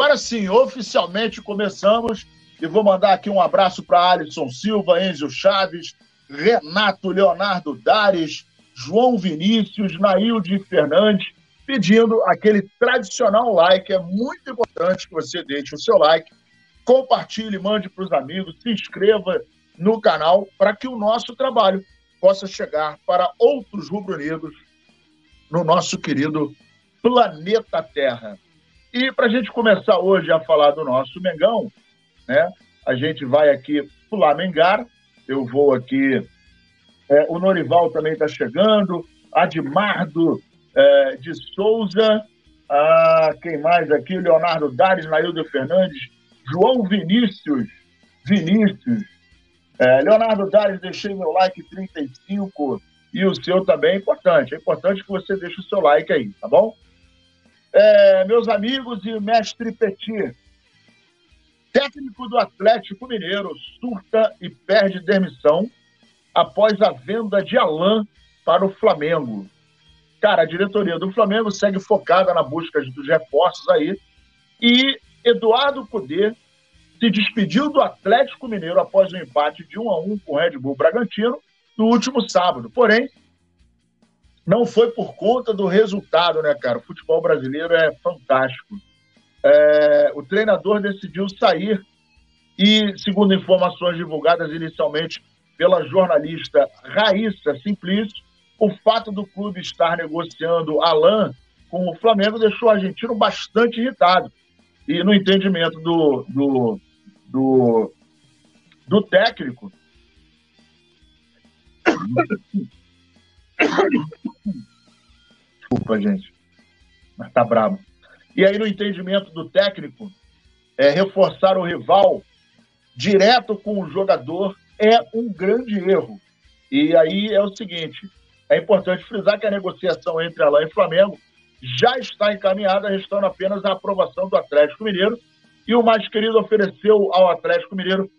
Agora 0.00 0.16
sim, 0.16 0.48
oficialmente 0.48 1.42
começamos 1.42 2.26
e 2.58 2.66
vou 2.66 2.82
mandar 2.82 3.12
aqui 3.12 3.28
um 3.28 3.38
abraço 3.38 3.82
para 3.82 4.12
Alisson 4.12 4.48
Silva, 4.48 4.98
Enzo 5.04 5.28
Chaves, 5.28 5.94
Renato 6.26 7.10
Leonardo 7.10 7.74
Dares, 7.74 8.46
João 8.74 9.18
Vinícius, 9.18 10.00
Nailde 10.00 10.58
Fernandes, 10.60 11.26
pedindo 11.66 12.18
aquele 12.22 12.62
tradicional 12.78 13.52
like. 13.52 13.92
É 13.92 13.98
muito 13.98 14.50
importante 14.50 15.06
que 15.06 15.12
você 15.12 15.44
deixe 15.44 15.74
o 15.74 15.78
seu 15.78 15.98
like, 15.98 16.30
compartilhe, 16.82 17.58
mande 17.58 17.90
para 17.90 18.04
os 18.04 18.12
amigos, 18.12 18.56
se 18.62 18.70
inscreva 18.70 19.38
no 19.76 20.00
canal 20.00 20.48
para 20.56 20.74
que 20.74 20.88
o 20.88 20.96
nosso 20.96 21.36
trabalho 21.36 21.84
possa 22.18 22.46
chegar 22.46 22.98
para 23.06 23.30
outros 23.38 23.90
rubro-negros 23.90 24.54
no 25.50 25.62
nosso 25.62 25.98
querido 25.98 26.54
planeta 27.02 27.82
Terra. 27.82 28.38
E 28.92 29.12
para 29.12 29.26
a 29.26 29.28
gente 29.28 29.52
começar 29.52 30.00
hoje 30.00 30.32
a 30.32 30.40
falar 30.40 30.72
do 30.72 30.84
nosso 30.84 31.20
Mengão, 31.20 31.70
né? 32.26 32.50
A 32.86 32.94
gente 32.94 33.24
vai 33.24 33.50
aqui 33.50 33.88
Flamengar. 34.08 34.84
Eu 35.28 35.44
vou 35.44 35.72
aqui. 35.72 36.20
É, 37.08 37.26
o 37.28 37.38
Norival 37.38 37.90
também 37.90 38.14
está 38.14 38.26
chegando. 38.26 39.06
Admardo 39.32 40.40
é, 40.74 41.16
de 41.16 41.32
Souza. 41.54 42.24
Ah, 42.68 43.30
quem 43.40 43.60
mais 43.60 43.90
aqui? 43.92 44.18
Leonardo 44.18 44.72
Dares, 44.72 45.06
Naildo 45.06 45.44
Fernandes, 45.46 46.08
João 46.52 46.82
Vinícius. 46.82 47.68
Vinícius. 48.26 49.04
É, 49.78 50.00
Leonardo 50.02 50.50
Dares, 50.50 50.80
deixei 50.80 51.14
meu 51.14 51.30
like 51.32 51.62
35 51.62 52.82
e 53.14 53.24
o 53.24 53.34
seu 53.34 53.64
também 53.64 53.92
é 53.92 53.96
importante. 53.96 54.54
É 54.54 54.58
importante 54.58 55.02
que 55.02 55.08
você 55.08 55.36
deixe 55.36 55.60
o 55.60 55.64
seu 55.64 55.80
like 55.80 56.12
aí, 56.12 56.30
tá 56.40 56.48
bom? 56.48 56.74
É, 57.72 58.24
meus 58.24 58.48
amigos 58.48 59.04
e 59.04 59.18
mestre 59.20 59.70
Petit, 59.72 60.34
técnico 61.72 62.28
do 62.28 62.36
Atlético 62.36 63.06
Mineiro 63.06 63.50
surta 63.80 64.34
e 64.40 64.50
perde 64.50 65.00
demissão 65.00 65.70
após 66.34 66.80
a 66.82 66.90
venda 66.90 67.42
de 67.42 67.56
Alain 67.56 68.06
para 68.44 68.64
o 68.64 68.70
Flamengo. 68.70 69.48
Cara, 70.20 70.42
a 70.42 70.46
diretoria 70.46 70.98
do 70.98 71.12
Flamengo 71.12 71.50
segue 71.50 71.78
focada 71.78 72.34
na 72.34 72.42
busca 72.42 72.80
dos 72.82 73.06
reforços 73.06 73.68
aí. 73.68 73.96
E 74.60 74.98
Eduardo 75.24 75.86
Cudê 75.86 76.34
se 76.98 77.08
despediu 77.08 77.70
do 77.70 77.80
Atlético 77.80 78.48
Mineiro 78.48 78.80
após 78.80 79.12
o 79.12 79.16
um 79.16 79.20
empate 79.20 79.64
de 79.64 79.78
1 79.78 79.90
a 79.90 80.00
1 80.00 80.18
com 80.18 80.34
o 80.34 80.38
Red 80.38 80.58
Bull 80.58 80.76
Bragantino 80.76 81.38
no 81.78 81.86
último 81.86 82.28
sábado. 82.28 82.68
Porém, 82.68 83.08
não 84.50 84.66
foi 84.66 84.90
por 84.90 85.14
conta 85.14 85.54
do 85.54 85.64
resultado, 85.66 86.42
né, 86.42 86.52
cara? 86.60 86.78
O 86.78 86.82
futebol 86.82 87.22
brasileiro 87.22 87.72
é 87.72 87.94
fantástico. 88.02 88.74
É, 89.44 90.10
o 90.12 90.24
treinador 90.24 90.80
decidiu 90.80 91.28
sair 91.28 91.80
e, 92.58 92.92
segundo 92.98 93.32
informações 93.32 93.96
divulgadas 93.96 94.50
inicialmente 94.50 95.22
pela 95.56 95.86
jornalista 95.86 96.68
Raíssa 96.82 97.54
Simplício, 97.62 98.24
o 98.58 98.70
fato 98.78 99.12
do 99.12 99.24
clube 99.24 99.60
estar 99.60 99.96
negociando 99.96 100.82
Alain 100.82 101.30
com 101.70 101.88
o 101.88 101.94
Flamengo 101.94 102.36
deixou 102.36 102.66
o 102.66 102.72
argentino 102.72 103.14
bastante 103.14 103.80
irritado. 103.80 104.32
E 104.88 105.04
no 105.04 105.14
entendimento 105.14 105.78
do, 105.78 106.26
do, 106.28 106.80
do, 107.28 107.92
do 108.88 109.02
técnico. 109.02 109.72
Desculpa, 115.60 116.00
gente. 116.00 116.32
Mas 117.16 117.32
tá 117.32 117.44
brabo. 117.44 117.78
E 118.36 118.44
aí, 118.44 118.58
no 118.58 118.66
entendimento 118.66 119.30
do 119.32 119.48
técnico, 119.48 120.10
é, 120.76 120.90
reforçar 120.90 121.58
o 121.58 121.64
rival 121.64 122.22
direto 122.96 123.56
com 123.56 123.80
o 123.80 123.90
jogador 123.90 124.56
é 124.78 124.98
um 125.14 125.32
grande 125.32 125.78
erro. 125.78 126.18
E 126.70 126.96
aí 126.96 127.28
é 127.28 127.42
o 127.42 127.54
seguinte: 127.54 128.10
é 128.48 128.58
importante 128.58 129.04
frisar 129.04 129.38
que 129.38 129.46
a 129.46 129.50
negociação 129.50 130.20
entre 130.20 130.42
Alain 130.42 130.66
e 130.66 130.72
Flamengo 130.72 131.18
já 131.78 131.98
está 131.98 132.32
encaminhada, 132.32 132.88
restando 132.88 133.26
apenas 133.26 133.64
a 133.64 133.72
aprovação 133.72 134.28
do 134.28 134.36
Atlético 134.36 134.84
Mineiro. 134.84 135.18
E 135.68 135.74
o 135.74 135.82
mais 135.82 136.08
querido 136.08 136.38
ofereceu 136.38 137.12
ao 137.12 137.30
Atlético 137.30 137.76
Mineiro 137.76 138.10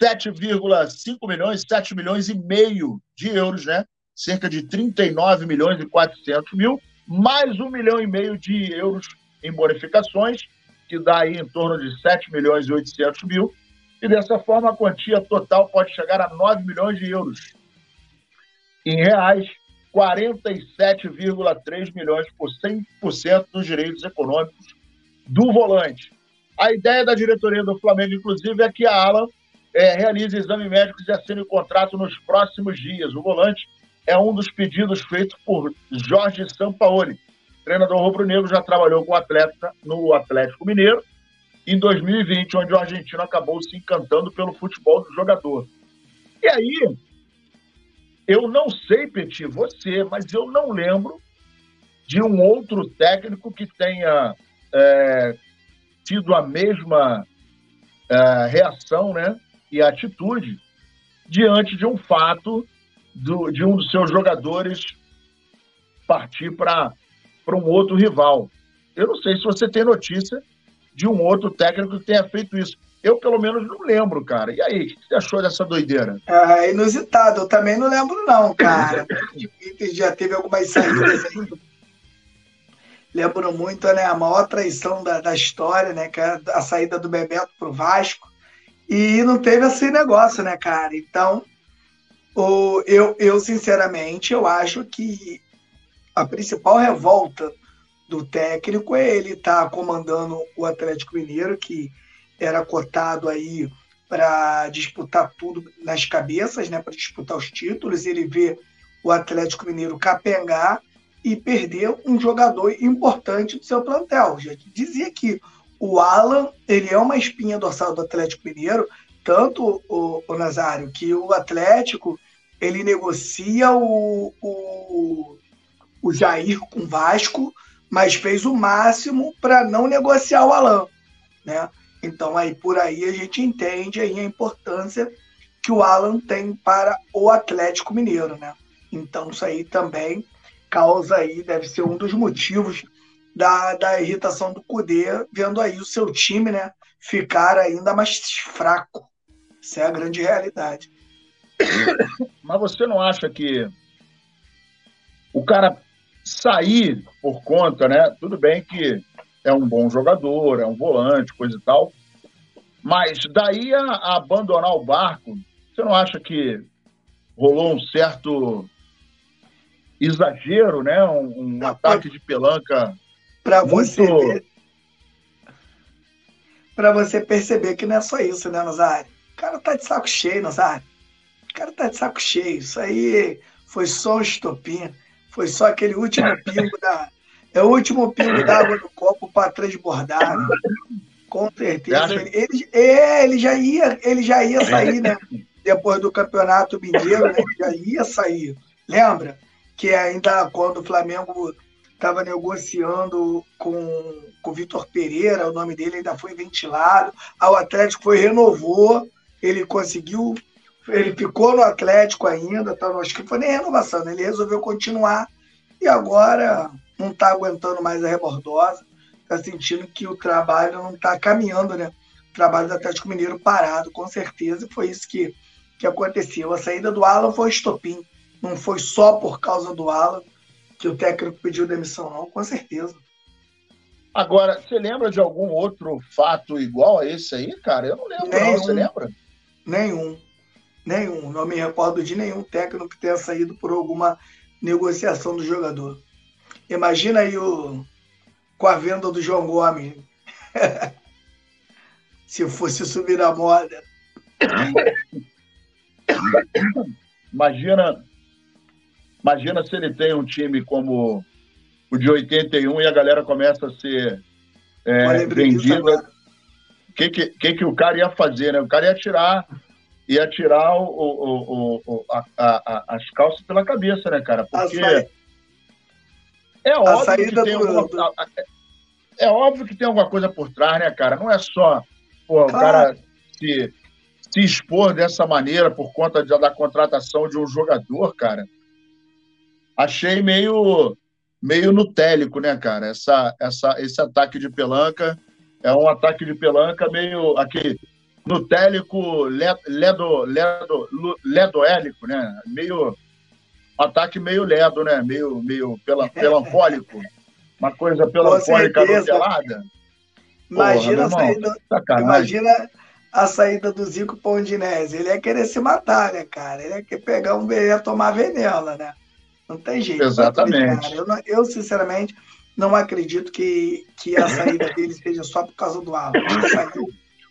7,5 0.00 1.28
milhões, 1.28 1.64
7 1.68 1.94
milhões 1.94 2.28
e 2.28 2.38
meio 2.38 3.00
de 3.16 3.28
euros, 3.28 3.66
né? 3.66 3.84
Cerca 4.14 4.48
de 4.48 4.62
39 4.62 5.44
milhões 5.44 5.80
e 5.80 5.86
400 5.86 6.52
mil, 6.52 6.80
mais 7.06 7.58
um 7.58 7.68
milhão 7.68 8.00
e 8.00 8.06
meio 8.06 8.38
de 8.38 8.72
euros 8.72 9.08
em 9.42 9.52
bonificações, 9.52 10.42
que 10.88 10.98
dá 10.98 11.22
aí 11.22 11.32
em 11.32 11.48
torno 11.48 11.78
de 11.78 12.00
7 12.00 12.32
milhões 12.32 12.66
e 12.66 12.72
800 12.72 13.24
mil. 13.24 13.52
E 14.00 14.08
dessa 14.08 14.38
forma, 14.38 14.70
a 14.70 14.76
quantia 14.76 15.20
total 15.20 15.68
pode 15.68 15.92
chegar 15.94 16.20
a 16.20 16.28
9 16.28 16.64
milhões 16.64 16.98
de 16.98 17.10
euros. 17.10 17.54
Em 18.86 18.96
reais, 18.96 19.48
47,3 19.92 21.92
milhões 21.94 22.26
por 22.38 22.48
100% 23.02 23.46
dos 23.52 23.66
direitos 23.66 24.04
econômicos 24.04 24.74
do 25.26 25.52
volante. 25.52 26.12
A 26.58 26.72
ideia 26.72 27.04
da 27.04 27.14
diretoria 27.14 27.64
do 27.64 27.78
Flamengo, 27.80 28.14
inclusive, 28.14 28.62
é 28.62 28.70
que 28.70 28.86
a 28.86 28.94
Alan 28.94 29.26
é, 29.74 29.96
realize 29.96 30.36
exame 30.36 30.68
médico 30.68 31.02
e 31.02 31.10
assine 31.10 31.40
o 31.40 31.46
contrato 31.46 31.96
nos 31.96 32.16
próximos 32.20 32.78
dias. 32.78 33.12
O 33.14 33.22
volante 33.22 33.66
é 34.06 34.18
um 34.18 34.34
dos 34.34 34.50
pedidos 34.50 35.02
feitos 35.02 35.38
por 35.44 35.72
Jorge 35.90 36.44
Sampaoli. 36.54 37.18
Treinador 37.64 37.98
rubro-negro 37.98 38.46
já 38.46 38.60
trabalhou 38.60 39.04
com 39.04 39.14
atleta 39.14 39.72
no 39.84 40.12
Atlético 40.12 40.66
Mineiro 40.66 41.02
em 41.66 41.78
2020, 41.78 42.56
onde 42.58 42.72
o 42.74 42.78
argentino 42.78 43.22
acabou 43.22 43.62
se 43.62 43.76
encantando 43.76 44.30
pelo 44.30 44.52
futebol 44.52 45.02
do 45.02 45.12
jogador. 45.14 45.66
E 46.42 46.48
aí, 46.48 46.96
eu 48.28 48.48
não 48.48 48.68
sei, 48.68 49.06
Petit, 49.06 49.46
você, 49.46 50.04
mas 50.04 50.30
eu 50.32 50.50
não 50.50 50.72
lembro 50.72 51.18
de 52.06 52.22
um 52.22 52.42
outro 52.42 52.86
técnico 52.90 53.50
que 53.50 53.66
tenha 53.66 54.34
é, 54.74 55.36
tido 56.04 56.34
a 56.34 56.46
mesma 56.46 57.26
é, 58.10 58.46
reação 58.46 59.14
né, 59.14 59.40
e 59.72 59.80
atitude 59.80 60.58
diante 61.26 61.76
de 61.76 61.86
um 61.86 61.96
fato 61.96 62.66
do, 63.14 63.50
de 63.50 63.64
um 63.64 63.76
dos 63.76 63.90
seus 63.90 64.10
jogadores 64.10 64.84
partir 66.06 66.50
para 66.50 66.92
um 67.48 67.64
outro 67.64 67.96
rival. 67.96 68.50
Eu 68.96 69.06
não 69.08 69.16
sei 69.16 69.36
se 69.36 69.44
você 69.44 69.68
tem 69.68 69.84
notícia 69.84 70.42
de 70.94 71.06
um 71.06 71.20
outro 71.20 71.50
técnico 71.50 71.98
que 71.98 72.06
tenha 72.06 72.24
feito 72.28 72.56
isso. 72.56 72.76
Eu, 73.02 73.18
pelo 73.18 73.38
menos, 73.38 73.66
não 73.66 73.80
lembro, 73.80 74.24
cara. 74.24 74.50
E 74.50 74.62
aí, 74.62 74.84
o 74.84 74.86
que 74.86 75.06
você 75.08 75.14
achou 75.16 75.42
dessa 75.42 75.64
doideira? 75.64 76.18
É 76.26 76.70
inusitado. 76.70 77.42
Eu 77.42 77.48
também 77.48 77.76
não 77.76 77.88
lembro, 77.88 78.24
não, 78.24 78.54
cara. 78.54 79.06
já 79.92 80.12
teve 80.12 80.34
algumas 80.34 80.70
saídas 80.70 81.24
aí. 81.26 81.48
Lembro 83.14 83.52
muito, 83.52 83.86
né? 83.92 84.04
A 84.04 84.14
maior 84.14 84.48
traição 84.48 85.04
da, 85.04 85.20
da 85.20 85.34
história, 85.34 85.92
né? 85.92 86.08
Que 86.08 86.20
é 86.20 86.40
a 86.48 86.62
saída 86.62 86.98
do 86.98 87.08
Bebeto 87.08 87.50
pro 87.58 87.72
Vasco. 87.72 88.26
E 88.88 89.22
não 89.22 89.38
teve 89.38 89.66
esse 89.66 89.90
negócio, 89.90 90.42
né, 90.42 90.56
cara? 90.56 90.96
Então, 90.96 91.44
eu, 92.36 93.16
eu, 93.18 93.40
sinceramente, 93.40 94.32
eu 94.32 94.46
acho 94.46 94.84
que 94.84 95.40
a 96.14 96.24
principal 96.24 96.78
revolta 96.78 97.52
do 98.08 98.24
técnico 98.24 98.94
é 98.94 99.16
ele 99.16 99.32
estar 99.32 99.64
tá 99.64 99.70
comandando 99.70 100.38
o 100.56 100.66
Atlético 100.66 101.14
Mineiro, 101.16 101.56
que 101.56 101.90
era 102.38 102.64
cotado 102.64 103.28
aí 103.28 103.68
para 104.08 104.68
disputar 104.68 105.32
tudo 105.38 105.64
nas 105.82 106.04
cabeças, 106.04 106.68
né, 106.68 106.80
para 106.80 106.94
disputar 106.94 107.36
os 107.36 107.50
títulos, 107.50 108.06
ele 108.06 108.26
vê 108.26 108.58
o 109.02 109.10
Atlético 109.10 109.66
Mineiro 109.66 109.98
capengar 109.98 110.80
e 111.24 111.34
perder 111.34 111.94
um 112.04 112.20
jogador 112.20 112.70
importante 112.80 113.58
do 113.58 113.64
seu 113.64 113.82
plantel. 113.82 114.38
Já 114.38 114.54
dizia 114.72 115.10
que 115.10 115.40
o 115.80 115.98
Alan, 115.98 116.50
ele 116.68 116.90
é 116.90 116.98
uma 116.98 117.16
espinha 117.16 117.58
dorsal 117.58 117.94
do 117.94 118.02
Atlético 118.02 118.46
Mineiro, 118.46 118.86
tanto 119.24 119.82
o, 119.88 120.22
o 120.28 120.34
Nazário, 120.36 120.92
que 120.92 121.14
o 121.14 121.32
Atlético 121.32 122.18
ele 122.60 122.84
negocia 122.84 123.72
o, 123.72 124.32
o, 124.40 125.38
o 126.02 126.12
Jair 126.12 126.60
com 126.60 126.80
o 126.80 126.86
Vasco, 126.86 127.52
mas 127.90 128.14
fez 128.14 128.44
o 128.44 128.54
máximo 128.54 129.34
para 129.40 129.64
não 129.64 129.86
negociar 129.86 130.46
o 130.46 130.52
Alan, 130.52 130.86
né? 131.44 131.68
Então, 132.02 132.36
aí 132.36 132.54
por 132.54 132.78
aí 132.78 133.04
a 133.04 133.12
gente 133.12 133.40
entende 133.40 134.00
aí 134.00 134.20
a 134.20 134.24
importância 134.24 135.10
que 135.62 135.72
o 135.72 135.82
Alan 135.82 136.20
tem 136.20 136.54
para 136.54 136.98
o 137.12 137.30
Atlético 137.30 137.94
Mineiro, 137.94 138.36
né? 138.36 138.54
Então, 138.92 139.30
isso 139.30 139.44
aí 139.44 139.64
também 139.64 140.24
causa 140.70 141.16
aí, 141.16 141.42
deve 141.42 141.68
ser 141.68 141.82
um 141.82 141.96
dos 141.96 142.12
motivos 142.12 142.84
da, 143.34 143.74
da 143.74 144.00
irritação 144.00 144.52
do 144.52 144.62
Cudê, 144.62 145.06
vendo 145.32 145.60
aí 145.60 145.78
o 145.78 145.84
seu 145.84 146.12
time, 146.12 146.50
né, 146.50 146.72
ficar 147.00 147.58
ainda 147.58 147.94
mais 147.94 148.20
fraco. 148.52 149.08
Essa 149.64 149.80
é 149.80 149.86
a 149.86 149.90
grande 149.90 150.20
realidade. 150.20 150.90
Mas 152.44 152.60
você 152.60 152.86
não 152.86 153.00
acha 153.00 153.30
que 153.30 153.66
o 155.32 155.42
cara 155.42 155.78
sair 156.22 157.02
por 157.22 157.42
conta, 157.42 157.88
né? 157.88 158.14
Tudo 158.20 158.36
bem 158.36 158.62
que 158.62 159.02
é 159.42 159.52
um 159.54 159.66
bom 159.66 159.88
jogador, 159.88 160.60
é 160.60 160.66
um 160.66 160.76
volante, 160.76 161.32
coisa 161.32 161.56
e 161.56 161.60
tal. 161.60 161.92
Mas 162.82 163.18
daí 163.32 163.72
a, 163.72 163.80
a 163.80 164.16
abandonar 164.18 164.72
o 164.72 164.84
barco, 164.84 165.34
você 165.74 165.82
não 165.82 165.94
acha 165.94 166.20
que 166.20 166.62
rolou 167.36 167.74
um 167.74 167.80
certo 167.80 168.68
exagero, 169.98 170.82
né? 170.82 171.02
Um, 171.04 171.56
um 171.56 171.66
ataque 171.66 172.10
de 172.10 172.20
pelanca 172.20 172.94
para 173.42 173.64
você 173.64 174.04
ver, 174.04 174.44
para 176.76 176.92
você 176.92 177.20
perceber 177.22 177.76
que 177.76 177.86
não 177.86 177.96
é 177.96 178.00
só 178.02 178.18
isso, 178.18 178.50
né, 178.50 178.62
Nazário? 178.62 179.13
O 179.44 179.46
cara 179.46 179.60
tá 179.60 179.76
de 179.76 179.84
saco 179.84 180.08
cheio, 180.08 180.42
Nazário. 180.42 180.82
O 181.50 181.54
cara 181.54 181.72
tá 181.72 181.88
de 181.88 181.96
saco 181.96 182.20
cheio. 182.20 182.58
Isso 182.58 182.80
aí 182.80 183.38
foi 183.66 183.86
só 183.86 184.16
um 184.16 184.22
estopim. 184.22 184.90
Foi 185.30 185.46
só 185.48 185.66
aquele 185.66 185.94
último 185.94 186.28
pingo 186.42 186.78
da. 186.80 187.08
É 187.52 187.62
o 187.62 187.68
último 187.68 188.12
pingo 188.12 188.44
d'água 188.44 188.78
do 188.78 188.88
copo 188.90 189.30
para 189.30 189.52
transbordar. 189.52 190.36
Né? 190.36 190.48
Com 191.28 191.50
certeza. 191.56 192.14
Ele, 192.14 192.30
ele, 192.32 192.68
é, 192.72 193.24
ele, 193.24 193.38
já 193.38 193.54
ia, 193.54 193.98
ele 194.02 194.22
já 194.22 194.42
ia 194.44 194.64
sair, 194.64 195.00
né? 195.00 195.16
Depois 195.62 196.00
do 196.00 196.10
campeonato 196.10 196.80
mineiro, 196.80 197.26
né? 197.26 197.34
ele 197.36 197.56
já 197.58 197.76
ia 197.76 198.04
sair. 198.04 198.56
Lembra? 198.88 199.38
Que 199.76 199.94
ainda 199.94 200.50
quando 200.50 200.78
o 200.78 200.84
Flamengo 200.84 201.54
estava 201.92 202.24
negociando 202.24 203.44
com, 203.58 204.22
com 204.42 204.50
o 204.50 204.54
Vitor 204.54 204.86
Pereira, 204.92 205.48
o 205.48 205.52
nome 205.52 205.74
dele 205.74 205.96
ainda 205.96 206.18
foi 206.18 206.34
ventilado. 206.34 207.12
O 207.40 207.56
Atlético 207.56 208.04
foi 208.04 208.18
renovou, 208.18 209.08
ele 209.46 209.66
conseguiu, 209.66 210.34
ele 210.88 211.14
ficou 211.14 211.56
no 211.56 211.62
Atlético 211.62 212.26
ainda, 212.26 212.76
tá, 212.76 212.88
acho 212.98 213.14
que 213.14 213.26
foi 213.26 213.38
nem 213.38 213.50
renovação, 213.50 214.04
né? 214.04 214.12
ele 214.12 214.24
resolveu 214.24 214.60
continuar 214.60 215.28
e 215.80 215.88
agora 215.88 216.70
não 216.98 217.10
está 217.10 217.30
aguentando 217.30 217.82
mais 217.82 218.04
a 218.04 218.08
rebordosa 218.08 218.84
está 219.24 219.38
sentindo 219.38 219.86
que 219.86 220.06
o 220.06 220.16
trabalho 220.16 220.82
não 220.82 220.94
está 220.94 221.18
caminhando, 221.18 221.76
né? 221.76 221.90
O 222.30 222.34
trabalho 222.34 222.68
do 222.68 222.74
Atlético 222.74 223.08
Mineiro 223.08 223.38
parado, 223.38 223.90
com 223.90 224.06
certeza, 224.06 224.68
foi 224.70 224.90
isso 224.90 225.08
que, 225.08 225.34
que 225.78 225.86
aconteceu. 225.86 226.52
A 226.52 226.58
saída 226.58 226.92
do 226.92 227.04
Alan 227.04 227.32
foi 227.32 227.50
estopim, 227.50 228.04
não 228.42 228.56
foi 228.56 228.78
só 228.78 229.14
por 229.14 229.40
causa 229.40 229.74
do 229.74 229.90
Alan 229.90 230.22
que 230.78 230.88
o 230.88 230.96
técnico 230.96 231.38
pediu 231.42 231.66
demissão, 231.66 232.10
não, 232.10 232.30
com 232.30 232.42
certeza. 232.44 232.94
Agora, 234.12 234.60
você 234.60 234.78
lembra 234.78 235.10
de 235.10 235.18
algum 235.18 235.48
outro 235.48 235.98
fato 236.14 236.60
igual 236.60 236.98
a 236.98 237.06
esse 237.06 237.34
aí, 237.34 237.52
cara? 237.60 237.86
Eu 237.88 237.96
não 237.96 238.06
lembro, 238.06 238.30
não. 238.30 238.58
Você 238.58 238.72
lembra? 238.72 239.08
Nenhum. 239.64 240.18
Nenhum. 240.84 241.30
Não 241.32 241.46
me 241.46 241.56
recordo 241.56 242.02
de 242.02 242.14
nenhum 242.14 242.42
técnico 242.42 242.88
que 242.88 242.98
tenha 242.98 243.16
saído 243.16 243.54
por 243.54 243.70
alguma 243.70 244.18
negociação 244.60 245.36
do 245.36 245.44
jogador. 245.44 245.98
Imagina 246.68 247.20
aí 247.20 247.36
o, 247.36 247.84
com 248.58 248.66
a 248.66 248.76
venda 248.76 249.10
do 249.10 249.20
João 249.20 249.46
Gomes. 249.46 249.94
Se 252.26 252.48
fosse 252.48 252.84
subir 252.84 253.20
a 253.20 253.34
moda. 253.34 253.82
Imagina, 257.32 258.04
imagina 259.22 259.64
se 259.64 259.76
ele 259.76 259.94
tem 259.94 260.14
um 260.14 260.24
time 260.24 260.64
como 260.64 261.24
o 261.90 261.98
de 261.98 262.10
81 262.10 262.80
e 262.80 262.86
a 262.86 262.92
galera 262.92 263.22
começa 263.22 263.66
a 263.66 263.72
ser 263.72 264.22
é, 264.84 265.26
vendida. 265.26 266.13
O 266.94 266.96
que, 266.96 267.10
que, 267.10 267.26
que, 267.26 267.54
que 267.54 267.64
o 267.64 267.74
cara 267.74 267.98
ia 267.98 268.10
fazer, 268.10 268.52
né? 268.52 268.60
O 268.60 268.68
cara 268.68 268.86
ia 268.86 268.94
tirar, 268.94 269.44
ia 270.08 270.30
tirar 270.30 270.76
o, 270.76 270.84
o, 270.84 271.82
o, 271.84 272.04
a, 272.08 272.24
a, 272.38 272.84
as 272.94 273.10
calças 273.10 273.42
pela 273.42 273.64
cabeça, 273.64 274.08
né, 274.10 274.20
cara? 274.20 274.46
Porque 274.48 275.08
é 276.62 276.78
óbvio 276.78 277.16
que 277.16 277.42
tem 277.42 277.58
do... 277.58 277.66
alguma, 277.66 278.12
é 279.18 279.28
óbvio 279.28 279.66
que 279.66 279.74
tem 279.74 279.88
alguma 279.88 280.08
coisa 280.08 280.28
por 280.28 280.52
trás, 280.52 280.78
né, 280.78 280.88
cara? 280.92 281.16
Não 281.16 281.28
é 281.28 281.36
só 281.36 281.82
pô, 282.28 282.46
claro. 282.46 282.46
o 282.46 282.60
cara 282.60 282.96
se, 283.36 283.74
se 284.30 284.40
expor 284.40 284.94
dessa 284.94 285.26
maneira 285.26 285.72
por 285.72 285.92
conta 285.92 286.22
de, 286.22 286.28
da 286.38 286.50
contratação 286.50 287.28
de 287.28 287.36
um 287.36 287.46
jogador, 287.48 288.14
cara. 288.14 288.46
Achei 289.76 290.22
meio 290.22 290.96
meio 291.42 291.72
nutélico, 291.72 292.38
né, 292.38 292.56
cara? 292.56 292.86
Essa, 292.86 293.34
essa, 293.40 293.74
esse 293.80 294.00
ataque 294.00 294.38
de 294.38 294.48
pelanca 294.48 295.18
é 295.64 295.72
um 295.74 295.88
ataque 295.88 296.24
de 296.26 296.34
pelanca 296.34 296.88
meio 296.90 297.36
aquele 297.38 297.80
nutélico, 298.26 299.24
ledo, 299.24 300.24
ledo, 300.26 300.88
ledoélico, 301.24 302.06
né? 302.06 302.40
Meio 302.46 302.94
ataque 303.78 304.20
meio 304.20 304.44
ledo, 304.44 304.84
né? 304.84 305.02
Meio, 305.02 305.42
meio 305.42 305.78
pelancólico. 306.14 307.00
Uma 307.58 307.72
coisa 307.72 308.06
pelancólica 308.06 308.84
nutelada. 308.84 309.64
Imagina, 310.50 311.08
Porra, 311.08 311.22
a 311.22 311.26
saída, 311.26 311.54
imagina 311.98 312.70
a 313.10 313.26
saída 313.26 313.72
do 313.72 313.84
Zico 313.86 314.18
Pondinese. 314.18 314.96
Ele 314.96 315.08
ia 315.08 315.20
querer 315.20 315.46
se 315.46 315.58
matar, 315.58 316.12
né, 316.12 316.24
cara? 316.24 316.62
Ele 316.62 316.74
ia 316.74 316.82
querer 316.82 317.02
pegar 317.02 317.36
um 317.36 317.50
ia 317.50 317.78
tomar 317.78 318.10
venela, 318.10 318.76
né? 318.76 318.92
Não 319.48 319.56
tem 319.56 319.80
jeito. 319.80 320.04
Exatamente. 320.04 320.94
Eu, 320.94 321.06
eu, 321.26 321.44
sinceramente, 321.44 322.14
não 322.56 322.74
acredito 322.74 323.32
que, 323.32 323.86
que 323.96 324.16
a 324.16 324.28
saída 324.28 324.72
dele 324.72 324.94
seja 324.94 325.24
só 325.24 325.44
por 325.44 325.54
causa 325.54 325.80
do 325.80 325.94
Alan. 325.94 326.12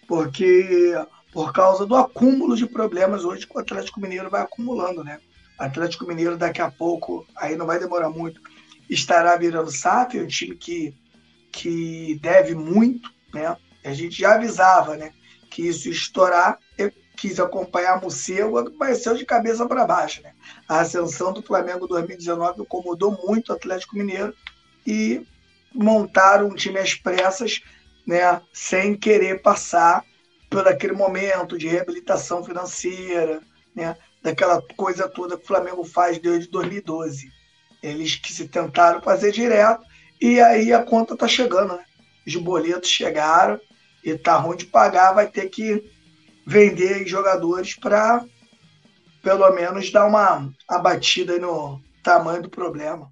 Porque 0.07 0.93
por 1.31 1.51
causa 1.51 1.85
do 1.85 1.95
acúmulo 1.95 2.55
de 2.55 2.67
problemas 2.67 3.23
hoje 3.23 3.47
que 3.47 3.57
o 3.57 3.59
Atlético 3.59 3.99
Mineiro 3.99 4.29
vai 4.29 4.41
acumulando, 4.41 5.03
né? 5.03 5.19
Atlético 5.57 6.05
Mineiro 6.05 6.37
daqui 6.37 6.61
a 6.61 6.69
pouco, 6.69 7.25
aí 7.35 7.55
não 7.55 7.65
vai 7.65 7.79
demorar 7.79 8.09
muito, 8.09 8.39
estará 8.89 9.35
virando 9.35 9.71
SAF, 9.71 10.19
um 10.19 10.27
time 10.27 10.55
que, 10.55 10.95
que 11.51 12.19
deve 12.21 12.53
muito, 12.53 13.09
né? 13.33 13.55
A 13.83 13.93
gente 13.93 14.19
já 14.19 14.35
avisava, 14.35 14.95
né? 14.95 15.11
Que 15.49 15.67
isso 15.67 15.89
estourar. 15.89 16.59
Eu 16.77 16.91
quis 17.15 17.39
acompanhar 17.39 18.01
Mucego, 18.01 18.57
apareceu 18.57 19.15
de 19.15 19.25
cabeça 19.25 19.65
para 19.67 19.85
baixo, 19.85 20.21
né? 20.21 20.33
A 20.67 20.81
ascensão 20.81 21.33
do 21.33 21.41
Flamengo 21.41 21.87
2019 21.87 22.61
incomodou 22.61 23.17
muito 23.25 23.49
o 23.49 23.55
Atlético 23.55 23.95
Mineiro 23.95 24.33
e 24.85 25.25
montaram 25.73 26.47
um 26.47 26.55
time 26.55 26.79
às 26.79 26.93
pressas, 26.93 27.61
né? 28.05 28.41
Sem 28.53 28.95
querer 28.95 29.41
passar 29.41 30.03
por 30.49 30.67
aquele 30.67 30.93
momento 30.93 31.57
de 31.57 31.67
reabilitação 31.67 32.43
financeira, 32.43 33.41
né? 33.75 33.95
daquela 34.23 34.61
coisa 34.77 35.09
toda 35.09 35.35
que 35.37 35.43
o 35.43 35.47
Flamengo 35.47 35.83
faz 35.83 36.17
desde 36.17 36.49
2012. 36.49 37.29
Eles 37.83 38.15
que 38.15 38.31
se 38.31 38.47
tentaram 38.47 39.01
fazer 39.01 39.31
direto 39.33 39.83
e 40.19 40.39
aí 40.39 40.71
a 40.71 40.81
conta 40.81 41.17
tá 41.17 41.27
chegando, 41.27 41.75
né? 41.75 41.83
Os 42.25 42.35
boletos 42.37 42.89
chegaram 42.89 43.59
e 44.01 44.17
tá 44.17 44.37
ruim 44.37 44.55
de 44.55 44.65
pagar, 44.65 45.11
vai 45.11 45.27
ter 45.27 45.49
que 45.49 45.83
vender 46.47 47.05
jogadores 47.05 47.75
para 47.75 48.25
pelo 49.21 49.49
menos 49.51 49.91
dar 49.91 50.05
uma 50.05 50.49
abatida 50.67 51.37
no 51.37 51.81
tamanho 52.01 52.43
do 52.43 52.49
problema. 52.49 53.11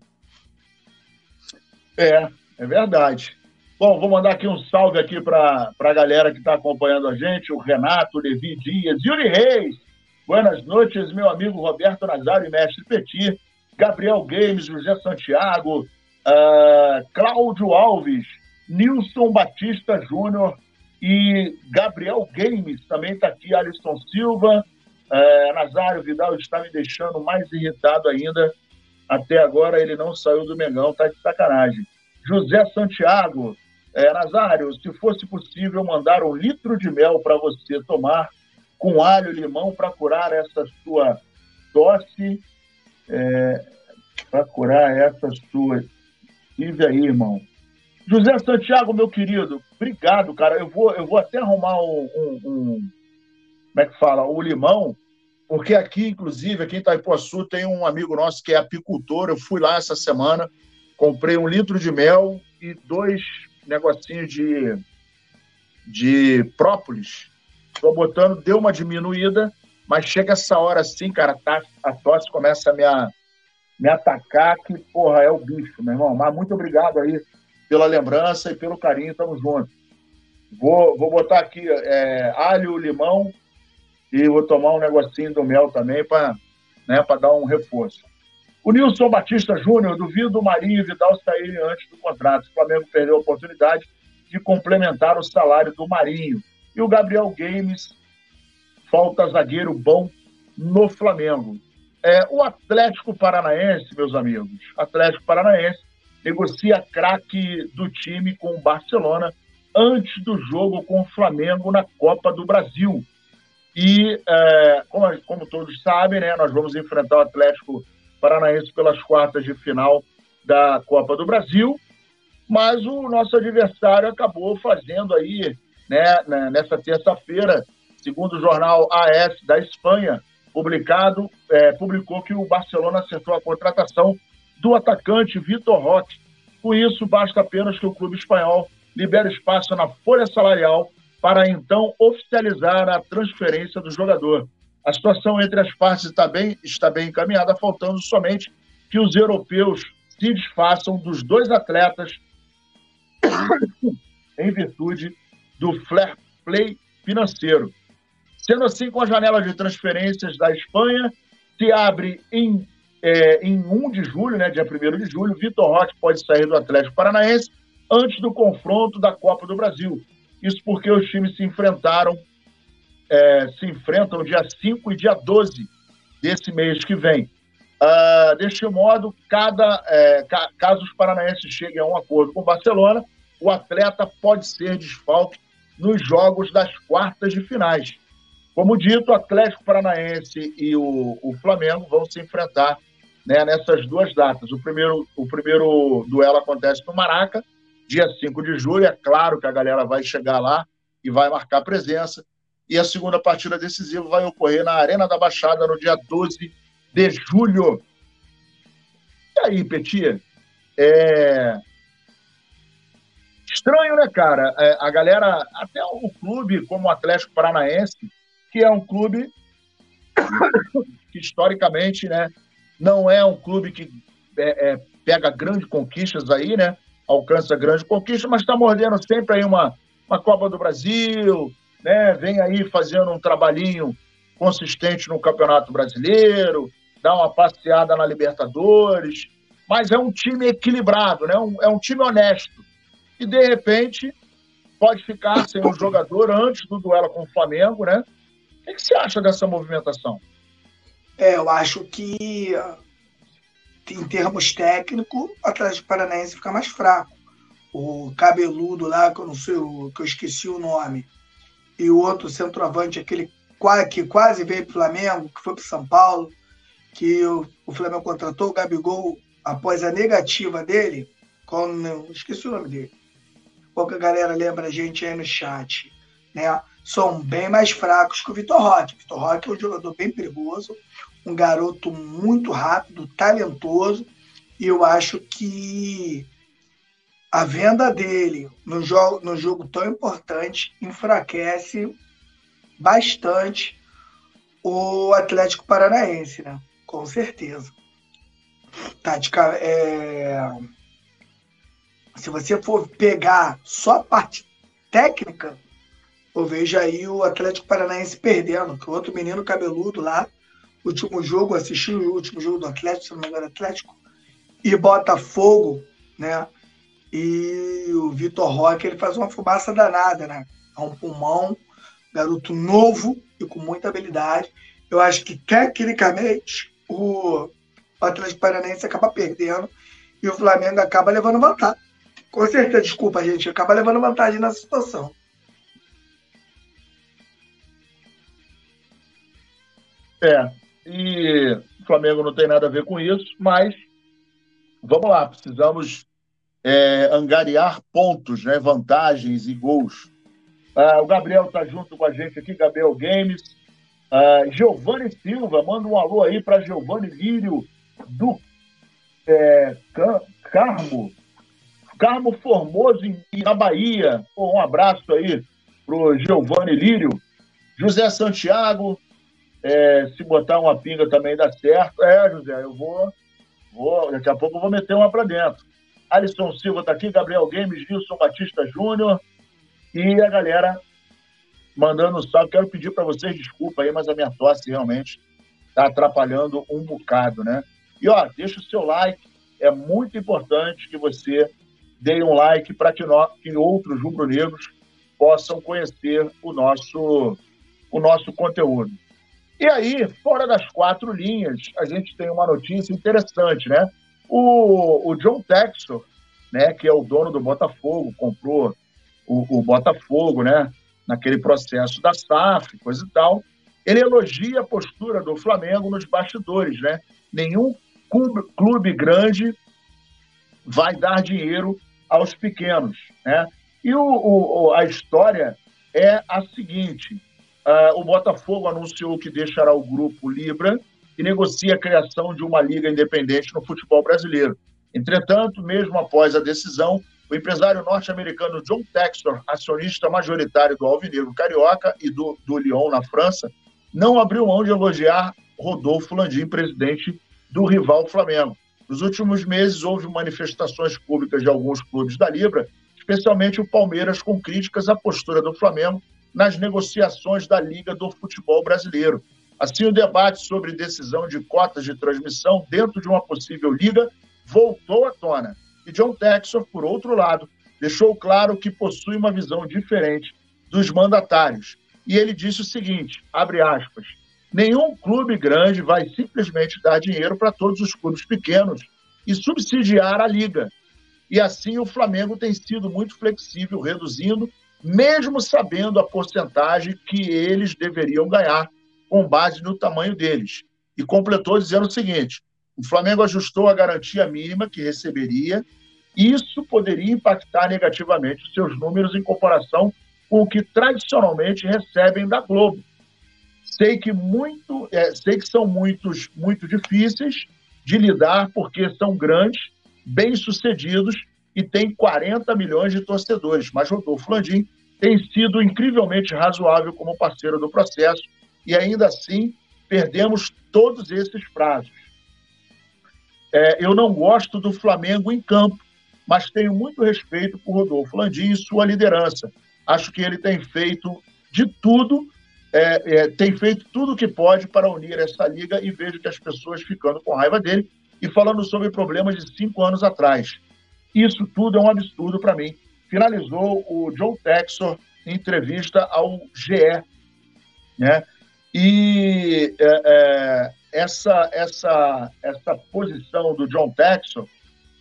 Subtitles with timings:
[2.02, 2.28] É,
[2.58, 3.38] é verdade.
[3.80, 7.54] Bom, vou mandar aqui um salve aqui para a galera que está acompanhando a gente,
[7.54, 9.76] o Renato, o Levi Dias, Yuri Reis,
[10.28, 13.40] Boas noites, meu amigo Roberto Nazário e Mestre Petit,
[13.76, 18.26] Gabriel Games, José Santiago, uh, Cláudio Alves,
[18.70, 20.58] Nilson Batista Júnior
[21.02, 24.64] e Gabriel Games, também está aqui, Alisson Silva,
[25.12, 28.54] uh, Nazário Vidal está me deixando mais irritado ainda.
[29.10, 31.86] Até agora ele não saiu do Mengão, tá de sacanagem.
[32.26, 38.30] José Santiago, uh, Nazário, se fosse possível mandar um litro de mel para você tomar
[38.78, 41.20] com alho e limão para curar essa sua
[41.72, 42.42] tosse,
[43.08, 43.66] é,
[44.30, 45.84] para curar essa sua.
[46.58, 47.40] Vive aí, irmão.
[48.08, 50.56] José Santiago, meu querido, obrigado, cara.
[50.58, 52.90] Eu vou, eu vou até arrumar um, um, um
[53.72, 54.96] como é que fala, o limão,
[55.48, 59.30] porque aqui, inclusive, aqui em Itaipuaçu, tem um amigo nosso que é apicultor.
[59.30, 60.50] Eu fui lá essa semana,
[61.02, 63.24] comprei um litro de mel e dois
[63.66, 64.78] negocinhos de,
[65.88, 67.32] de própolis
[67.74, 69.52] Estou botando, deu uma diminuída,
[69.88, 73.08] mas chega essa hora assim, cara, tá, a tosse começa a me, a,
[73.80, 76.14] me atacar, que, porra, é o bicho, meu irmão.
[76.14, 77.20] Mas muito obrigado aí
[77.68, 79.74] pela lembrança e pelo carinho, estamos juntos.
[80.60, 83.34] Vou, vou botar aqui é, alho, limão
[84.14, 86.36] e vou tomar um negocinho do mel também para
[86.88, 88.11] né, dar um reforço.
[88.64, 92.48] O Nilson Batista Júnior, duvido o Marinho e Vidal saírem antes do contrato.
[92.48, 93.88] O Flamengo perdeu a oportunidade
[94.30, 96.42] de complementar o salário do Marinho.
[96.76, 97.96] E o Gabriel Games,
[98.90, 100.10] falta zagueiro bom
[100.56, 101.58] no Flamengo.
[102.04, 105.80] É, o Atlético Paranaense, meus amigos, Atlético Paranaense
[106.24, 109.34] negocia craque do time com o Barcelona
[109.76, 113.04] antes do jogo com o Flamengo na Copa do Brasil.
[113.76, 117.84] E, é, como, como, todos sabem, né, nós vamos enfrentar o Atlético
[118.72, 120.04] pelas quartas de final
[120.46, 121.76] da Copa do Brasil,
[122.50, 125.56] mas o nosso adversário acabou fazendo aí,
[125.90, 127.64] né, né nessa terça-feira,
[127.98, 130.22] segundo o jornal AS da Espanha,
[130.54, 134.16] publicado, é, publicou que o Barcelona acertou a contratação
[134.60, 136.20] do atacante Vitor Roque.
[136.62, 140.90] Com isso, basta apenas que o clube espanhol libere espaço na folha salarial
[141.22, 144.48] para então oficializar a transferência do jogador.
[144.86, 148.52] A situação entre as partes está bem, está bem encaminhada, faltando somente
[148.90, 149.82] que os europeus
[150.20, 152.12] se desfaçam dos dois atletas
[154.40, 155.16] em virtude
[155.60, 157.72] do fair play financeiro.
[158.38, 161.12] Sendo assim, com a janela de transferências da Espanha,
[161.58, 162.68] se abre em,
[163.04, 166.56] é, em 1 de julho, né, dia 1 de julho, Vitor Roque pode sair do
[166.56, 167.52] Atlético Paranaense
[167.92, 170.02] antes do confronto da Copa do Brasil.
[170.42, 172.18] Isso porque os times se enfrentaram,
[173.12, 175.68] é, se enfrentam dia 5 e dia 12
[176.22, 177.30] desse mês que vem.
[177.82, 182.46] Uh, deste modo, cada, é, ca, caso os paranaenses cheguem a um acordo com o
[182.46, 183.04] Barcelona,
[183.42, 185.40] o atleta pode ser desfalque
[185.78, 187.96] nos jogos das quartas de finais.
[188.56, 192.78] Como dito, o Atlético Paranaense e o, o Flamengo vão se enfrentar
[193.26, 194.52] né, nessas duas datas.
[194.52, 197.44] O primeiro, o primeiro duelo acontece no Maraca,
[197.88, 198.86] dia 5 de julho.
[198.86, 200.68] É claro que a galera vai chegar lá
[201.04, 202.24] e vai marcar presença.
[202.72, 206.54] E a segunda partida decisiva vai ocorrer na Arena da Baixada no dia 12
[206.94, 207.82] de julho.
[209.38, 210.22] E aí, Petia?
[210.80, 211.58] É...
[213.54, 214.56] Estranho, né, cara?
[214.58, 217.98] É, a galera, até o clube como o Atlético Paranaense,
[218.54, 219.28] que é um clube
[221.12, 222.30] que historicamente, né,
[222.80, 223.92] não é um clube que
[224.38, 226.78] é, é, pega grandes conquistas aí, né?
[227.06, 229.74] alcança grande conquista, mas está mordendo sempre aí uma,
[230.08, 231.52] uma Copa do Brasil,
[231.84, 232.14] né?
[232.14, 233.96] vem aí fazendo um trabalhinho
[234.38, 236.70] consistente no Campeonato Brasileiro,
[237.02, 239.28] dá uma passeada na Libertadores,
[239.70, 241.38] mas é um time equilibrado, né?
[241.38, 242.64] Um, é um time honesto.
[243.20, 244.14] E, de repente,
[244.80, 248.00] pode ficar sem um jogador antes do duelo com o Flamengo, né?
[248.00, 250.20] O que, que você acha dessa movimentação?
[251.18, 252.56] É, eu acho que
[253.90, 257.12] em termos técnicos, o Atlético Paranaense fica mais fraco.
[257.74, 259.56] O cabeludo lá, que eu não sei,
[259.96, 261.06] que eu esqueci o nome,
[261.82, 263.32] e o outro centroavante, aquele
[263.90, 266.30] que quase veio para o Flamengo, que foi para São Paulo,
[266.94, 271.10] que o, o, Flamengo contratou o Gabigol após a negativa dele,
[271.44, 272.92] com, esqueci o nome dele.
[273.74, 275.92] Pouca galera lembra a gente aí no chat,
[276.36, 276.62] né?
[276.84, 278.94] São bem mais fracos que o Vitor Roque.
[278.94, 280.76] O Vitor Roque é um jogador bem perigoso,
[281.26, 284.06] um garoto muito rápido, talentoso,
[284.60, 286.28] e eu acho que
[287.32, 291.96] a venda dele no jogo, no jogo tão importante enfraquece
[292.80, 293.80] bastante
[294.64, 296.60] o Atlético Paranaense, né?
[296.86, 297.72] Com certeza.
[299.02, 300.50] Tática, é...
[302.16, 304.46] se você for pegar só a parte
[304.92, 305.58] técnica,
[306.36, 310.28] eu vejo aí o Atlético Paranaense perdendo, que o outro menino cabeludo lá
[310.84, 313.96] último jogo, assisti o último jogo do Atlético, se não me engano, Atlético
[314.64, 315.84] e Botafogo,
[316.18, 316.48] né?
[317.12, 320.46] E o Vitor Roque ele faz uma fumaça danada, né?
[320.78, 321.58] É um pulmão,
[322.14, 324.52] garoto novo e com muita habilidade.
[324.90, 327.50] Eu acho que tecnicamente o
[328.00, 329.70] Atlético Paranaense acaba perdendo
[330.22, 331.82] e o Flamengo acaba levando vantagem.
[332.32, 335.14] Com certeza, desculpa, gente, acaba levando vantagem nessa situação.
[340.24, 340.52] É,
[340.86, 343.74] e o Flamengo não tem nada a ver com isso, mas
[344.82, 346.06] vamos lá, precisamos
[346.64, 350.12] é, angariar pontos, né, vantagens e gols.
[350.76, 353.42] Ah, o Gabriel está junto com a gente aqui, Gabriel Games.
[354.10, 357.64] Ah, Giovanni Silva, manda um alô aí para Giovanni Lírio
[358.08, 358.40] do
[359.28, 359.76] é,
[360.44, 361.12] Carmo.
[361.98, 364.24] Carmo Formoso, em, na Bahia.
[364.36, 365.44] Pô, um abraço aí
[365.86, 367.10] para o Giovanni Lírio.
[367.78, 369.00] José Santiago,
[369.64, 372.04] é, se botar uma pinga também dá certo.
[372.04, 373.14] É, José, eu vou,
[373.72, 374.12] vou.
[374.12, 375.64] Daqui a pouco eu vou meter uma para dentro.
[376.12, 379.20] Alisson Silva está aqui, Gabriel Games, Wilson Batista Júnior
[379.96, 380.78] e a galera
[381.76, 382.52] mandando um salve.
[382.52, 385.20] Quero pedir para vocês desculpa aí, mas a minha tosse realmente
[385.70, 387.64] está atrapalhando um bocado, né?
[388.02, 389.22] E ó, deixa o seu like,
[389.60, 391.50] é muito importante que você
[392.00, 393.04] dê um like para que,
[393.42, 394.70] que outros rubro-negros
[395.18, 397.38] possam conhecer o nosso,
[397.90, 398.92] o nosso conteúdo.
[399.58, 403.88] E aí, fora das quatro linhas, a gente tem uma notícia interessante, né?
[404.34, 406.06] O, o John Textor,
[406.54, 408.74] né, que é o dono do Botafogo, comprou
[409.28, 410.72] o, o Botafogo, né,
[411.06, 413.44] naquele processo da SAF, coisa e tal,
[413.86, 417.02] ele elogia a postura do Flamengo nos bastidores, né?
[417.34, 417.76] Nenhum
[418.10, 419.54] clube, clube grande
[420.66, 423.48] vai dar dinheiro aos pequenos, né?
[423.84, 425.58] E o, o, a história
[425.94, 427.16] é a seguinte:
[427.68, 430.80] uh, o Botafogo anunciou que deixará o grupo Libra
[431.18, 434.58] e negocia a criação de uma liga independente no futebol brasileiro.
[434.94, 441.96] Entretanto, mesmo após a decisão, o empresário norte-americano John Textor, acionista majoritário do Alvinegro Carioca
[442.02, 443.50] e do, do Lyon na França,
[443.94, 448.58] não abriu mão de elogiar Rodolfo Landim, presidente do rival Flamengo.
[448.90, 454.42] Nos últimos meses, houve manifestações públicas de alguns clubes da Libra, especialmente o Palmeiras, com
[454.42, 456.02] críticas à postura do Flamengo
[456.34, 459.24] nas negociações da Liga do Futebol Brasileiro.
[459.62, 464.10] Assim, o debate sobre decisão de cotas de transmissão dentro de uma possível liga
[464.48, 465.56] voltou à tona.
[465.86, 467.48] E John Texor, por outro lado,
[467.80, 470.34] deixou claro que possui uma visão diferente
[470.72, 471.78] dos mandatários.
[472.08, 474.04] E ele disse o seguinte, abre aspas,
[474.52, 478.82] nenhum clube grande vai simplesmente dar dinheiro para todos os clubes pequenos
[479.28, 480.70] e subsidiar a liga.
[481.30, 484.50] E assim o Flamengo tem sido muito flexível, reduzindo,
[484.84, 488.68] mesmo sabendo a porcentagem que eles deveriam ganhar
[489.12, 490.64] com base no tamanho deles.
[490.98, 492.42] E completou dizendo o seguinte:
[492.78, 495.66] o Flamengo ajustou a garantia mínima que receberia.
[496.16, 499.94] Isso poderia impactar negativamente os seus números em comparação
[500.30, 502.82] com o que tradicionalmente recebem da Globo.
[503.66, 507.46] Sei que muito, é, sei que são muitos muito difíceis
[507.84, 509.62] de lidar porque são grandes,
[510.06, 511.16] bem-sucedidos
[511.54, 514.66] e têm 40 milhões de torcedores, mas Rodolfo Landim
[515.00, 518.22] tem sido incrivelmente razoável como parceiro do processo
[518.66, 519.54] e ainda assim
[519.88, 521.92] perdemos todos esses prazos.
[523.54, 525.78] É, eu não gosto do Flamengo em campo,
[526.28, 529.52] mas tenho muito respeito por Rodolfo Landim e sua liderança.
[529.86, 531.22] Acho que ele tem feito
[531.52, 532.28] de tudo,
[532.72, 536.28] é, é, tem feito tudo o que pode para unir essa liga e vejo que
[536.28, 537.90] as pessoas ficando com raiva dele
[538.22, 540.58] e falando sobre problemas de cinco anos atrás.
[541.14, 542.74] Isso tudo é um absurdo para mim.
[543.10, 547.04] Finalizou o Joe Texor em entrevista ao GE,
[548.00, 548.24] né?
[548.74, 554.46] E é, é, essa, essa, essa posição do John Texon,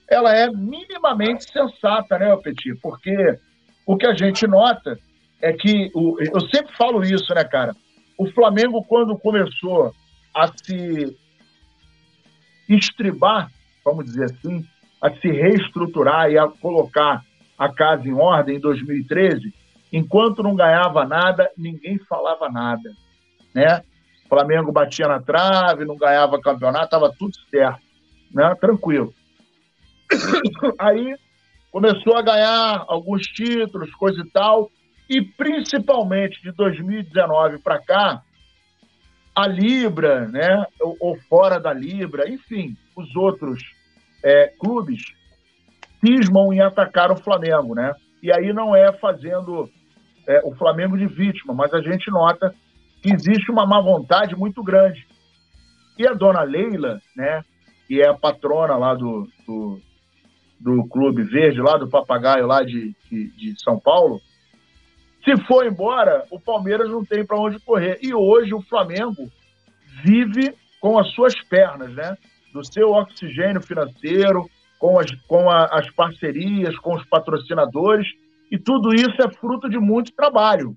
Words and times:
ela 0.08 0.34
é 0.34 0.50
minimamente 0.50 1.50
sensata, 1.50 2.18
né, 2.18 2.36
Petit? 2.36 2.74
Porque 2.82 3.38
o 3.86 3.96
que 3.96 4.06
a 4.06 4.14
gente 4.14 4.46
nota 4.46 4.98
é 5.40 5.52
que, 5.52 5.90
o, 5.94 6.16
eu 6.20 6.40
sempre 6.48 6.74
falo 6.76 7.04
isso, 7.04 7.32
né, 7.32 7.44
cara? 7.44 7.74
O 8.18 8.30
Flamengo, 8.32 8.84
quando 8.84 9.16
começou 9.16 9.94
a 10.34 10.48
se 10.48 11.16
estribar, 12.68 13.50
vamos 13.84 14.04
dizer 14.04 14.24
assim, 14.24 14.64
a 15.00 15.10
se 15.10 15.28
reestruturar 15.30 16.30
e 16.30 16.38
a 16.38 16.46
colocar 16.48 17.24
a 17.56 17.68
casa 17.68 18.06
em 18.06 18.12
ordem 18.12 18.56
em 18.56 18.60
2013, 18.60 19.54
enquanto 19.92 20.42
não 20.42 20.56
ganhava 20.56 21.04
nada, 21.04 21.50
ninguém 21.56 21.98
falava 22.00 22.48
nada 22.48 22.90
né? 23.54 23.82
O 24.24 24.28
Flamengo 24.28 24.72
batia 24.72 25.08
na 25.08 25.20
trave, 25.20 25.84
não 25.84 25.96
ganhava 25.96 26.40
campeonato, 26.40 26.84
estava 26.84 27.12
tudo 27.18 27.32
certo, 27.50 27.80
né? 28.32 28.54
Tranquilo. 28.60 29.12
Aí 30.78 31.16
começou 31.70 32.16
a 32.16 32.22
ganhar 32.22 32.84
alguns 32.88 33.26
títulos, 33.26 33.92
coisa 33.94 34.20
e 34.20 34.30
tal, 34.30 34.70
e 35.08 35.20
principalmente 35.20 36.42
de 36.42 36.52
2019 36.52 37.58
para 37.58 37.80
cá, 37.80 38.22
a 39.34 39.46
Libra, 39.46 40.26
né, 40.28 40.66
ou, 40.80 40.96
ou, 41.00 41.16
fora 41.28 41.58
da 41.58 41.72
Libra, 41.72 42.28
enfim, 42.28 42.76
os 42.96 43.14
outros 43.16 43.62
é, 44.22 44.52
clubes 44.58 45.02
cismam 46.04 46.52
em 46.52 46.60
atacar 46.60 47.10
o 47.10 47.16
Flamengo, 47.16 47.74
né? 47.74 47.94
E 48.22 48.32
aí 48.32 48.52
não 48.52 48.74
é 48.74 48.92
fazendo 48.92 49.70
é, 50.26 50.40
o 50.44 50.54
Flamengo 50.54 50.96
de 50.98 51.06
vítima, 51.06 51.54
mas 51.54 51.72
a 51.72 51.80
gente 51.80 52.10
nota 52.10 52.54
existe 53.04 53.50
uma 53.50 53.66
má 53.66 53.80
vontade 53.80 54.36
muito 54.36 54.62
grande. 54.62 55.06
E 55.98 56.06
a 56.06 56.12
dona 56.12 56.42
Leila, 56.42 57.00
né, 57.16 57.44
que 57.86 58.00
é 58.00 58.08
a 58.08 58.14
patrona 58.14 58.76
lá 58.76 58.94
do, 58.94 59.28
do, 59.46 59.80
do 60.58 60.88
Clube 60.88 61.22
Verde, 61.22 61.60
lá 61.60 61.76
do 61.76 61.88
Papagaio, 61.88 62.46
lá 62.46 62.62
de, 62.62 62.94
de, 63.10 63.30
de 63.36 63.62
São 63.62 63.78
Paulo, 63.78 64.20
se 65.24 65.36
for 65.44 65.66
embora, 65.66 66.24
o 66.30 66.40
Palmeiras 66.40 66.88
não 66.88 67.04
tem 67.04 67.24
para 67.24 67.38
onde 67.38 67.58
correr. 67.60 67.98
E 68.02 68.14
hoje 68.14 68.54
o 68.54 68.62
Flamengo 68.62 69.30
vive 70.02 70.54
com 70.80 70.98
as 70.98 71.10
suas 71.12 71.34
pernas, 71.42 71.92
né? 71.94 72.16
Do 72.52 72.64
seu 72.64 72.90
oxigênio 72.90 73.60
financeiro, 73.60 74.48
com 74.78 74.98
as, 74.98 75.10
com 75.28 75.50
a, 75.50 75.66
as 75.66 75.90
parcerias, 75.90 76.76
com 76.78 76.94
os 76.94 77.04
patrocinadores, 77.04 78.08
e 78.50 78.58
tudo 78.58 78.94
isso 78.94 79.22
é 79.22 79.30
fruto 79.30 79.68
de 79.68 79.78
muito 79.78 80.12
trabalho. 80.12 80.74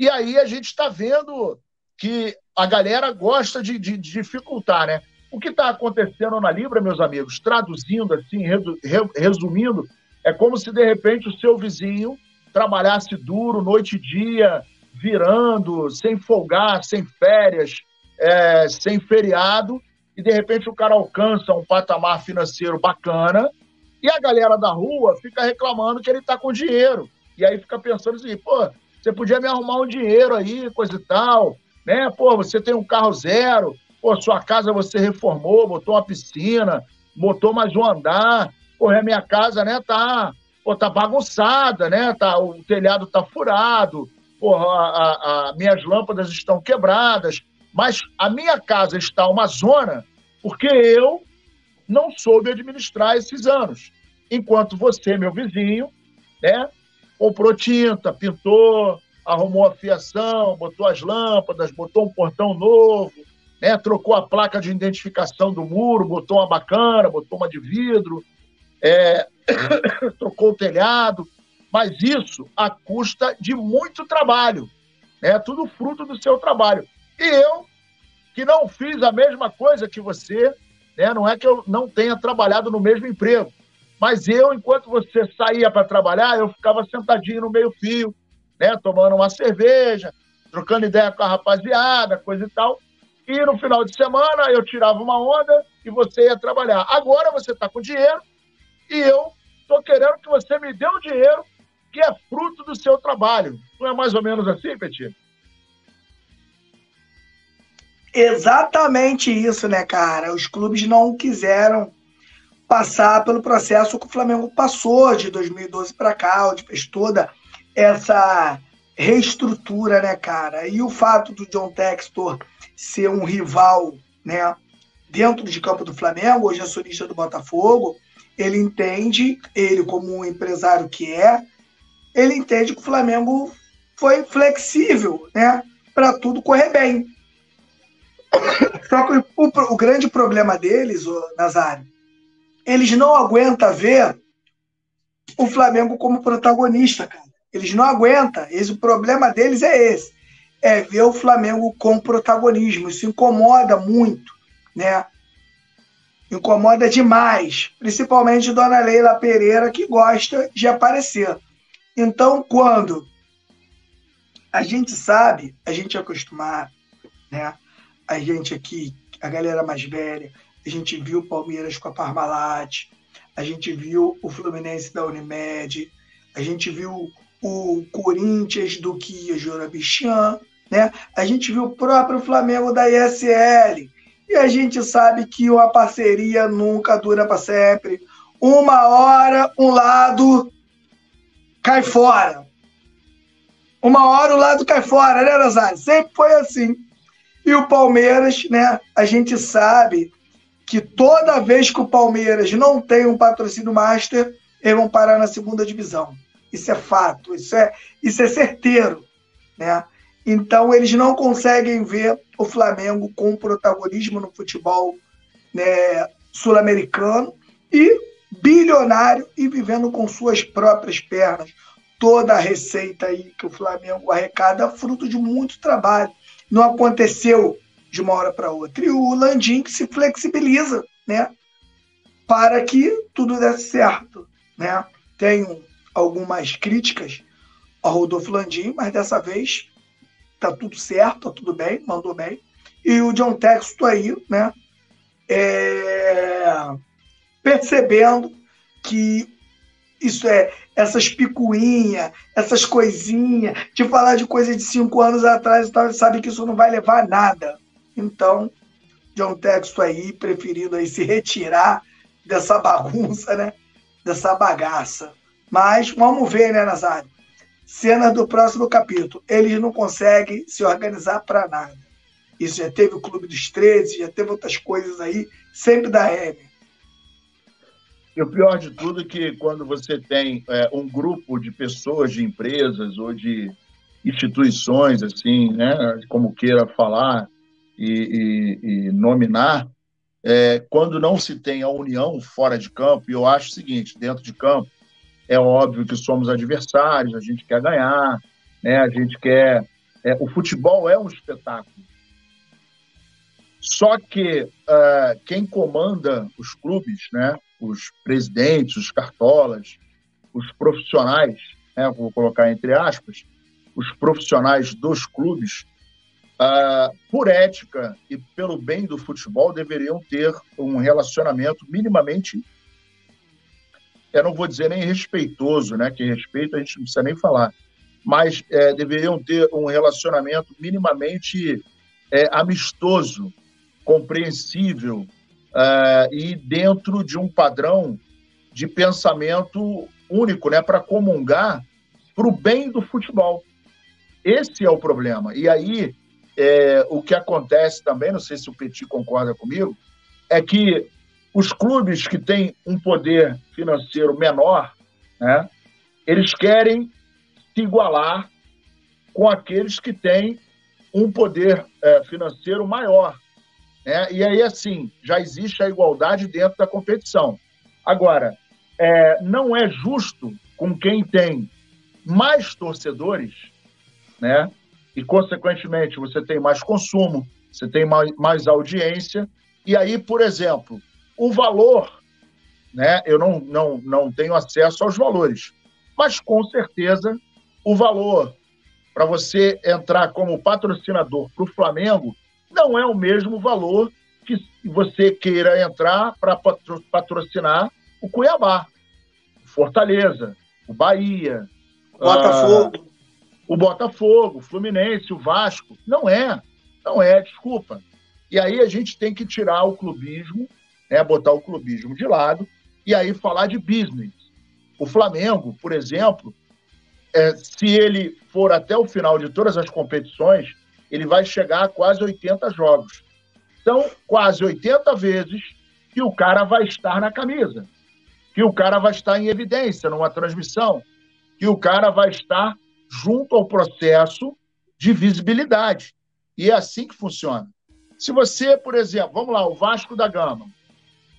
E 0.00 0.08
aí 0.08 0.38
a 0.38 0.46
gente 0.46 0.64
está 0.64 0.88
vendo 0.88 1.58
que 1.98 2.34
a 2.56 2.64
galera 2.64 3.12
gosta 3.12 3.62
de, 3.62 3.78
de, 3.78 3.98
de 3.98 4.12
dificultar, 4.12 4.86
né? 4.86 5.02
O 5.30 5.38
que 5.38 5.50
está 5.50 5.68
acontecendo 5.68 6.40
na 6.40 6.50
Libra, 6.50 6.80
meus 6.80 6.98
amigos, 7.00 7.38
traduzindo 7.38 8.14
assim, 8.14 8.46
resumindo, 9.14 9.86
é 10.24 10.32
como 10.32 10.56
se 10.56 10.72
de 10.72 10.82
repente 10.82 11.28
o 11.28 11.38
seu 11.38 11.58
vizinho 11.58 12.16
trabalhasse 12.50 13.14
duro, 13.14 13.60
noite 13.60 13.96
e 13.96 14.00
dia, 14.00 14.62
virando, 14.94 15.90
sem 15.90 16.18
folgar, 16.18 16.82
sem 16.82 17.04
férias, 17.04 17.74
é, 18.18 18.70
sem 18.70 18.98
feriado, 18.98 19.82
e 20.16 20.22
de 20.22 20.30
repente 20.30 20.66
o 20.70 20.74
cara 20.74 20.94
alcança 20.94 21.52
um 21.52 21.64
patamar 21.64 22.24
financeiro 22.24 22.80
bacana, 22.80 23.50
e 24.02 24.10
a 24.10 24.18
galera 24.18 24.56
da 24.56 24.72
rua 24.72 25.14
fica 25.20 25.42
reclamando 25.42 26.00
que 26.00 26.08
ele 26.08 26.20
está 26.20 26.38
com 26.38 26.54
dinheiro. 26.54 27.06
E 27.36 27.44
aí 27.44 27.58
fica 27.58 27.78
pensando 27.78 28.16
assim, 28.16 28.34
pô, 28.38 28.70
você 29.00 29.12
podia 29.12 29.40
me 29.40 29.48
arrumar 29.48 29.80
um 29.80 29.86
dinheiro 29.86 30.34
aí, 30.34 30.70
coisa 30.70 30.96
e 30.96 30.98
tal, 30.98 31.56
né? 31.86 32.10
Pô, 32.16 32.36
você 32.36 32.60
tem 32.60 32.74
um 32.74 32.84
carro 32.84 33.12
zero, 33.12 33.74
pô, 34.00 34.20
sua 34.20 34.40
casa 34.40 34.72
você 34.72 34.98
reformou, 34.98 35.68
botou 35.68 35.94
uma 35.94 36.04
piscina, 36.04 36.84
botou 37.16 37.52
mais 37.52 37.74
um 37.74 37.84
andar, 37.84 38.52
porra, 38.78 38.98
a 38.98 39.02
minha 39.02 39.20
casa, 39.20 39.64
né, 39.64 39.80
tá, 39.86 40.32
pô, 40.64 40.74
tá 40.74 40.88
bagunçada, 40.88 41.90
né, 41.90 42.14
tá, 42.14 42.38
o 42.38 42.62
telhado 42.64 43.06
tá 43.06 43.22
furado, 43.24 44.08
porra, 44.38 44.64
a, 44.64 45.50
a, 45.50 45.54
minhas 45.56 45.84
lâmpadas 45.84 46.30
estão 46.30 46.60
quebradas, 46.60 47.42
mas 47.72 48.00
a 48.18 48.30
minha 48.30 48.58
casa 48.58 48.96
está 48.96 49.28
uma 49.28 49.46
zona 49.46 50.04
porque 50.42 50.66
eu 50.66 51.22
não 51.86 52.10
soube 52.10 52.50
administrar 52.50 53.16
esses 53.16 53.46
anos. 53.46 53.92
Enquanto 54.30 54.76
você, 54.76 55.18
meu 55.18 55.32
vizinho, 55.32 55.90
né, 56.42 56.68
comprou 57.20 57.54
tinta, 57.54 58.14
pintou, 58.14 58.98
arrumou 59.26 59.66
a 59.66 59.72
fiação, 59.72 60.56
botou 60.56 60.86
as 60.86 61.02
lâmpadas, 61.02 61.70
botou 61.70 62.06
um 62.06 62.08
portão 62.08 62.54
novo, 62.54 63.12
né, 63.60 63.76
trocou 63.76 64.14
a 64.14 64.26
placa 64.26 64.58
de 64.58 64.70
identificação 64.70 65.52
do 65.52 65.62
muro, 65.62 66.08
botou 66.08 66.38
uma 66.38 66.48
bacana, 66.48 67.10
botou 67.10 67.36
uma 67.36 67.46
de 67.46 67.60
vidro, 67.60 68.24
é, 68.80 69.28
trocou 70.18 70.52
o 70.52 70.56
telhado, 70.56 71.28
mas 71.70 71.90
isso 72.02 72.48
a 72.56 72.70
custa 72.70 73.36
de 73.38 73.54
muito 73.54 74.06
trabalho, 74.06 74.66
é 75.22 75.34
né, 75.34 75.38
tudo 75.40 75.66
fruto 75.66 76.06
do 76.06 76.20
seu 76.22 76.38
trabalho. 76.38 76.88
E 77.18 77.22
eu, 77.22 77.66
que 78.34 78.46
não 78.46 78.66
fiz 78.66 79.02
a 79.02 79.12
mesma 79.12 79.50
coisa 79.50 79.86
que 79.86 80.00
você, 80.00 80.54
né, 80.96 81.12
não 81.12 81.28
é 81.28 81.36
que 81.36 81.46
eu 81.46 81.62
não 81.66 81.86
tenha 81.86 82.18
trabalhado 82.18 82.70
no 82.70 82.80
mesmo 82.80 83.06
emprego, 83.06 83.52
mas 84.00 84.26
eu, 84.26 84.54
enquanto 84.54 84.88
você 84.88 85.30
saía 85.36 85.70
para 85.70 85.84
trabalhar, 85.84 86.38
eu 86.38 86.48
ficava 86.48 86.84
sentadinho 86.84 87.42
no 87.42 87.50
meio-fio, 87.50 88.14
né, 88.58 88.74
tomando 88.82 89.14
uma 89.14 89.28
cerveja, 89.28 90.12
trocando 90.50 90.86
ideia 90.86 91.12
com 91.12 91.22
a 91.22 91.28
rapaziada, 91.28 92.16
coisa 92.16 92.44
e 92.44 92.50
tal. 92.50 92.78
E 93.28 93.38
no 93.44 93.58
final 93.58 93.84
de 93.84 93.94
semana 93.94 94.50
eu 94.50 94.64
tirava 94.64 94.98
uma 94.98 95.20
onda 95.20 95.64
e 95.84 95.90
você 95.90 96.22
ia 96.22 96.38
trabalhar. 96.38 96.86
Agora 96.88 97.30
você 97.30 97.52
está 97.52 97.68
com 97.68 97.80
dinheiro 97.80 98.20
e 98.88 98.98
eu 98.98 99.32
estou 99.60 99.82
querendo 99.82 100.18
que 100.18 100.28
você 100.28 100.58
me 100.58 100.72
dê 100.72 100.86
o 100.86 101.00
dinheiro 101.00 101.44
que 101.92 102.00
é 102.00 102.14
fruto 102.28 102.64
do 102.64 102.74
seu 102.74 102.96
trabalho. 102.98 103.58
Não 103.78 103.88
é 103.88 103.94
mais 103.94 104.14
ou 104.14 104.22
menos 104.22 104.48
assim, 104.48 104.78
Petit? 104.78 105.14
Exatamente 108.12 109.30
isso, 109.30 109.68
né, 109.68 109.84
cara? 109.84 110.34
Os 110.34 110.46
clubes 110.46 110.86
não 110.86 111.16
quiseram 111.16 111.92
passar 112.70 113.24
pelo 113.24 113.42
processo 113.42 113.98
que 113.98 114.06
o 114.06 114.08
Flamengo 114.08 114.48
passou 114.48 115.16
de 115.16 115.28
2012 115.28 115.92
para 115.92 116.14
cá, 116.14 116.48
onde 116.48 116.62
fez 116.62 116.86
toda 116.86 117.28
essa 117.74 118.60
reestrutura, 118.96 120.00
né, 120.00 120.14
cara? 120.14 120.68
E 120.68 120.80
o 120.80 120.88
fato 120.88 121.32
do 121.32 121.44
John 121.46 121.72
Textor 121.72 122.38
ser 122.76 123.10
um 123.10 123.24
rival, 123.24 123.94
né, 124.24 124.54
dentro 125.08 125.44
de 125.44 125.60
campo 125.60 125.84
do 125.84 125.92
Flamengo, 125.92 126.46
hoje 126.46 126.60
é 126.60 126.62
acionista 126.62 127.08
do 127.08 127.14
Botafogo, 127.14 127.96
ele 128.38 128.56
entende, 128.56 129.40
ele 129.52 129.82
como 129.82 130.18
um 130.18 130.24
empresário 130.24 130.88
que 130.88 131.12
é, 131.12 131.42
ele 132.14 132.34
entende 132.34 132.72
que 132.72 132.80
o 132.80 132.84
Flamengo 132.84 133.52
foi 133.96 134.22
flexível, 134.22 135.26
né, 135.34 135.60
para 135.92 136.20
tudo 136.20 136.40
correr 136.40 136.70
bem. 136.70 137.04
Só 138.88 139.08
que 139.08 139.24
o, 139.36 139.50
o, 139.72 139.76
grande 139.76 140.08
problema 140.08 140.56
deles, 140.56 141.04
o 141.04 141.20
Nazário, 141.36 141.89
eles 142.66 142.90
não 142.92 143.14
aguentam 143.14 143.72
ver 143.74 144.18
o 145.36 145.46
Flamengo 145.46 145.96
como 145.96 146.22
protagonista, 146.22 147.06
cara. 147.06 147.24
Eles 147.52 147.74
não 147.74 147.84
aguentam. 147.84 148.46
Esse, 148.50 148.72
o 148.72 148.76
problema 148.76 149.30
deles 149.30 149.62
é 149.62 149.92
esse. 149.92 150.12
É 150.62 150.82
ver 150.82 151.02
o 151.02 151.12
Flamengo 151.12 151.74
com 151.78 151.98
protagonismo. 151.98 152.88
Isso 152.88 153.06
incomoda 153.06 153.76
muito, 153.76 154.32
né? 154.74 155.04
Incomoda 156.30 156.88
demais. 156.88 157.72
Principalmente 157.78 158.52
Dona 158.52 158.80
Leila 158.80 159.14
Pereira, 159.14 159.70
que 159.70 159.86
gosta 159.86 160.48
de 160.54 160.68
aparecer. 160.68 161.36
Então, 161.96 162.42
quando 162.42 163.04
a 164.52 164.62
gente 164.62 164.92
sabe, 164.92 165.54
a 165.64 165.72
gente 165.72 165.96
é 165.96 166.00
acostumado, 166.00 166.70
né? 167.30 167.54
A 168.06 168.18
gente 168.18 168.54
aqui, 168.54 168.94
a 169.20 169.28
galera 169.28 169.62
mais 169.62 169.82
velha, 169.82 170.32
a 170.66 170.70
gente 170.70 170.96
viu 171.00 171.20
o 171.20 171.26
Palmeiras 171.26 171.78
com 171.78 171.88
a 171.88 171.92
Parmalat, 171.92 172.88
a 173.36 173.42
gente 173.42 173.72
viu 173.72 174.18
o 174.22 174.28
Fluminense 174.28 174.92
da 174.92 175.06
Unimed, 175.06 175.90
a 176.34 176.42
gente 176.42 176.70
viu 176.70 177.08
o 177.42 177.84
Corinthians 177.92 178.76
do 178.76 178.96
Kia 178.96 179.38
Jorabichian, 179.38 180.38
né? 180.70 180.92
A 181.16 181.24
gente 181.24 181.50
viu 181.52 181.64
o 181.64 181.70
próprio 181.70 182.20
Flamengo 182.20 182.72
da 182.72 182.88
ISL. 182.88 183.88
E 184.28 184.36
a 184.36 184.46
gente 184.46 184.82
sabe 184.82 185.26
que 185.26 185.50
uma 185.50 185.72
parceria 185.72 186.46
nunca 186.46 186.96
dura 186.96 187.26
para 187.26 187.38
sempre. 187.38 188.00
Uma 188.40 188.86
hora, 188.86 189.52
um 189.58 189.70
lado 189.70 190.52
cai 191.62 191.82
fora. 191.82 192.46
Uma 193.82 194.08
hora 194.08 194.34
o 194.34 194.38
lado 194.38 194.64
cai 194.64 194.82
fora, 194.82 195.22
né, 195.22 195.36
Nazário? 195.38 195.78
Sempre 195.78 196.12
foi 196.14 196.32
assim. 196.34 196.76
E 197.44 197.54
o 197.54 197.66
Palmeiras, 197.66 198.44
né? 198.50 198.78
A 198.94 199.04
gente 199.04 199.36
sabe 199.38 200.12
que 200.70 200.80
toda 200.80 201.40
vez 201.40 201.68
que 201.68 201.80
o 201.80 201.88
Palmeiras 201.88 202.52
não 202.52 202.80
tem 202.80 203.04
um 203.04 203.18
patrocínio 203.18 203.74
master, 203.74 204.32
eles 204.62 204.76
vão 204.76 204.88
parar 204.88 205.18
na 205.18 205.26
segunda 205.26 205.66
divisão. 205.66 206.14
Isso 206.52 206.70
é 206.70 206.76
fato, 206.76 207.34
isso 207.34 207.56
é, 207.56 207.72
isso 208.00 208.22
é 208.22 208.28
certeiro. 208.28 209.04
Né? 209.58 209.82
Então, 210.24 210.72
eles 210.72 210.92
não 210.92 211.16
conseguem 211.16 211.82
ver 211.82 212.20
o 212.38 212.44
Flamengo 212.44 213.12
com 213.16 213.34
protagonismo 213.34 214.20
no 214.20 214.30
futebol 214.30 214.94
né, 215.52 216.06
sul-americano 216.30 217.34
e 217.72 217.92
bilionário 218.40 219.26
e 219.36 219.48
vivendo 219.48 219.90
com 219.90 220.06
suas 220.06 220.40
próprias 220.40 221.00
pernas. 221.00 221.52
Toda 221.98 222.34
a 222.34 222.38
receita 222.38 223.06
aí 223.06 223.32
que 223.36 223.44
o 223.44 223.50
Flamengo 223.50 224.12
arrecada 224.12 224.70
fruto 224.70 225.08
de 225.08 225.16
muito 225.16 225.58
trabalho. 225.58 226.12
Não 226.48 226.62
aconteceu 226.62 227.58
de 227.90 228.00
uma 228.00 228.12
hora 228.14 228.32
para 228.32 228.50
outra. 228.50 228.84
E 228.84 228.90
o 228.90 229.14
Landim 229.14 229.62
que 229.62 229.72
se 229.72 229.86
flexibiliza, 229.86 230.84
né? 231.06 231.30
Para 232.26 232.62
que 232.64 232.90
tudo 233.12 233.38
dê 233.38 233.58
certo, 233.58 234.26
né? 234.56 234.84
Tenho 235.18 235.62
algumas 235.94 236.54
críticas 236.56 237.22
ao 237.82 237.94
Rodolfo 237.94 238.30
Landim, 238.30 238.72
mas 238.76 238.92
dessa 238.92 239.20
vez 239.20 239.68
tá 240.38 240.52
tudo 240.52 240.76
certo, 240.78 241.28
tá 241.28 241.32
tudo 241.32 241.52
bem, 241.52 241.82
mandou 241.86 242.14
bem. 242.14 242.40
E 242.84 243.00
o 243.00 243.12
John 243.12 243.34
Texto 243.34 243.84
aí, 243.84 244.16
né? 244.28 244.52
É... 245.28 246.68
Percebendo 247.42 248.32
que 248.82 249.28
isso 250.00 250.26
é 250.26 250.52
essas 250.74 251.08
picuinhas, 251.08 252.10
essas 252.34 252.64
coisinhas, 252.64 253.56
de 253.74 253.84
falar 253.84 254.16
de 254.16 254.26
coisa 254.26 254.56
de 254.56 254.62
cinco 254.62 255.02
anos 255.02 255.24
atrás, 255.24 255.70
sabe 255.92 256.20
que 256.20 256.28
isso 256.28 256.46
não 256.46 256.56
vai 256.56 256.70
levar 256.70 257.04
a 257.04 257.06
nada. 257.06 257.58
Então, 257.96 258.50
John 259.14 259.34
Texto 259.34 259.82
aí, 259.82 260.12
preferido 260.12 260.76
aí 260.76 260.86
se 260.86 261.04
retirar 261.04 261.82
dessa 262.24 262.58
bagunça, 262.58 263.36
né? 263.36 263.52
Dessa 264.04 264.34
bagaça. 264.34 265.12
Mas 265.50 265.90
vamos 265.90 266.32
ver, 266.32 266.52
né, 266.52 266.64
Nazário? 266.64 267.10
Cena 267.66 268.10
do 268.10 268.26
próximo 268.26 268.68
capítulo. 268.68 269.22
Eles 269.28 269.60
não 269.60 269.72
conseguem 269.72 270.44
se 270.46 270.64
organizar 270.64 271.20
para 271.20 271.48
nada. 271.48 271.78
Isso 272.38 272.56
já 272.56 272.70
teve 272.70 272.94
o 272.94 273.00
Clube 273.00 273.26
dos 273.26 273.50
13, 273.50 273.98
já 273.98 274.08
teve 274.08 274.30
outras 274.30 274.56
coisas 274.56 275.00
aí, 275.00 275.28
sempre 275.52 275.90
da 275.90 276.10
M. 276.12 276.38
E 278.16 278.22
o 278.22 278.30
pior 278.30 278.58
de 278.58 278.70
tudo 278.70 279.02
é 279.02 279.04
que 279.04 279.36
quando 279.36 279.64
você 279.64 280.00
tem 280.00 280.42
é, 280.48 280.68
um 280.72 280.88
grupo 280.88 281.38
de 281.38 281.50
pessoas, 281.50 282.12
de 282.12 282.24
empresas 282.24 282.98
ou 282.98 283.12
de 283.12 283.50
instituições, 284.04 285.02
assim, 285.02 285.52
né, 285.52 286.00
como 286.08 286.34
queira 286.34 286.66
falar, 286.66 287.28
e, 287.80 288.58
e, 288.62 288.68
e 288.88 288.92
nominar, 288.92 289.66
é, 290.22 290.62
quando 290.68 291.00
não 291.00 291.18
se 291.18 291.40
tem 291.40 291.62
a 291.62 291.68
união 291.68 292.20
fora 292.20 292.58
de 292.58 292.70
campo, 292.70 293.10
e 293.10 293.14
eu 293.14 293.24
acho 293.26 293.48
o 293.48 293.54
seguinte, 293.54 293.98
dentro 293.98 294.22
de 294.22 294.34
campo, 294.34 294.68
é 295.26 295.38
óbvio 295.38 295.86
que 295.86 295.96
somos 295.96 296.28
adversários, 296.28 297.14
a 297.14 297.20
gente 297.20 297.44
quer 297.46 297.62
ganhar, 297.62 298.18
né, 298.62 298.76
a 298.78 298.90
gente 298.90 299.18
quer... 299.18 299.66
É, 300.04 300.16
o 300.20 300.28
futebol 300.28 300.88
é 300.88 300.98
um 300.98 301.06
espetáculo. 301.06 301.76
Só 303.60 303.98
que 303.98 304.42
uh, 304.42 305.20
quem 305.26 305.46
comanda 305.46 306.26
os 306.38 306.54
clubes, 306.54 307.08
né, 307.12 307.36
os 307.60 307.92
presidentes, 308.02 308.76
os 308.76 308.90
cartolas, 308.90 309.78
os 310.32 310.50
profissionais, 310.52 311.38
né, 311.76 311.90
vou 311.90 312.10
colocar 312.10 312.50
entre 312.50 312.72
aspas, 312.72 313.24
os 313.76 313.92
profissionais 313.92 314.74
dos 314.74 315.04
clubes, 315.04 315.66
uh, 316.40 316.96
por 317.10 317.28
ética 317.28 317.94
e 318.08 318.16
pelo 318.16 318.56
bem 318.56 318.86
do 318.86 318.96
futebol, 318.96 319.52
deveriam 319.52 320.00
ter 320.00 320.32
um 320.58 320.78
relacionamento 320.78 321.66
minimamente. 321.68 322.42
Eu 324.12 324.24
não 324.24 324.34
vou 324.34 324.48
dizer 324.48 324.70
nem 324.70 324.82
respeitoso, 324.82 325.76
né? 325.76 325.90
Que 325.90 326.04
respeito 326.04 326.56
a 326.56 326.58
gente 326.58 326.76
não 326.76 326.84
precisa 326.84 327.02
nem 327.02 327.14
falar, 327.14 327.52
mas 328.04 328.42
é, 328.50 328.72
deveriam 328.72 329.22
ter 329.22 329.48
um 329.52 329.66
relacionamento 329.66 330.56
minimamente 330.58 331.62
é, 332.10 332.28
amistoso, 332.32 333.32
compreensível 333.84 335.00
uh, 335.00 336.12
e 336.12 336.34
dentro 336.34 337.04
de 337.04 337.18
um 337.18 337.28
padrão 337.28 337.98
de 338.52 338.66
pensamento 338.66 339.88
único, 340.08 340.50
né, 340.50 340.60
para 340.60 340.80
comungar 340.80 341.64
para 342.16 342.26
o 342.26 342.32
bem 342.32 342.70
do 342.70 342.82
futebol. 342.82 343.44
Esse 344.24 344.64
é 344.64 344.70
o 344.70 344.76
problema. 344.76 345.34
E 345.34 345.48
aí, 345.48 345.94
é, 346.40 346.86
o 346.88 347.02
que 347.02 347.14
acontece 347.14 347.84
também, 347.84 348.10
não 348.10 348.18
sei 348.18 348.38
se 348.38 348.48
o 348.48 348.54
Petit 348.54 348.86
concorda 348.86 349.34
comigo, 349.34 349.76
é 350.30 350.40
que 350.40 350.88
os 351.34 351.52
clubes 351.52 352.08
que 352.08 352.18
têm 352.18 352.56
um 352.66 352.80
poder 352.80 353.38
financeiro 353.54 354.18
menor, 354.18 354.72
né, 355.20 355.50
eles 356.06 356.32
querem 356.34 356.90
se 357.54 357.60
igualar 357.60 358.30
com 359.12 359.28
aqueles 359.28 359.78
que 359.78 359.92
têm 359.92 360.40
um 360.94 361.12
poder 361.12 361.66
é, 361.82 362.02
financeiro 362.04 362.66
maior. 362.66 363.18
Né? 363.84 364.10
E 364.10 364.24
aí, 364.24 364.40
assim, 364.40 364.90
já 365.02 365.20
existe 365.20 365.62
a 365.62 365.68
igualdade 365.68 366.26
dentro 366.26 366.56
da 366.56 366.66
competição. 366.66 367.38
Agora, 367.84 368.34
é, 368.78 369.22
não 369.22 369.54
é 369.54 369.68
justo 369.68 370.32
com 370.56 370.76
quem 370.76 371.04
tem 371.04 371.50
mais 372.04 372.54
torcedores, 372.54 373.34
né? 374.18 374.50
E, 374.96 375.04
consequentemente, 375.04 375.96
você 375.96 376.24
tem 376.24 376.40
mais 376.40 376.62
consumo, 376.62 377.26
você 377.50 377.68
tem 377.68 377.84
mais, 377.84 378.10
mais 378.16 378.46
audiência. 378.46 379.28
E 379.64 379.76
aí, 379.76 379.98
por 379.98 380.20
exemplo, 380.20 380.80
o 381.16 381.32
valor, 381.32 382.02
né? 382.72 383.00
Eu 383.04 383.18
não, 383.18 383.40
não, 383.40 383.78
não 383.78 384.12
tenho 384.12 384.34
acesso 384.34 384.84
aos 384.84 384.96
valores, 384.96 385.52
mas 385.96 386.18
com 386.20 386.42
certeza 386.44 387.16
o 387.64 387.76
valor 387.76 388.34
para 388.94 389.04
você 389.04 389.60
entrar 389.64 390.12
como 390.12 390.42
patrocinador 390.42 391.30
para 391.34 391.44
o 391.44 391.46
Flamengo 391.46 392.14
não 392.50 392.78
é 392.78 392.84
o 392.84 392.94
mesmo 392.94 393.38
valor 393.38 393.92
que 394.26 394.36
você 394.64 395.10
queira 395.10 395.62
entrar 395.62 396.14
para 396.20 396.38
patrocinar 396.90 397.70
o 398.02 398.08
Cuiabá, 398.08 398.66
o 399.44 399.48
Fortaleza, 399.48 400.36
o 400.66 400.74
Bahia, 400.74 401.48
Botafogo. 401.98 402.89
O 403.50 403.56
Botafogo, 403.56 404.38
o 404.38 404.40
Fluminense, 404.40 405.12
o 405.12 405.18
Vasco. 405.18 405.76
Não 405.84 406.08
é. 406.08 406.40
Não 406.84 407.02
é, 407.02 407.20
desculpa. 407.20 407.82
E 408.30 408.38
aí 408.38 408.60
a 408.60 408.66
gente 408.66 408.96
tem 408.96 409.12
que 409.12 409.26
tirar 409.26 409.64
o 409.64 409.76
clubismo, 409.76 410.48
né, 410.88 411.02
botar 411.02 411.32
o 411.32 411.40
clubismo 411.40 411.92
de 411.96 412.06
lado 412.06 412.46
e 412.86 412.94
aí 412.94 413.12
falar 413.12 413.48
de 413.48 413.58
business. 413.58 414.12
O 414.78 414.86
Flamengo, 414.86 415.52
por 415.60 415.72
exemplo, 415.72 416.32
é, 417.12 417.34
se 417.34 417.66
ele 417.66 418.16
for 418.28 418.52
até 418.52 418.76
o 418.78 418.86
final 418.86 419.18
de 419.18 419.28
todas 419.28 419.58
as 419.58 419.68
competições, 419.68 420.54
ele 420.88 421.04
vai 421.04 421.24
chegar 421.24 421.64
a 421.64 421.68
quase 421.68 422.04
80 422.04 422.50
jogos. 422.50 423.02
São 423.64 423.90
quase 424.06 424.44
80 424.44 424.94
vezes 424.94 425.42
que 425.92 426.00
o 426.00 426.12
cara 426.12 426.44
vai 426.44 426.62
estar 426.62 427.00
na 427.00 427.10
camisa, 427.10 427.66
que 428.32 428.44
o 428.44 428.52
cara 428.52 428.78
vai 428.78 428.92
estar 428.92 429.18
em 429.18 429.26
evidência 429.26 429.90
numa 429.90 430.08
transmissão, 430.08 430.80
que 431.36 431.48
o 431.48 431.56
cara 431.56 431.90
vai 431.90 432.10
estar 432.10 432.54
junto 432.90 433.36
ao 433.36 433.46
processo 433.46 434.36
de 434.76 434.92
visibilidade. 434.92 435.94
E 436.36 436.50
é 436.50 436.54
assim 436.54 436.88
que 436.88 436.94
funciona. 436.94 437.48
Se 437.98 438.12
você, 438.12 438.56
por 438.56 438.74
exemplo, 438.74 439.12
vamos 439.12 439.32
lá, 439.32 439.46
o 439.46 439.54
Vasco 439.54 439.94
da 439.94 440.08
Gama, 440.08 440.46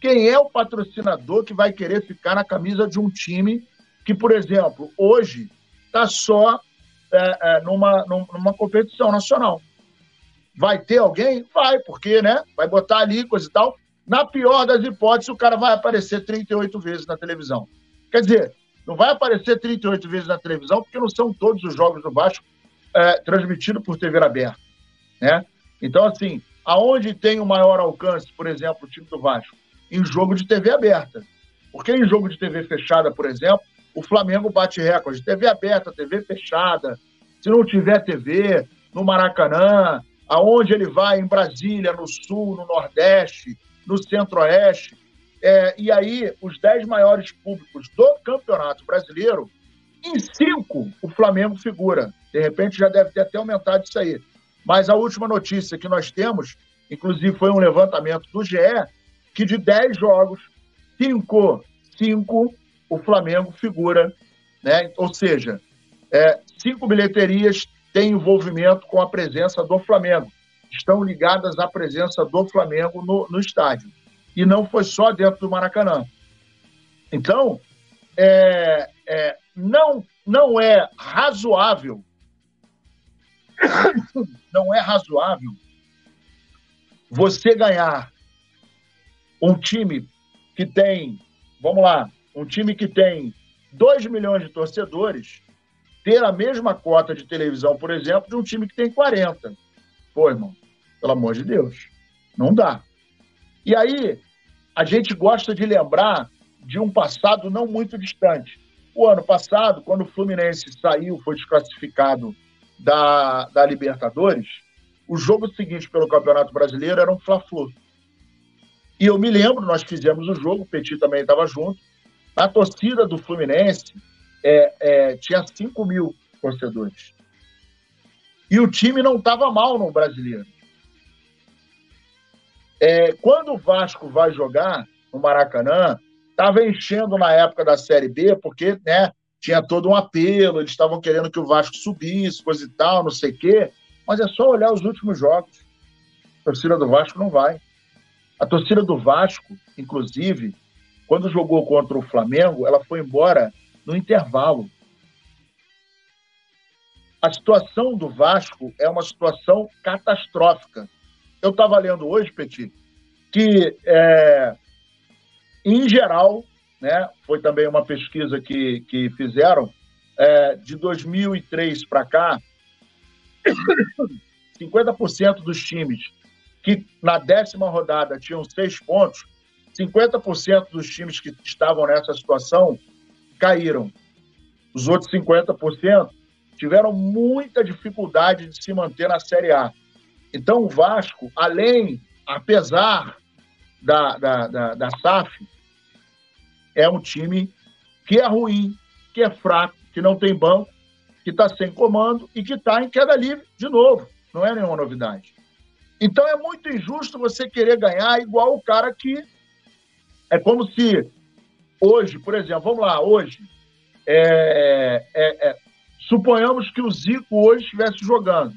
quem 0.02 0.28
é 0.28 0.38
o 0.38 0.50
patrocinador 0.50 1.44
que 1.44 1.54
vai 1.54 1.72
querer 1.72 2.06
ficar 2.06 2.36
na 2.36 2.44
camisa 2.44 2.88
de 2.88 3.00
um 3.00 3.10
time 3.10 3.68
que, 4.04 4.16
por 4.16 4.32
exemplo, 4.32 4.92
hoje 4.98 5.50
está 5.86 6.08
só 6.08 6.60
é, 7.14 7.38
é, 7.42 7.62
numa, 7.62 8.04
numa 8.08 8.54
competição 8.54 9.12
nacional? 9.12 9.62
Vai 10.58 10.80
ter 10.80 10.98
alguém? 10.98 11.46
Vai, 11.54 11.80
porque, 11.80 12.22
né? 12.22 12.44
Vai 12.58 12.68
botar 12.68 12.98
ali, 12.98 13.28
coisa 13.28 13.48
e 13.48 13.52
tal. 13.52 13.78
Na 14.08 14.26
pior 14.26 14.66
das 14.66 14.84
hipóteses, 14.84 15.30
o 15.30 15.36
cara 15.36 15.56
vai 15.56 15.74
aparecer 15.74 16.26
38 16.26 16.80
vezes 16.80 17.06
na 17.06 17.16
televisão. 17.16 17.68
Quer 18.12 18.22
dizer, 18.22 18.56
não 18.86 18.96
vai 18.96 19.12
aparecer 19.12 19.60
38 19.60 20.10
vezes 20.10 20.28
na 20.28 20.38
televisão, 20.38 20.82
porque 20.82 21.00
não 21.00 21.10
são 21.10 21.34
todos 21.34 21.64
os 21.64 21.76
jogos 21.76 22.02
do 22.02 22.12
Vasco 22.12 22.44
é, 22.94 23.20
transmitidos 23.22 23.84
por 23.84 23.98
TV 23.98 24.18
aberta. 24.24 24.60
Né? 25.20 25.46
Então, 25.82 26.06
assim, 26.06 26.42
aonde 26.66 27.14
tem 27.14 27.40
o 27.40 27.46
maior 27.46 27.80
alcance, 27.80 28.32
por 28.34 28.48
exemplo, 28.48 28.80
o 28.84 28.88
time 28.88 29.06
do 29.08 29.20
Vasco? 29.20 29.56
Em 29.92 30.04
jogo 30.06 30.36
de 30.36 30.48
TV 30.48 30.72
aberta. 30.72 31.24
Porque 31.72 31.92
em 31.92 32.08
jogo 32.08 32.28
de 32.28 32.38
TV 32.38 32.64
fechada, 32.64 33.12
por 33.12 33.26
exemplo, 33.26 33.62
o 33.96 34.02
Flamengo 34.02 34.50
bate 34.50 34.82
recorde. 34.82 35.24
TV 35.24 35.48
aberta, 35.48 35.92
TV 35.92 36.22
fechada. 36.22 36.98
Se 37.42 37.50
não 37.50 37.66
tiver 37.66 38.00
TV, 38.04 38.68
no 38.94 39.04
Maracanã, 39.04 40.02
aonde 40.28 40.74
ele 40.74 40.90
vai, 40.90 41.20
em 41.20 41.26
Brasília, 41.26 41.94
no 41.94 42.08
Sul, 42.08 42.56
no 42.56 42.66
Nordeste, 42.66 43.58
no 43.86 44.02
Centro-Oeste. 44.02 44.98
É, 45.42 45.74
e 45.78 45.92
aí, 45.92 46.34
os 46.40 46.60
dez 46.60 46.86
maiores 46.86 47.32
públicos 47.32 47.90
do 47.98 48.16
Campeonato 48.24 48.86
Brasileiro, 48.86 49.50
em 50.04 50.20
cinco, 50.20 50.92
o 51.02 51.10
Flamengo 51.10 51.56
figura. 51.56 52.14
De 52.32 52.40
repente 52.40 52.78
já 52.78 52.88
deve 52.88 53.12
ter 53.12 53.22
até 53.22 53.38
aumentado 53.38 53.84
isso 53.84 53.98
aí. 53.98 54.22
Mas 54.64 54.90
a 54.90 54.96
última 54.96 55.28
notícia 55.28 55.78
que 55.78 55.90
nós 55.90 56.12
temos, 56.12 56.56
inclusive 56.90 57.38
foi 57.38 57.50
um 57.50 57.58
levantamento 57.58 58.30
do 58.32 58.44
GE, 58.44 58.58
que 59.34 59.44
de 59.44 59.58
dez 59.58 59.98
jogos, 59.98 60.40
cinco, 60.98 61.64
cinco 61.98 62.54
o 62.88 63.00
Flamengo 63.00 63.52
figura. 63.52 64.14
Né? 64.64 64.92
Ou 64.98 65.12
seja, 65.14 65.60
é, 66.12 66.40
cinco 66.60 66.88
bilheterias 66.88 67.68
têm 67.92 68.12
envolvimento 68.12 68.86
com 68.88 69.02
a 69.02 69.10
presença 69.10 69.64
do 69.64 69.80
Flamengo. 69.80 70.32
Estão 70.72 71.04
ligadas 71.04 71.58
à 71.58 71.68
presença 71.68 72.24
do 72.24 72.48
Flamengo 72.48 73.04
no, 73.04 73.28
no 73.30 73.40
estádio 73.40 73.90
e 74.36 74.46
não 74.46 74.66
foi 74.66 74.84
só 74.84 75.12
dentro 75.12 75.40
do 75.42 75.50
Maracanã. 75.50 76.06
Então, 77.12 77.60
é, 78.18 78.90
é, 79.08 79.38
não, 79.56 80.04
não 80.26 80.60
é 80.60 80.90
razoável, 80.98 82.04
não 84.54 84.74
é 84.74 84.80
razoável 84.80 85.52
você 87.10 87.54
ganhar 87.54 88.12
um 89.42 89.54
time 89.54 90.08
que 90.56 90.66
tem, 90.66 91.20
vamos 91.62 91.84
lá, 91.84 92.10
um 92.34 92.46
time 92.46 92.74
que 92.74 92.88
tem 92.88 93.34
2 93.74 94.06
milhões 94.06 94.44
de 94.44 94.50
torcedores, 94.50 95.42
ter 96.04 96.24
a 96.24 96.32
mesma 96.32 96.74
cota 96.74 97.14
de 97.14 97.26
televisão, 97.26 97.78
por 97.78 97.92
exemplo, 97.92 98.30
de 98.30 98.36
um 98.36 98.44
time 98.44 98.68
que 98.68 98.76
tem 98.76 98.92
40. 98.92 99.54
Pô, 100.14 100.30
irmão, 100.30 100.56
pelo 101.00 101.14
amor 101.14 101.34
de 101.34 101.44
Deus, 101.44 101.90
não 102.38 102.54
dá. 102.54 102.82
E 103.66 103.76
aí, 103.76 104.20
a 104.76 104.84
gente 104.84 105.14
gosta 105.14 105.54
de 105.54 105.66
lembrar 105.66 106.30
de 106.66 106.80
um 106.80 106.90
passado 106.90 107.50
não 107.50 107.66
muito 107.66 107.98
distante. 107.98 108.60
O 108.94 109.08
ano 109.08 109.24
passado, 109.24 109.82
quando 109.82 110.02
o 110.02 110.08
Fluminense 110.08 110.72
saiu, 110.80 111.20
foi 111.24 111.36
desclassificado 111.36 112.36
da, 112.80 113.46
da 113.50 113.66
Libertadores, 113.66 114.48
o 115.08 115.18
jogo 115.18 115.48
seguinte 115.54 115.90
pelo 115.90 116.08
Campeonato 116.08 116.54
Brasileiro 116.54 117.02
era 117.02 117.12
um 117.12 117.20
Fla-Flu. 117.20 117.72
E 119.00 119.06
eu 119.06 119.18
me 119.18 119.30
lembro, 119.30 119.66
nós 119.66 119.84
fizemos 119.84 120.28
o 120.28 120.36
jogo, 120.36 120.64
o 120.64 120.66
Petit 120.66 120.98
também 120.98 121.22
estava 121.22 121.46
junto, 121.48 121.80
a 122.36 122.48
torcida 122.48 123.06
do 123.06 123.18
Fluminense 123.18 123.94
é, 124.44 124.74
é, 124.80 125.18
tinha 125.18 125.46
5 125.46 125.86
mil 125.86 126.16
torcedores. 126.42 127.14
E 128.50 128.60
o 128.60 128.70
time 128.70 129.02
não 129.02 129.18
estava 129.18 129.52
mal 129.52 129.78
no 129.78 129.92
Brasileiro. 129.92 130.46
É, 132.82 133.14
quando 133.14 133.54
o 133.54 133.58
Vasco 133.60 134.10
vai 134.10 134.34
jogar 134.34 134.88
no 135.14 135.20
Maracanã, 135.20 136.00
estava 136.32 136.66
enchendo 136.66 137.16
na 137.16 137.32
época 137.32 137.64
da 137.64 137.78
Série 137.78 138.10
B, 138.10 138.36
porque 138.36 138.76
né, 138.84 139.12
tinha 139.40 139.62
todo 139.62 139.88
um 139.88 139.96
apelo, 139.96 140.60
eles 140.60 140.72
estavam 140.72 141.00
querendo 141.00 141.30
que 141.30 141.40
o 141.40 141.46
Vasco 141.46 141.76
subisse, 141.76 142.44
coisa 142.44 142.66
e 142.66 142.70
tal, 142.70 143.04
não 143.04 143.12
sei 143.12 143.30
o 143.30 143.38
quê. 143.38 143.72
Mas 144.08 144.20
é 144.20 144.28
só 144.30 144.50
olhar 144.50 144.74
os 144.74 144.82
últimos 144.82 145.20
jogos. 145.20 145.64
A 146.42 146.46
torcida 146.46 146.76
do 146.76 146.88
Vasco 146.88 147.20
não 147.20 147.30
vai. 147.30 147.62
A 148.40 148.48
torcida 148.48 148.82
do 148.82 148.98
Vasco, 148.98 149.56
inclusive, 149.78 150.56
quando 151.06 151.30
jogou 151.30 151.64
contra 151.68 151.96
o 151.96 152.02
Flamengo, 152.02 152.66
ela 152.66 152.84
foi 152.84 153.00
embora 153.00 153.54
no 153.86 153.96
intervalo. 153.96 154.68
A 157.22 157.32
situação 157.32 157.96
do 157.96 158.10
Vasco 158.10 158.74
é 158.80 158.90
uma 158.90 159.04
situação 159.04 159.70
catastrófica 159.84 160.90
eu 161.42 161.52
estava 161.52 161.78
lendo 161.80 162.08
hoje, 162.08 162.32
Petit, 162.32 162.72
que, 163.32 163.78
é, 163.86 164.56
em 165.66 165.88
geral, 165.88 166.44
né, 166.82 167.10
foi 167.26 167.42
também 167.42 167.68
uma 167.68 167.84
pesquisa 167.84 168.40
que, 168.40 168.82
que 168.82 169.10
fizeram, 169.12 169.72
é, 170.18 170.56
de 170.56 170.76
2003 170.76 171.86
para 171.86 172.06
cá, 172.06 172.40
50% 174.60 175.44
dos 175.44 175.64
times 175.64 176.12
que 176.64 176.86
na 177.02 177.18
décima 177.18 177.70
rodada 177.70 178.20
tinham 178.20 178.44
seis 178.44 178.80
pontos, 178.80 179.26
50% 179.80 180.70
dos 180.72 180.88
times 180.88 181.20
que 181.20 181.34
estavam 181.44 181.88
nessa 181.88 182.14
situação 182.14 182.78
caíram. 183.40 183.92
Os 184.74 184.88
outros 184.88 185.12
50% 185.12 186.10
tiveram 186.56 186.94
muita 186.94 187.64
dificuldade 187.64 188.48
de 188.48 188.64
se 188.64 188.74
manter 188.74 189.08
na 189.08 189.20
Série 189.20 189.52
A. 189.52 189.74
Então, 190.34 190.64
o 190.64 190.70
Vasco, 190.70 191.32
além, 191.36 192.02
apesar 192.26 193.18
da, 193.82 194.18
da, 194.18 194.48
da, 194.48 194.74
da 194.76 194.90
SAF, 195.02 195.30
é 196.76 196.88
um 196.90 197.02
time 197.02 197.54
que 198.06 198.20
é 198.20 198.28
ruim, 198.28 198.76
que 199.14 199.22
é 199.22 199.30
fraco, 199.30 199.76
que 199.94 200.02
não 200.02 200.16
tem 200.16 200.34
banco, 200.34 200.70
que 201.24 201.32
está 201.32 201.50
sem 201.50 201.72
comando 201.72 202.30
e 202.36 202.44
que 202.44 202.54
está 202.54 202.82
em 202.82 202.90
queda 202.90 203.16
livre 203.16 203.46
de 203.58 203.70
novo. 203.70 204.08
Não 204.34 204.46
é 204.46 204.54
nenhuma 204.54 204.78
novidade. 204.78 205.34
Então 206.00 206.28
é 206.28 206.36
muito 206.36 206.68
injusto 206.70 207.20
você 207.20 207.50
querer 207.50 207.78
ganhar 207.78 208.20
igual 208.20 208.56
o 208.56 208.62
cara 208.62 208.94
que. 208.94 209.24
É 210.30 210.40
como 210.40 210.66
se 210.72 211.12
hoje, 211.80 212.18
por 212.18 212.34
exemplo, 212.34 212.64
vamos 212.64 212.80
lá, 212.80 213.02
hoje, 213.02 213.40
é, 214.08 215.06
é, 215.14 215.50
é, 215.50 215.58
suponhamos 216.08 216.72
que 216.72 216.82
o 216.82 216.90
Zico 216.90 217.48
hoje 217.48 217.66
estivesse 217.66 218.00
jogando. 218.00 218.54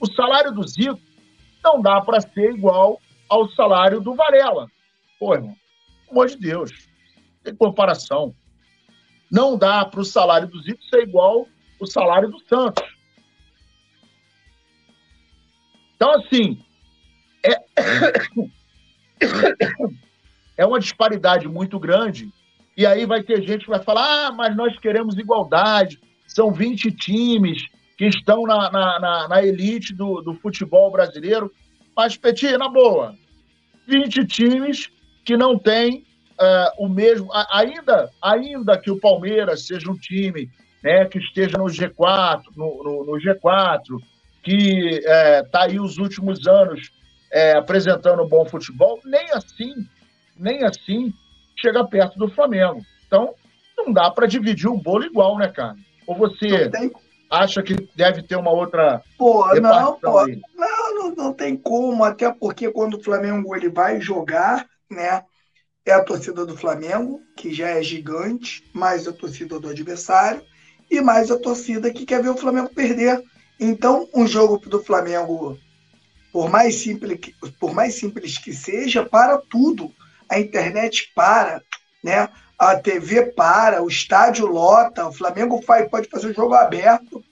O 0.00 0.06
salário 0.12 0.52
do 0.52 0.66
Zico 0.66 1.00
não 1.62 1.80
dá 1.82 2.00
para 2.00 2.20
ser 2.20 2.52
igual 2.52 3.00
ao 3.28 3.48
salário 3.50 4.00
do 4.00 4.14
Varela. 4.14 4.70
Pô, 5.18 5.34
irmão, 5.34 5.56
pelo 6.06 6.12
amor 6.12 6.28
de 6.28 6.36
Deus, 6.36 6.88
tem 7.42 7.54
comparação. 7.54 8.34
Não 9.30 9.58
dá 9.58 9.84
para 9.84 10.00
o 10.00 10.04
salário 10.04 10.48
do 10.48 10.62
Zico 10.62 10.82
ser 10.84 11.02
igual 11.02 11.46
o 11.80 11.86
salário 11.86 12.30
do 12.30 12.38
Santos. 12.46 12.84
Então, 15.96 16.12
assim, 16.12 16.64
é, 17.44 17.60
é 20.56 20.64
uma 20.64 20.78
disparidade 20.78 21.48
muito 21.48 21.78
grande. 21.78 22.32
E 22.76 22.86
aí 22.86 23.04
vai 23.04 23.22
ter 23.22 23.42
gente 23.42 23.64
que 23.64 23.70
vai 23.70 23.82
falar: 23.82 24.28
ah, 24.28 24.32
mas 24.32 24.56
nós 24.56 24.78
queremos 24.78 25.18
igualdade. 25.18 26.00
São 26.26 26.52
20 26.52 26.92
times 26.92 27.66
que 27.98 28.06
estão 28.06 28.44
na, 28.44 28.70
na, 28.70 29.00
na, 29.00 29.28
na 29.28 29.42
elite 29.42 29.92
do, 29.92 30.22
do 30.22 30.32
futebol 30.34 30.90
brasileiro. 30.90 31.52
Mas, 31.96 32.16
Petit, 32.16 32.56
na 32.56 32.68
boa, 32.68 33.12
20 33.88 34.24
times 34.24 34.88
que 35.24 35.36
não 35.36 35.58
têm 35.58 36.06
uh, 36.40 36.84
o 36.84 36.88
mesmo. 36.88 37.28
Ainda, 37.52 38.08
ainda 38.22 38.78
que 38.78 38.90
o 38.90 39.00
Palmeiras 39.00 39.66
seja 39.66 39.90
um 39.90 39.98
time 39.98 40.48
né, 40.82 41.06
que 41.06 41.18
esteja 41.18 41.58
no 41.58 41.64
G4, 41.64 42.44
no, 42.56 42.84
no, 42.84 43.04
no 43.04 43.12
G4, 43.20 43.80
que 44.44 44.90
está 44.90 45.12
é, 45.12 45.42
tá 45.42 45.62
aí 45.64 45.80
os 45.80 45.98
últimos 45.98 46.46
anos 46.46 46.92
é, 47.32 47.56
apresentando 47.56 48.28
bom 48.28 48.46
futebol, 48.46 49.00
nem 49.04 49.28
assim, 49.32 49.74
nem 50.36 50.62
assim 50.62 51.12
chega 51.56 51.84
perto 51.84 52.16
do 52.16 52.28
Flamengo. 52.28 52.80
Então, 53.08 53.34
não 53.76 53.92
dá 53.92 54.08
para 54.08 54.28
dividir 54.28 54.68
o 54.68 54.76
bolo 54.76 55.04
igual, 55.04 55.36
né, 55.36 55.48
cara? 55.48 55.74
Ou 56.06 56.14
você 56.14 56.68
tem... 56.68 56.92
acha 57.30 57.62
que 57.62 57.74
deve 57.94 58.22
ter 58.22 58.36
uma 58.36 58.50
outra. 58.50 59.02
Pô, 59.16 59.46
não, 59.56 59.98
pô. 59.98 60.26
Não, 60.54 60.94
não, 60.94 61.14
não 61.14 61.32
tem 61.32 61.56
como, 61.56 62.04
até 62.04 62.32
porque 62.32 62.70
quando 62.70 62.94
o 62.94 63.02
Flamengo 63.02 63.54
ele 63.54 63.68
vai 63.68 64.00
jogar, 64.00 64.66
né? 64.90 65.24
É 65.86 65.92
a 65.92 66.04
torcida 66.04 66.44
do 66.44 66.56
Flamengo, 66.56 67.22
que 67.34 67.52
já 67.52 67.68
é 67.68 67.82
gigante, 67.82 68.62
mais 68.74 69.08
a 69.08 69.12
torcida 69.12 69.58
do 69.58 69.70
adversário, 69.70 70.42
e 70.90 71.00
mais 71.00 71.30
a 71.30 71.38
torcida 71.38 71.90
que 71.90 72.04
quer 72.04 72.22
ver 72.22 72.28
o 72.28 72.36
Flamengo 72.36 72.74
perder 72.74 73.22
então, 73.58 74.08
um 74.14 74.26
jogo 74.26 74.58
do 74.68 74.82
Flamengo, 74.82 75.58
por 76.32 76.48
mais 76.48 76.76
simples, 76.76 77.18
por 77.58 77.74
mais 77.74 77.94
simples 77.94 78.38
que 78.38 78.52
seja, 78.52 79.04
para 79.04 79.38
tudo. 79.38 79.92
A 80.28 80.38
internet 80.38 81.10
para, 81.14 81.62
né? 82.04 82.28
A 82.58 82.76
TV 82.76 83.26
para, 83.32 83.82
o 83.82 83.88
estádio 83.88 84.46
lota, 84.46 85.06
o 85.06 85.12
Flamengo 85.12 85.62
faz, 85.62 85.88
pode 85.88 86.08
fazer 86.08 86.28
o 86.28 86.34
jogo 86.34 86.54
aberto 86.54 87.22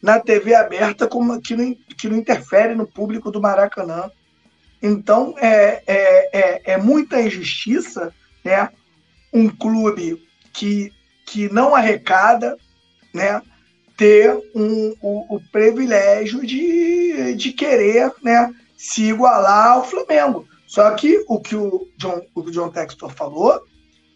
na 0.00 0.20
TV 0.20 0.54
aberta 0.54 1.06
como, 1.06 1.40
que, 1.40 1.56
não, 1.56 1.74
que 1.98 2.08
não 2.08 2.16
interfere 2.16 2.74
no 2.74 2.86
público 2.86 3.30
do 3.30 3.40
Maracanã. 3.40 4.10
Então, 4.82 5.34
é, 5.38 5.82
é, 5.86 6.38
é, 6.38 6.62
é 6.72 6.76
muita 6.76 7.20
injustiça, 7.20 8.12
né? 8.44 8.68
Um 9.32 9.48
clube 9.48 10.22
que, 10.52 10.92
que 11.26 11.52
não 11.52 11.74
arrecada, 11.74 12.56
né? 13.12 13.42
ter 13.96 14.30
um, 14.54 14.94
o, 15.00 15.36
o, 15.36 15.40
privilégio 15.50 16.44
de, 16.44 17.34
de 17.34 17.50
querer 17.52 18.12
né, 18.22 18.52
se 18.76 19.04
igualar 19.04 19.68
ao 19.72 19.88
Flamengo. 19.88 20.46
Só 20.66 20.90
que 20.90 21.24
o 21.26 21.40
que 21.40 21.56
o 21.56 21.88
John, 21.96 22.20
o 22.34 22.42
John 22.50 22.68
Textor 22.68 23.10
falou 23.10 23.58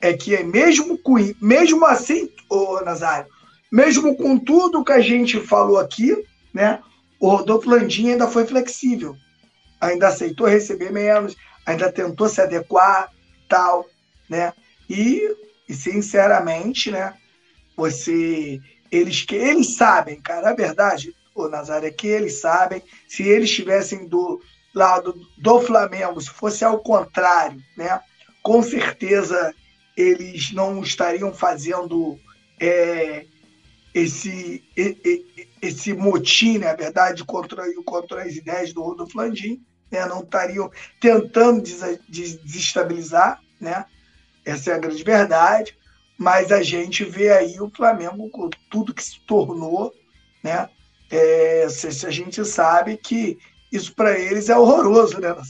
é 0.01 0.13
que 0.15 0.35
é 0.35 0.43
mesmo 0.43 0.97
com 0.99 1.17
mesmo 1.41 1.85
assim, 1.85 2.31
ô 2.49 2.81
Nazário, 2.81 3.31
mesmo 3.71 4.17
com 4.17 4.39
tudo 4.39 4.85
que 4.85 4.93
a 4.93 5.01
gente 5.01 5.41
falou 5.41 5.79
aqui, 5.79 6.17
né, 6.53 6.81
o 7.19 7.29
Rodolfo 7.29 7.69
Landim 7.69 8.11
ainda 8.11 8.27
foi 8.27 8.47
flexível, 8.47 9.15
ainda 9.81 10.09
aceitou 10.09 10.47
receber 10.47 10.91
menos, 10.91 11.37
ainda 11.67 11.93
tentou 11.93 12.29
se 12.29 12.41
adequar, 12.41 13.11
tal, 13.49 13.87
né? 14.29 14.53
E, 14.89 15.23
e 15.69 15.75
sinceramente, 15.75 16.91
né, 16.91 17.15
você 17.77 18.61
eles 18.91 19.23
que 19.23 19.37
eles 19.37 19.77
sabem, 19.77 20.21
cara, 20.21 20.51
a 20.51 20.55
verdade, 20.55 21.15
o 21.35 21.49
Nazaré, 21.49 21.89
é 21.89 21.93
que 21.93 22.09
eles 22.09 22.41
sabem, 22.41 22.83
se 23.09 23.23
eles 23.23 23.49
estivessem 23.49 24.09
do 24.09 24.41
lado 24.75 25.15
do 25.39 25.61
Flamengo, 25.61 26.21
se 26.21 26.31
fosse 26.31 26.65
ao 26.65 26.79
contrário, 26.81 27.61
né? 27.77 28.01
Com 28.43 28.63
certeza 28.63 29.55
eles 29.97 30.53
não 30.53 30.83
estariam 30.83 31.33
fazendo 31.33 32.19
é, 32.59 33.27
esse, 33.95 34.63
esse 35.61 35.93
motim, 35.93 36.59
na 36.59 36.69
né, 36.69 36.77
verdade, 36.77 37.25
contra, 37.25 37.63
contra 37.85 38.23
as 38.23 38.35
ideias 38.35 38.73
do 38.73 38.83
Rodolfo 38.83 39.19
Landim, 39.19 39.63
né? 39.91 40.07
não 40.07 40.21
estariam 40.21 40.71
tentando 41.01 41.63
desestabilizar, 42.09 43.41
né? 43.61 43.85
essa 44.45 44.71
é 44.71 44.75
a 44.75 44.79
grande 44.79 45.03
verdade 45.05 45.77
mas 46.21 46.53
a 46.53 46.63
gente 46.63 47.03
vê 47.03 47.33
aí 47.33 47.59
o 47.59 47.71
Flamengo 47.71 48.29
com 48.29 48.51
tudo 48.69 48.93
que 48.93 49.03
se 49.03 49.19
tornou, 49.21 49.91
né? 50.45 50.69
É, 51.11 51.65
a 51.65 52.11
gente 52.11 52.45
sabe 52.45 52.99
que 52.99 53.39
isso 53.73 53.95
para 53.95 54.19
eles 54.19 54.51
é 54.51 54.59
horroroso, 54.59 55.19
né? 55.19 55.31
A 55.31 55.43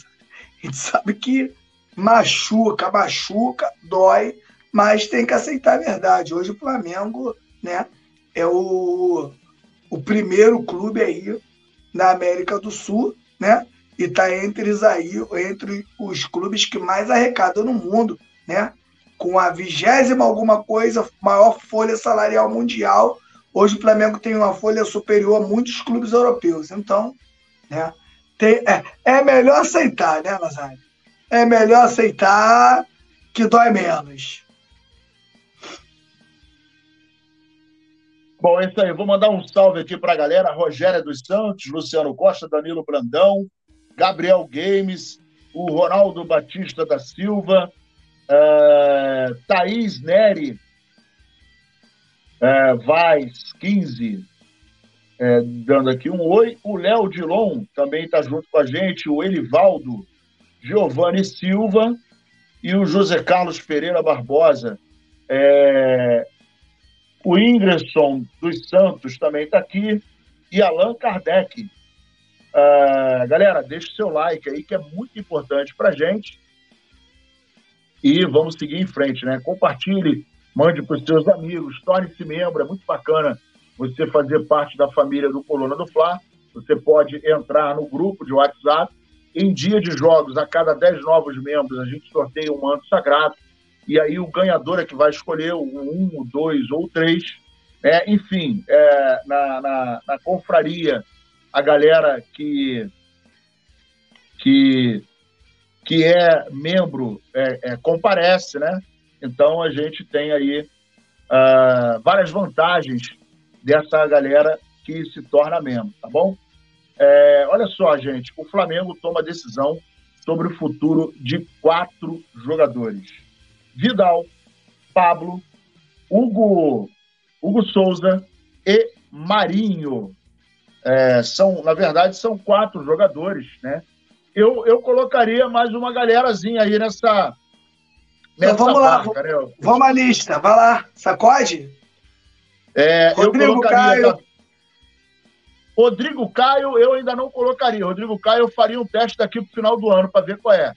gente 0.62 0.76
sabe 0.76 1.14
que 1.14 1.52
machuca, 2.00 2.90
machuca, 2.90 3.70
dói, 3.82 4.34
mas 4.72 5.06
tem 5.06 5.26
que 5.26 5.34
aceitar 5.34 5.74
a 5.74 5.82
verdade. 5.82 6.34
Hoje 6.34 6.50
o 6.50 6.58
Flamengo, 6.58 7.34
né, 7.62 7.86
é 8.34 8.46
o, 8.46 9.30
o 9.90 10.02
primeiro 10.02 10.62
clube 10.62 11.02
aí 11.02 11.38
na 11.92 12.10
América 12.10 12.58
do 12.58 12.70
Sul, 12.70 13.14
né? 13.38 13.66
E 13.98 14.04
está 14.04 14.34
entre, 14.34 14.70
aí, 14.86 15.12
entre 15.44 15.84
os 15.98 16.24
clubes 16.24 16.64
que 16.64 16.78
mais 16.78 17.10
arrecadam 17.10 17.64
no 17.64 17.74
mundo, 17.74 18.18
né? 18.46 18.72
com 19.20 19.38
a 19.38 19.50
vigésima 19.50 20.24
alguma 20.24 20.64
coisa 20.64 21.06
maior 21.20 21.60
folha 21.60 21.94
salarial 21.94 22.48
mundial. 22.48 23.18
Hoje 23.52 23.76
o 23.76 23.80
Flamengo 23.80 24.18
tem 24.18 24.34
uma 24.34 24.54
folha 24.54 24.82
superior 24.82 25.42
a 25.42 25.46
muitos 25.46 25.82
clubes 25.82 26.14
europeus. 26.14 26.70
Então, 26.70 27.14
né, 27.68 27.92
tem, 28.38 28.62
é, 28.66 28.82
é 29.04 29.22
melhor 29.22 29.60
aceitar, 29.60 30.22
né, 30.22 30.38
Nazário? 30.38 30.78
É 31.30 31.46
melhor 31.46 31.84
aceitar 31.84 32.84
que 33.32 33.46
dói 33.46 33.70
menos. 33.70 34.44
Bom, 38.40 38.60
é 38.60 38.68
isso 38.68 38.80
aí. 38.80 38.92
Vou 38.92 39.06
mandar 39.06 39.30
um 39.30 39.46
salve 39.46 39.80
aqui 39.80 39.96
para 39.96 40.12
a 40.12 40.16
galera. 40.16 40.52
Rogério 40.52 41.04
dos 41.04 41.20
Santos, 41.20 41.66
Luciano 41.66 42.14
Costa, 42.14 42.48
Danilo 42.48 42.84
Brandão, 42.84 43.46
Gabriel 43.96 44.48
Games, 44.50 45.18
o 45.54 45.70
Ronaldo 45.70 46.24
Batista 46.24 46.84
da 46.84 46.98
Silva, 46.98 47.70
Uh, 48.30 49.34
Thaís 49.48 50.00
Neri 50.00 50.52
uh, 52.40 52.78
Vaz, 52.86 53.52
15, 53.54 54.18
uh, 54.18 55.42
dando 55.66 55.90
aqui 55.90 56.08
um 56.08 56.20
oi. 56.20 56.56
O 56.62 56.76
Léo 56.76 57.08
Dilon 57.08 57.64
também 57.74 58.04
está 58.04 58.22
junto 58.22 58.46
com 58.48 58.58
a 58.58 58.64
gente. 58.64 59.08
O 59.08 59.20
Elivaldo 59.24 60.06
Giovanni 60.62 61.24
Silva 61.24 61.94
e 62.62 62.74
o 62.74 62.84
José 62.84 63.22
Carlos 63.22 63.60
Pereira 63.60 64.02
Barbosa. 64.02 64.78
É, 65.28 66.26
o 67.24 67.38
Ingresson 67.38 68.24
dos 68.40 68.68
Santos 68.68 69.18
também 69.18 69.44
está 69.44 69.58
aqui. 69.58 70.02
E 70.52 70.60
Allan 70.60 70.94
Kardec. 70.94 71.62
Uh, 71.62 73.28
galera, 73.28 73.62
deixe 73.62 73.94
seu 73.94 74.08
like 74.08 74.48
aí, 74.50 74.64
que 74.64 74.74
é 74.74 74.78
muito 74.78 75.16
importante 75.16 75.72
para 75.76 75.92
gente 75.92 76.40
e 78.02 78.24
vamos 78.24 78.54
seguir 78.54 78.80
em 78.80 78.86
frente, 78.86 79.24
né? 79.24 79.40
Compartilhe, 79.44 80.26
mande 80.54 80.82
para 80.82 80.96
os 80.96 81.04
seus 81.04 81.28
amigos, 81.28 81.80
torne-se 81.82 82.24
membro, 82.24 82.62
é 82.62 82.66
muito 82.66 82.84
bacana 82.86 83.38
você 83.76 84.06
fazer 84.06 84.46
parte 84.46 84.76
da 84.76 84.90
família 84.90 85.30
do 85.30 85.42
Coluna 85.42 85.76
do 85.76 85.86
Fla. 85.86 86.18
Você 86.54 86.74
pode 86.76 87.16
entrar 87.24 87.76
no 87.76 87.86
grupo 87.86 88.24
de 88.24 88.32
WhatsApp. 88.32 88.92
Em 89.34 89.54
dia 89.54 89.80
de 89.80 89.92
jogos, 89.92 90.36
a 90.36 90.46
cada 90.46 90.74
10 90.74 91.02
novos 91.02 91.40
membros, 91.42 91.78
a 91.78 91.84
gente 91.84 92.10
sorteia 92.10 92.52
um 92.52 92.60
manto 92.60 92.86
sagrado. 92.88 93.34
E 93.86 93.98
aí 93.98 94.18
o 94.18 94.26
ganhador 94.26 94.80
é 94.80 94.84
que 94.84 94.94
vai 94.94 95.10
escolher 95.10 95.54
o 95.54 95.62
um, 95.62 96.20
o 96.20 96.24
dois 96.24 96.70
ou 96.70 96.84
o 96.84 96.88
três. 96.88 97.22
É, 97.82 98.10
enfim, 98.10 98.64
é, 98.68 99.20
na, 99.26 99.60
na, 99.60 100.00
na 100.06 100.18
confraria, 100.18 101.02
a 101.52 101.62
galera 101.62 102.22
que, 102.34 102.88
que 104.38 105.02
que 105.90 106.04
é 106.04 106.46
membro 106.52 107.20
é, 107.34 107.72
é, 107.72 107.76
comparece, 107.76 108.60
né? 108.60 108.80
Então 109.20 109.60
a 109.60 109.70
gente 109.70 110.04
tem 110.04 110.30
aí 110.30 110.60
uh, 110.60 112.00
várias 112.00 112.30
vantagens 112.30 113.02
dessa 113.60 114.06
galera 114.06 114.56
que 114.84 115.04
se 115.06 115.20
torna 115.22 115.60
membro, 115.60 115.92
tá 116.00 116.08
bom? 116.08 116.36
É, 117.02 117.46
olha 117.48 117.66
só, 117.66 117.96
gente, 117.96 118.30
o 118.36 118.44
Flamengo 118.44 118.94
toma 119.00 119.22
decisão 119.22 119.78
sobre 120.22 120.48
o 120.48 120.56
futuro 120.58 121.14
de 121.16 121.48
quatro 121.62 122.22
jogadores: 122.44 123.10
Vidal, 123.74 124.26
Pablo, 124.92 125.42
Hugo, 126.10 126.90
Hugo 127.40 127.62
Souza 127.64 128.22
e 128.66 128.92
Marinho. 129.10 130.14
É, 130.84 131.22
são, 131.22 131.62
na 131.62 131.72
verdade, 131.72 132.16
são 132.18 132.36
quatro 132.36 132.84
jogadores, 132.84 133.46
né? 133.62 133.82
Eu, 134.34 134.66
eu 134.66 134.82
colocaria 134.82 135.48
mais 135.48 135.70
uma 135.70 135.94
galerazinha 135.94 136.62
aí 136.62 136.78
nessa. 136.78 137.34
nessa 138.38 138.54
então, 138.54 138.66
vamos 138.66 138.80
barca, 138.82 139.22
lá, 139.22 139.22
né? 139.22 139.52
vamos 139.58 139.86
à 139.86 139.92
lista, 139.92 140.38
vai 140.38 140.54
lá, 140.54 140.84
sacode. 140.94 141.70
É, 142.74 143.14
Rodrigo 143.14 143.42
eu 143.42 143.54
colocaria. 143.54 144.02
Caio. 144.02 144.29
Rodrigo 145.80 146.28
Caio, 146.30 146.78
eu 146.78 146.92
ainda 146.92 147.16
não 147.16 147.30
colocaria. 147.30 147.86
Rodrigo 147.86 148.18
Caio, 148.18 148.42
eu 148.42 148.50
faria 148.50 148.78
um 148.78 148.84
teste 148.84 149.16
daqui 149.16 149.40
para 149.40 149.48
o 149.48 149.54
final 149.54 149.76
do 149.78 149.90
ano 149.90 150.10
para 150.10 150.26
ver 150.26 150.36
qual 150.36 150.54
é. 150.54 150.74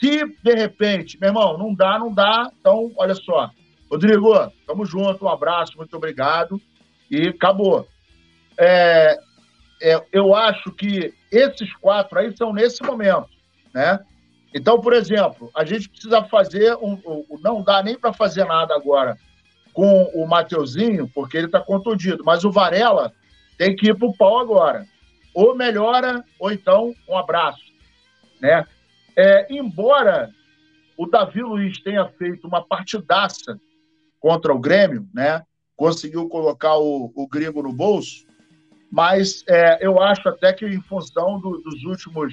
Se, 0.00 0.24
de 0.42 0.54
repente, 0.54 1.16
meu 1.20 1.28
irmão, 1.28 1.56
não 1.56 1.72
dá, 1.72 1.96
não 2.00 2.12
dá, 2.12 2.50
então, 2.58 2.90
olha 2.96 3.14
só. 3.14 3.48
Rodrigo, 3.88 4.34
tamo 4.66 4.84
junto, 4.84 5.24
um 5.24 5.28
abraço, 5.28 5.76
muito 5.76 5.96
obrigado. 5.96 6.60
E 7.08 7.28
acabou. 7.28 7.86
É, 8.58 9.20
é, 9.80 10.04
eu 10.10 10.34
acho 10.34 10.72
que 10.72 11.14
esses 11.30 11.72
quatro 11.76 12.18
aí 12.18 12.36
são 12.36 12.52
nesse 12.52 12.82
momento, 12.82 13.28
né? 13.72 14.00
Então, 14.52 14.80
por 14.80 14.92
exemplo, 14.92 15.48
a 15.54 15.64
gente 15.64 15.88
precisa 15.88 16.24
fazer 16.24 16.74
um, 16.76 17.00
um 17.06 17.24
não 17.40 17.62
dá 17.62 17.84
nem 17.84 17.96
para 17.96 18.12
fazer 18.12 18.44
nada 18.46 18.74
agora 18.74 19.16
com 19.72 20.10
o 20.12 20.26
Mateuzinho, 20.26 21.08
porque 21.14 21.36
ele 21.36 21.46
está 21.46 21.60
contundido, 21.60 22.24
mas 22.24 22.44
o 22.44 22.50
Varela 22.50 23.12
tem 23.60 23.76
que 23.76 23.90
ir 23.90 23.94
para 23.94 24.08
o 24.08 24.16
pau 24.16 24.38
agora. 24.38 24.86
Ou 25.34 25.54
melhora, 25.54 26.24
ou 26.38 26.50
então 26.50 26.94
um 27.06 27.14
abraço, 27.14 27.62
né? 28.40 28.66
É, 29.14 29.46
embora 29.50 30.30
o 30.96 31.06
Davi 31.06 31.42
Luiz 31.42 31.78
tenha 31.82 32.08
feito 32.08 32.48
uma 32.48 32.66
partidaça 32.66 33.60
contra 34.18 34.54
o 34.54 34.58
Grêmio, 34.58 35.06
né? 35.12 35.42
Conseguiu 35.76 36.26
colocar 36.26 36.78
o, 36.78 37.12
o 37.14 37.28
gringo 37.28 37.62
no 37.62 37.70
bolso, 37.70 38.24
mas 38.90 39.44
é, 39.46 39.86
eu 39.86 40.00
acho 40.00 40.26
até 40.26 40.54
que 40.54 40.64
em 40.64 40.80
função 40.80 41.38
do, 41.38 41.58
dos 41.58 41.84
últimos 41.84 42.32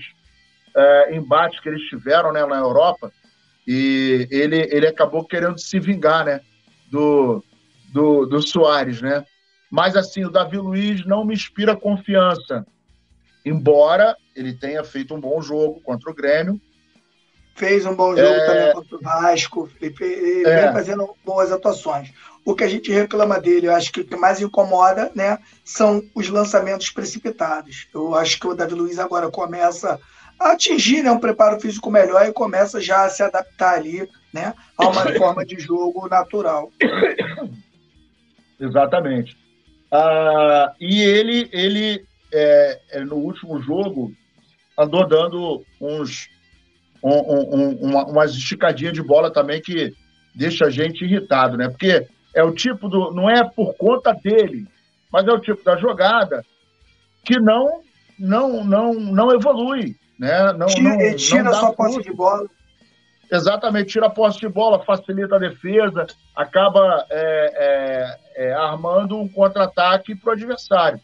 é, 0.73 1.13
embates 1.13 1.59
que 1.59 1.67
eles 1.67 1.89
tiveram 1.89 2.31
né, 2.31 2.45
na 2.45 2.57
Europa, 2.57 3.11
e 3.67 4.29
ele, 4.31 4.65
ele 4.71 4.87
acabou 4.87 5.25
querendo 5.25 5.59
se 5.59 5.77
vingar 5.77 6.23
né, 6.23 6.39
do, 6.89 7.43
do, 7.91 8.25
do 8.25 8.41
Soares, 8.41 9.01
né? 9.01 9.25
Mas 9.69 9.95
assim, 9.95 10.23
o 10.23 10.31
Davi 10.31 10.57
Luiz 10.57 11.05
não 11.05 11.25
me 11.25 11.33
inspira 11.33 11.75
confiança, 11.75 12.65
embora 13.45 14.15
ele 14.35 14.53
tenha 14.53 14.83
feito 14.83 15.13
um 15.13 15.19
bom 15.19 15.41
jogo 15.41 15.81
contra 15.81 16.09
o 16.09 16.13
Grêmio. 16.13 16.59
Fez 17.55 17.85
um 17.85 17.95
bom 17.95 18.15
jogo 18.15 18.27
é... 18.27 18.45
também 18.45 18.73
contra 18.73 18.95
o 18.95 19.01
Vasco, 19.01 19.69
ele, 19.81 19.95
ele 19.99 20.47
é... 20.47 20.63
vem 20.63 20.73
fazendo 20.73 21.15
boas 21.25 21.51
atuações. 21.51 22.13
O 22.45 22.55
que 22.55 22.63
a 22.63 22.67
gente 22.69 22.91
reclama 22.91 23.41
dele, 23.41 23.67
eu 23.67 23.75
acho 23.75 23.91
que 23.91 24.01
o 24.01 24.05
que 24.05 24.15
mais 24.15 24.39
incomoda, 24.39 25.11
né, 25.13 25.37
são 25.65 26.01
os 26.15 26.29
lançamentos 26.29 26.89
precipitados. 26.89 27.87
Eu 27.93 28.15
acho 28.15 28.39
que 28.39 28.47
o 28.47 28.53
Davi 28.53 28.73
Luiz 28.73 28.99
agora 28.99 29.29
começa 29.29 29.99
a 30.39 30.51
atingir 30.51 31.03
né, 31.03 31.11
um 31.11 31.19
preparo 31.19 31.59
físico 31.59 31.91
melhor 31.91 32.25
e 32.25 32.31
começa 32.31 32.79
já 32.79 33.03
a 33.03 33.09
se 33.09 33.21
adaptar 33.21 33.73
ali, 33.73 34.07
né, 34.31 34.53
a 34.77 34.87
uma 34.87 35.11
forma 35.17 35.45
de 35.45 35.59
jogo 35.59 36.07
natural. 36.07 36.71
Exatamente. 38.59 39.35
Ah, 39.91 40.73
e 40.79 41.01
ele, 41.01 41.49
ele 41.51 42.05
é, 42.33 42.79
é, 42.91 42.99
no 43.01 43.15
último 43.15 43.61
jogo, 43.61 44.13
andou 44.77 45.07
dando 45.07 45.63
uns 45.79 46.29
um, 47.01 47.11
um, 47.11 47.71
uma, 47.81 48.05
umas 48.05 48.31
esticadinhas 48.31 48.93
de 48.93 49.01
bola 49.01 49.31
também 49.31 49.61
que 49.61 49.93
deixa 50.35 50.65
a 50.65 50.69
gente 50.69 51.05
irritado, 51.05 51.57
né? 51.57 51.69
Porque 51.69 52.05
é 52.33 52.43
o 52.43 52.53
tipo 52.53 52.89
do. 52.89 53.11
Não 53.11 53.29
é 53.29 53.43
por 53.43 53.73
conta 53.75 54.13
dele, 54.13 54.67
mas 55.11 55.25
é 55.27 55.31
o 55.31 55.39
tipo 55.39 55.63
da 55.63 55.77
jogada 55.77 56.43
que 57.23 57.39
não 57.39 57.81
não 58.19 58.63
não 58.63 58.93
não 58.93 59.31
evolui, 59.31 59.95
né? 60.19 60.53
Não, 60.53 60.67
tira, 60.67 60.97
não, 60.97 61.15
tira 61.15 61.43
não 61.43 61.53
sua 61.53 61.73
posse 61.73 62.03
de 62.03 62.13
bola. 62.13 62.47
Exatamente, 63.29 63.91
tira 63.91 64.05
a 64.07 64.09
posse 64.09 64.39
de 64.39 64.47
bola, 64.47 64.83
facilita 64.83 65.35
a 65.35 65.39
defesa, 65.39 66.07
acaba 66.33 67.05
é, 67.09 68.17
é, 68.35 68.45
é, 68.47 68.53
armando 68.53 69.17
um 69.17 69.27
contra-ataque 69.27 70.15
para 70.15 70.29
o 70.29 70.33
adversário. 70.33 70.99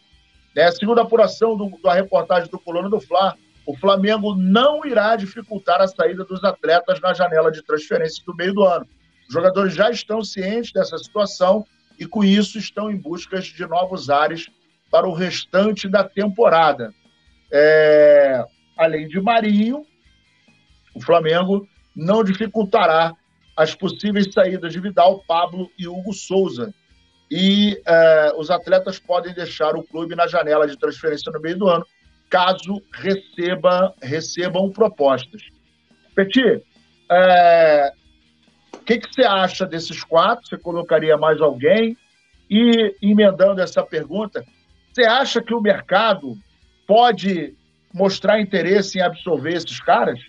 Né? 0.55 0.71
Segundo 0.71 0.99
a 0.99 1.03
apuração 1.03 1.57
do, 1.57 1.69
da 1.82 1.93
reportagem 1.93 2.49
do 2.49 2.59
Coluna 2.59 2.89
do 2.89 3.01
Fla, 3.01 3.36
o 3.65 3.76
Flamengo 3.78 4.36
não 4.36 4.86
irá 4.86 5.15
dificultar 5.15 5.82
a 5.82 5.88
saída 5.88 6.24
dos 6.24 6.43
atletas 6.43 6.99
na 7.01 7.13
janela 7.13 7.51
de 7.51 7.61
transferência 7.61 8.24
do 8.26 8.36
meio 8.36 8.53
do 8.53 8.63
ano. 8.63 8.88
Os 9.28 9.34
jogadores 9.34 9.74
já 9.74 9.89
estão 9.89 10.24
cientes 10.24 10.71
dessa 10.71 10.97
situação 10.97 11.65
e, 11.99 12.05
com 12.05 12.24
isso, 12.24 12.57
estão 12.57 12.89
em 12.89 12.97
busca 12.97 13.39
de 13.39 13.65
novos 13.65 14.09
ares 14.09 14.49
para 14.89 15.07
o 15.07 15.13
restante 15.13 15.89
da 15.89 16.03
temporada. 16.03 16.93
É... 17.51 18.43
Além 18.78 19.07
de 19.07 19.21
Marinho, 19.21 19.86
o 20.95 21.01
Flamengo 21.01 21.67
não 21.96 22.24
dificultará 22.24 23.14
as 23.56 23.76
possíveis 23.76 24.32
saídas 24.32 24.74
de 24.74 24.80
Vidal, 24.80 25.24
Pablo 25.28 25.70
e 25.78 25.88
Hugo 25.88 26.14
Souza. 26.14 26.74
E 27.30 27.82
é, 27.86 28.34
os 28.38 28.50
atletas 28.50 29.00
podem 29.00 29.34
deixar 29.34 29.76
o 29.76 29.84
clube 29.84 30.16
na 30.16 30.28
janela 30.28 30.68
de 30.68 30.78
transferência 30.78 31.32
no 31.32 31.39
meio 31.39 31.58
do 31.58 31.68
ano, 31.68 31.86
caso 32.30 32.82
receba, 32.94 33.94
recebam 34.02 34.72
propostas. 34.72 35.41
Petit, 36.16 36.64
é, 37.12 37.91
o 38.74 38.80
que, 38.80 39.00
que 39.00 39.14
você 39.14 39.24
acha 39.24 39.66
desses 39.66 40.04
quatro? 40.04 40.46
Você 40.48 40.58
colocaria 40.58 41.18
mais 41.18 41.39
alguém? 41.39 41.98
E, 42.50 42.96
emendando 43.02 43.62
essa 43.62 43.84
pergunta, 43.84 44.44
você 44.91 45.04
acha 45.04 45.41
que 45.41 45.54
o 45.54 45.62
mercado 45.62 46.38
pode 46.86 47.56
mostrar 47.94 48.39
interesse 48.39 49.00
em 49.00 49.02
absorver 49.02 49.54
esses 49.54 49.80
caras? 49.80 50.20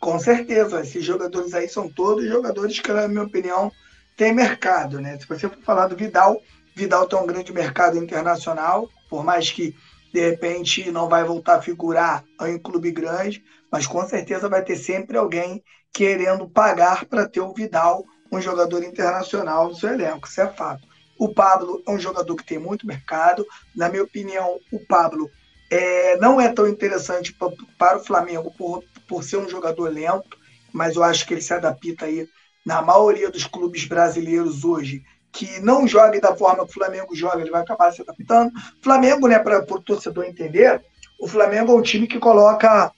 Com 0.00 0.18
certeza. 0.18 0.80
Esses 0.80 1.04
jogadores 1.04 1.54
aí 1.54 1.68
são 1.68 1.88
todos 1.88 2.26
jogadores 2.26 2.78
que, 2.80 2.92
na 2.92 3.08
minha 3.08 3.22
opinião, 3.22 3.72
têm 4.16 4.32
mercado. 4.32 5.00
Né? 5.00 5.18
Se 5.18 5.26
você 5.26 5.48
for 5.48 5.62
falar 5.62 5.88
do 5.88 5.96
Vidal, 5.96 6.40
Vidal 6.74 7.06
tem 7.06 7.18
um 7.18 7.26
grande 7.26 7.52
mercado 7.52 7.96
internacional, 7.96 8.88
por 9.08 9.24
mais 9.24 9.50
que 9.50 9.74
de 10.12 10.20
repente 10.20 10.90
não 10.90 11.08
vai 11.08 11.24
voltar 11.24 11.56
a 11.56 11.62
figurar 11.62 12.24
em 12.42 12.58
clube 12.58 12.90
grande, 12.90 13.44
mas 13.70 13.86
com 13.86 14.06
certeza 14.06 14.48
vai 14.48 14.62
ter 14.62 14.76
sempre 14.76 15.16
alguém 15.16 15.62
querendo 15.92 16.48
pagar 16.48 17.06
para 17.06 17.28
ter 17.28 17.40
o 17.40 17.52
Vidal, 17.52 18.04
um 18.30 18.40
jogador 18.40 18.82
internacional 18.82 19.68
no 19.68 19.74
seu 19.74 19.90
elenco, 19.90 20.28
isso 20.28 20.40
é 20.40 20.46
fato. 20.48 20.86
O 21.18 21.32
Pablo 21.32 21.82
é 21.86 21.90
um 21.90 21.98
jogador 21.98 22.36
que 22.36 22.44
tem 22.44 22.58
muito 22.58 22.86
mercado. 22.86 23.46
Na 23.74 23.88
minha 23.88 24.02
opinião, 24.02 24.60
o 24.70 24.78
Pablo 24.78 25.30
é, 25.70 26.16
não 26.18 26.38
é 26.40 26.52
tão 26.52 26.68
interessante 26.68 27.34
para 27.78 27.96
o 27.96 28.04
Flamengo 28.04 28.52
por, 28.56 28.84
por 29.06 29.22
ser 29.22 29.38
um 29.38 29.48
jogador 29.48 29.88
lento, 29.88 30.36
mas 30.72 30.96
eu 30.96 31.02
acho 31.02 31.26
que 31.26 31.34
ele 31.34 31.40
se 31.40 31.54
adapta 31.54 32.06
aí 32.06 32.26
na 32.64 32.82
maioria 32.82 33.30
dos 33.30 33.44
clubes 33.44 33.84
brasileiros 33.84 34.64
hoje, 34.64 35.02
que 35.32 35.60
não 35.60 35.86
joga 35.86 36.20
da 36.20 36.34
forma 36.34 36.64
que 36.64 36.70
o 36.70 36.74
Flamengo 36.74 37.14
joga, 37.14 37.40
ele 37.40 37.50
vai 37.50 37.62
acabar 37.62 37.92
se 37.92 38.02
adaptando. 38.02 38.50
Flamengo, 38.82 39.28
né, 39.28 39.38
para 39.38 39.58
o 39.58 39.80
torcedor 39.80 40.24
entender, 40.24 40.82
o 41.20 41.28
Flamengo 41.28 41.72
é 41.72 41.74
um 41.76 41.82
time 41.82 42.06
que 42.06 42.18
coloca 42.18 42.90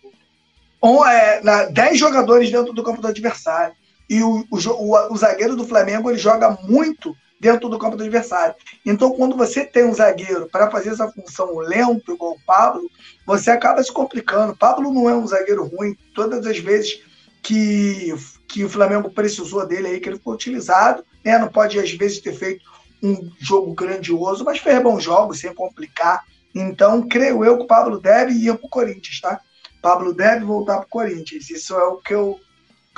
um, 0.83 1.05
é, 1.05 1.43
na, 1.43 1.65
10 1.65 1.99
jogadores 1.99 2.51
dentro 2.51 2.73
do 2.73 2.83
campo 2.83 3.03
do 3.03 3.09
adversário. 3.09 3.75
E 4.09 4.23
o, 4.23 4.45
o, 4.51 4.57
o, 4.57 5.13
o 5.13 5.17
zagueiro 5.17 5.55
do 5.55 5.67
Flamengo 5.67 6.11
ele 6.11 6.19
joga 6.19 6.57
muito 6.63 7.15
dentro 7.41 7.69
do 7.69 7.79
campo 7.79 7.97
do 7.97 8.03
adversário. 8.03 8.55
Então, 8.85 9.13
quando 9.13 9.37
você 9.37 9.65
tem 9.65 9.85
um 9.85 9.95
zagueiro 9.95 10.49
para 10.51 10.71
fazer 10.71 10.91
essa 10.91 11.09
função 11.11 11.59
lento, 11.59 12.13
igual 12.13 12.33
o 12.33 12.41
Pablo, 12.47 12.91
você 13.27 13.51
acaba 13.51 13.83
se 13.83 13.93
complicando. 13.93 14.57
Pablo 14.57 14.93
não 14.93 15.09
é 15.09 15.15
um 15.15 15.27
zagueiro 15.27 15.65
ruim. 15.65 15.97
Todas 16.15 16.47
as 16.47 16.59
vezes 16.59 17.01
que, 17.43 18.15
que 18.49 18.65
o 18.65 18.69
Flamengo 18.69 19.11
precisou 19.11 19.67
dele 19.67 19.89
aí, 19.89 20.01
que 20.01 20.09
ele 20.09 20.19
foi 20.19 20.35
utilizado, 20.35 21.05
né? 21.25 21.39
não 21.39 21.49
pode 21.49 21.79
às 21.79 21.91
vezes 21.93 22.21
ter 22.21 22.35
feito 22.35 22.65
um 23.03 23.31
jogo 23.39 23.73
grandioso, 23.75 24.45
mas 24.45 24.59
fez 24.59 24.83
bons 24.83 25.03
jogos 25.03 25.41
sem 25.41 25.55
complicar. 25.55 26.25
Então, 26.55 27.07
creio 27.07 27.45
eu 27.45 27.57
que 27.57 27.65
o 27.65 27.69
Pablo 27.69 28.01
deve 28.01 28.33
ir 28.33 28.57
para 28.57 28.67
o 28.67 28.71
Corinthians, 28.71 29.21
tá? 29.21 29.41
Pablo 29.81 30.13
deve 30.13 30.45
voltar 30.45 30.79
para 30.79 30.87
o 30.87 30.91
Corinthians. 30.91 31.49
Isso 31.51 31.75
é 31.75 31.85
o 31.85 31.99
que 31.99 32.15
eu, 32.15 32.41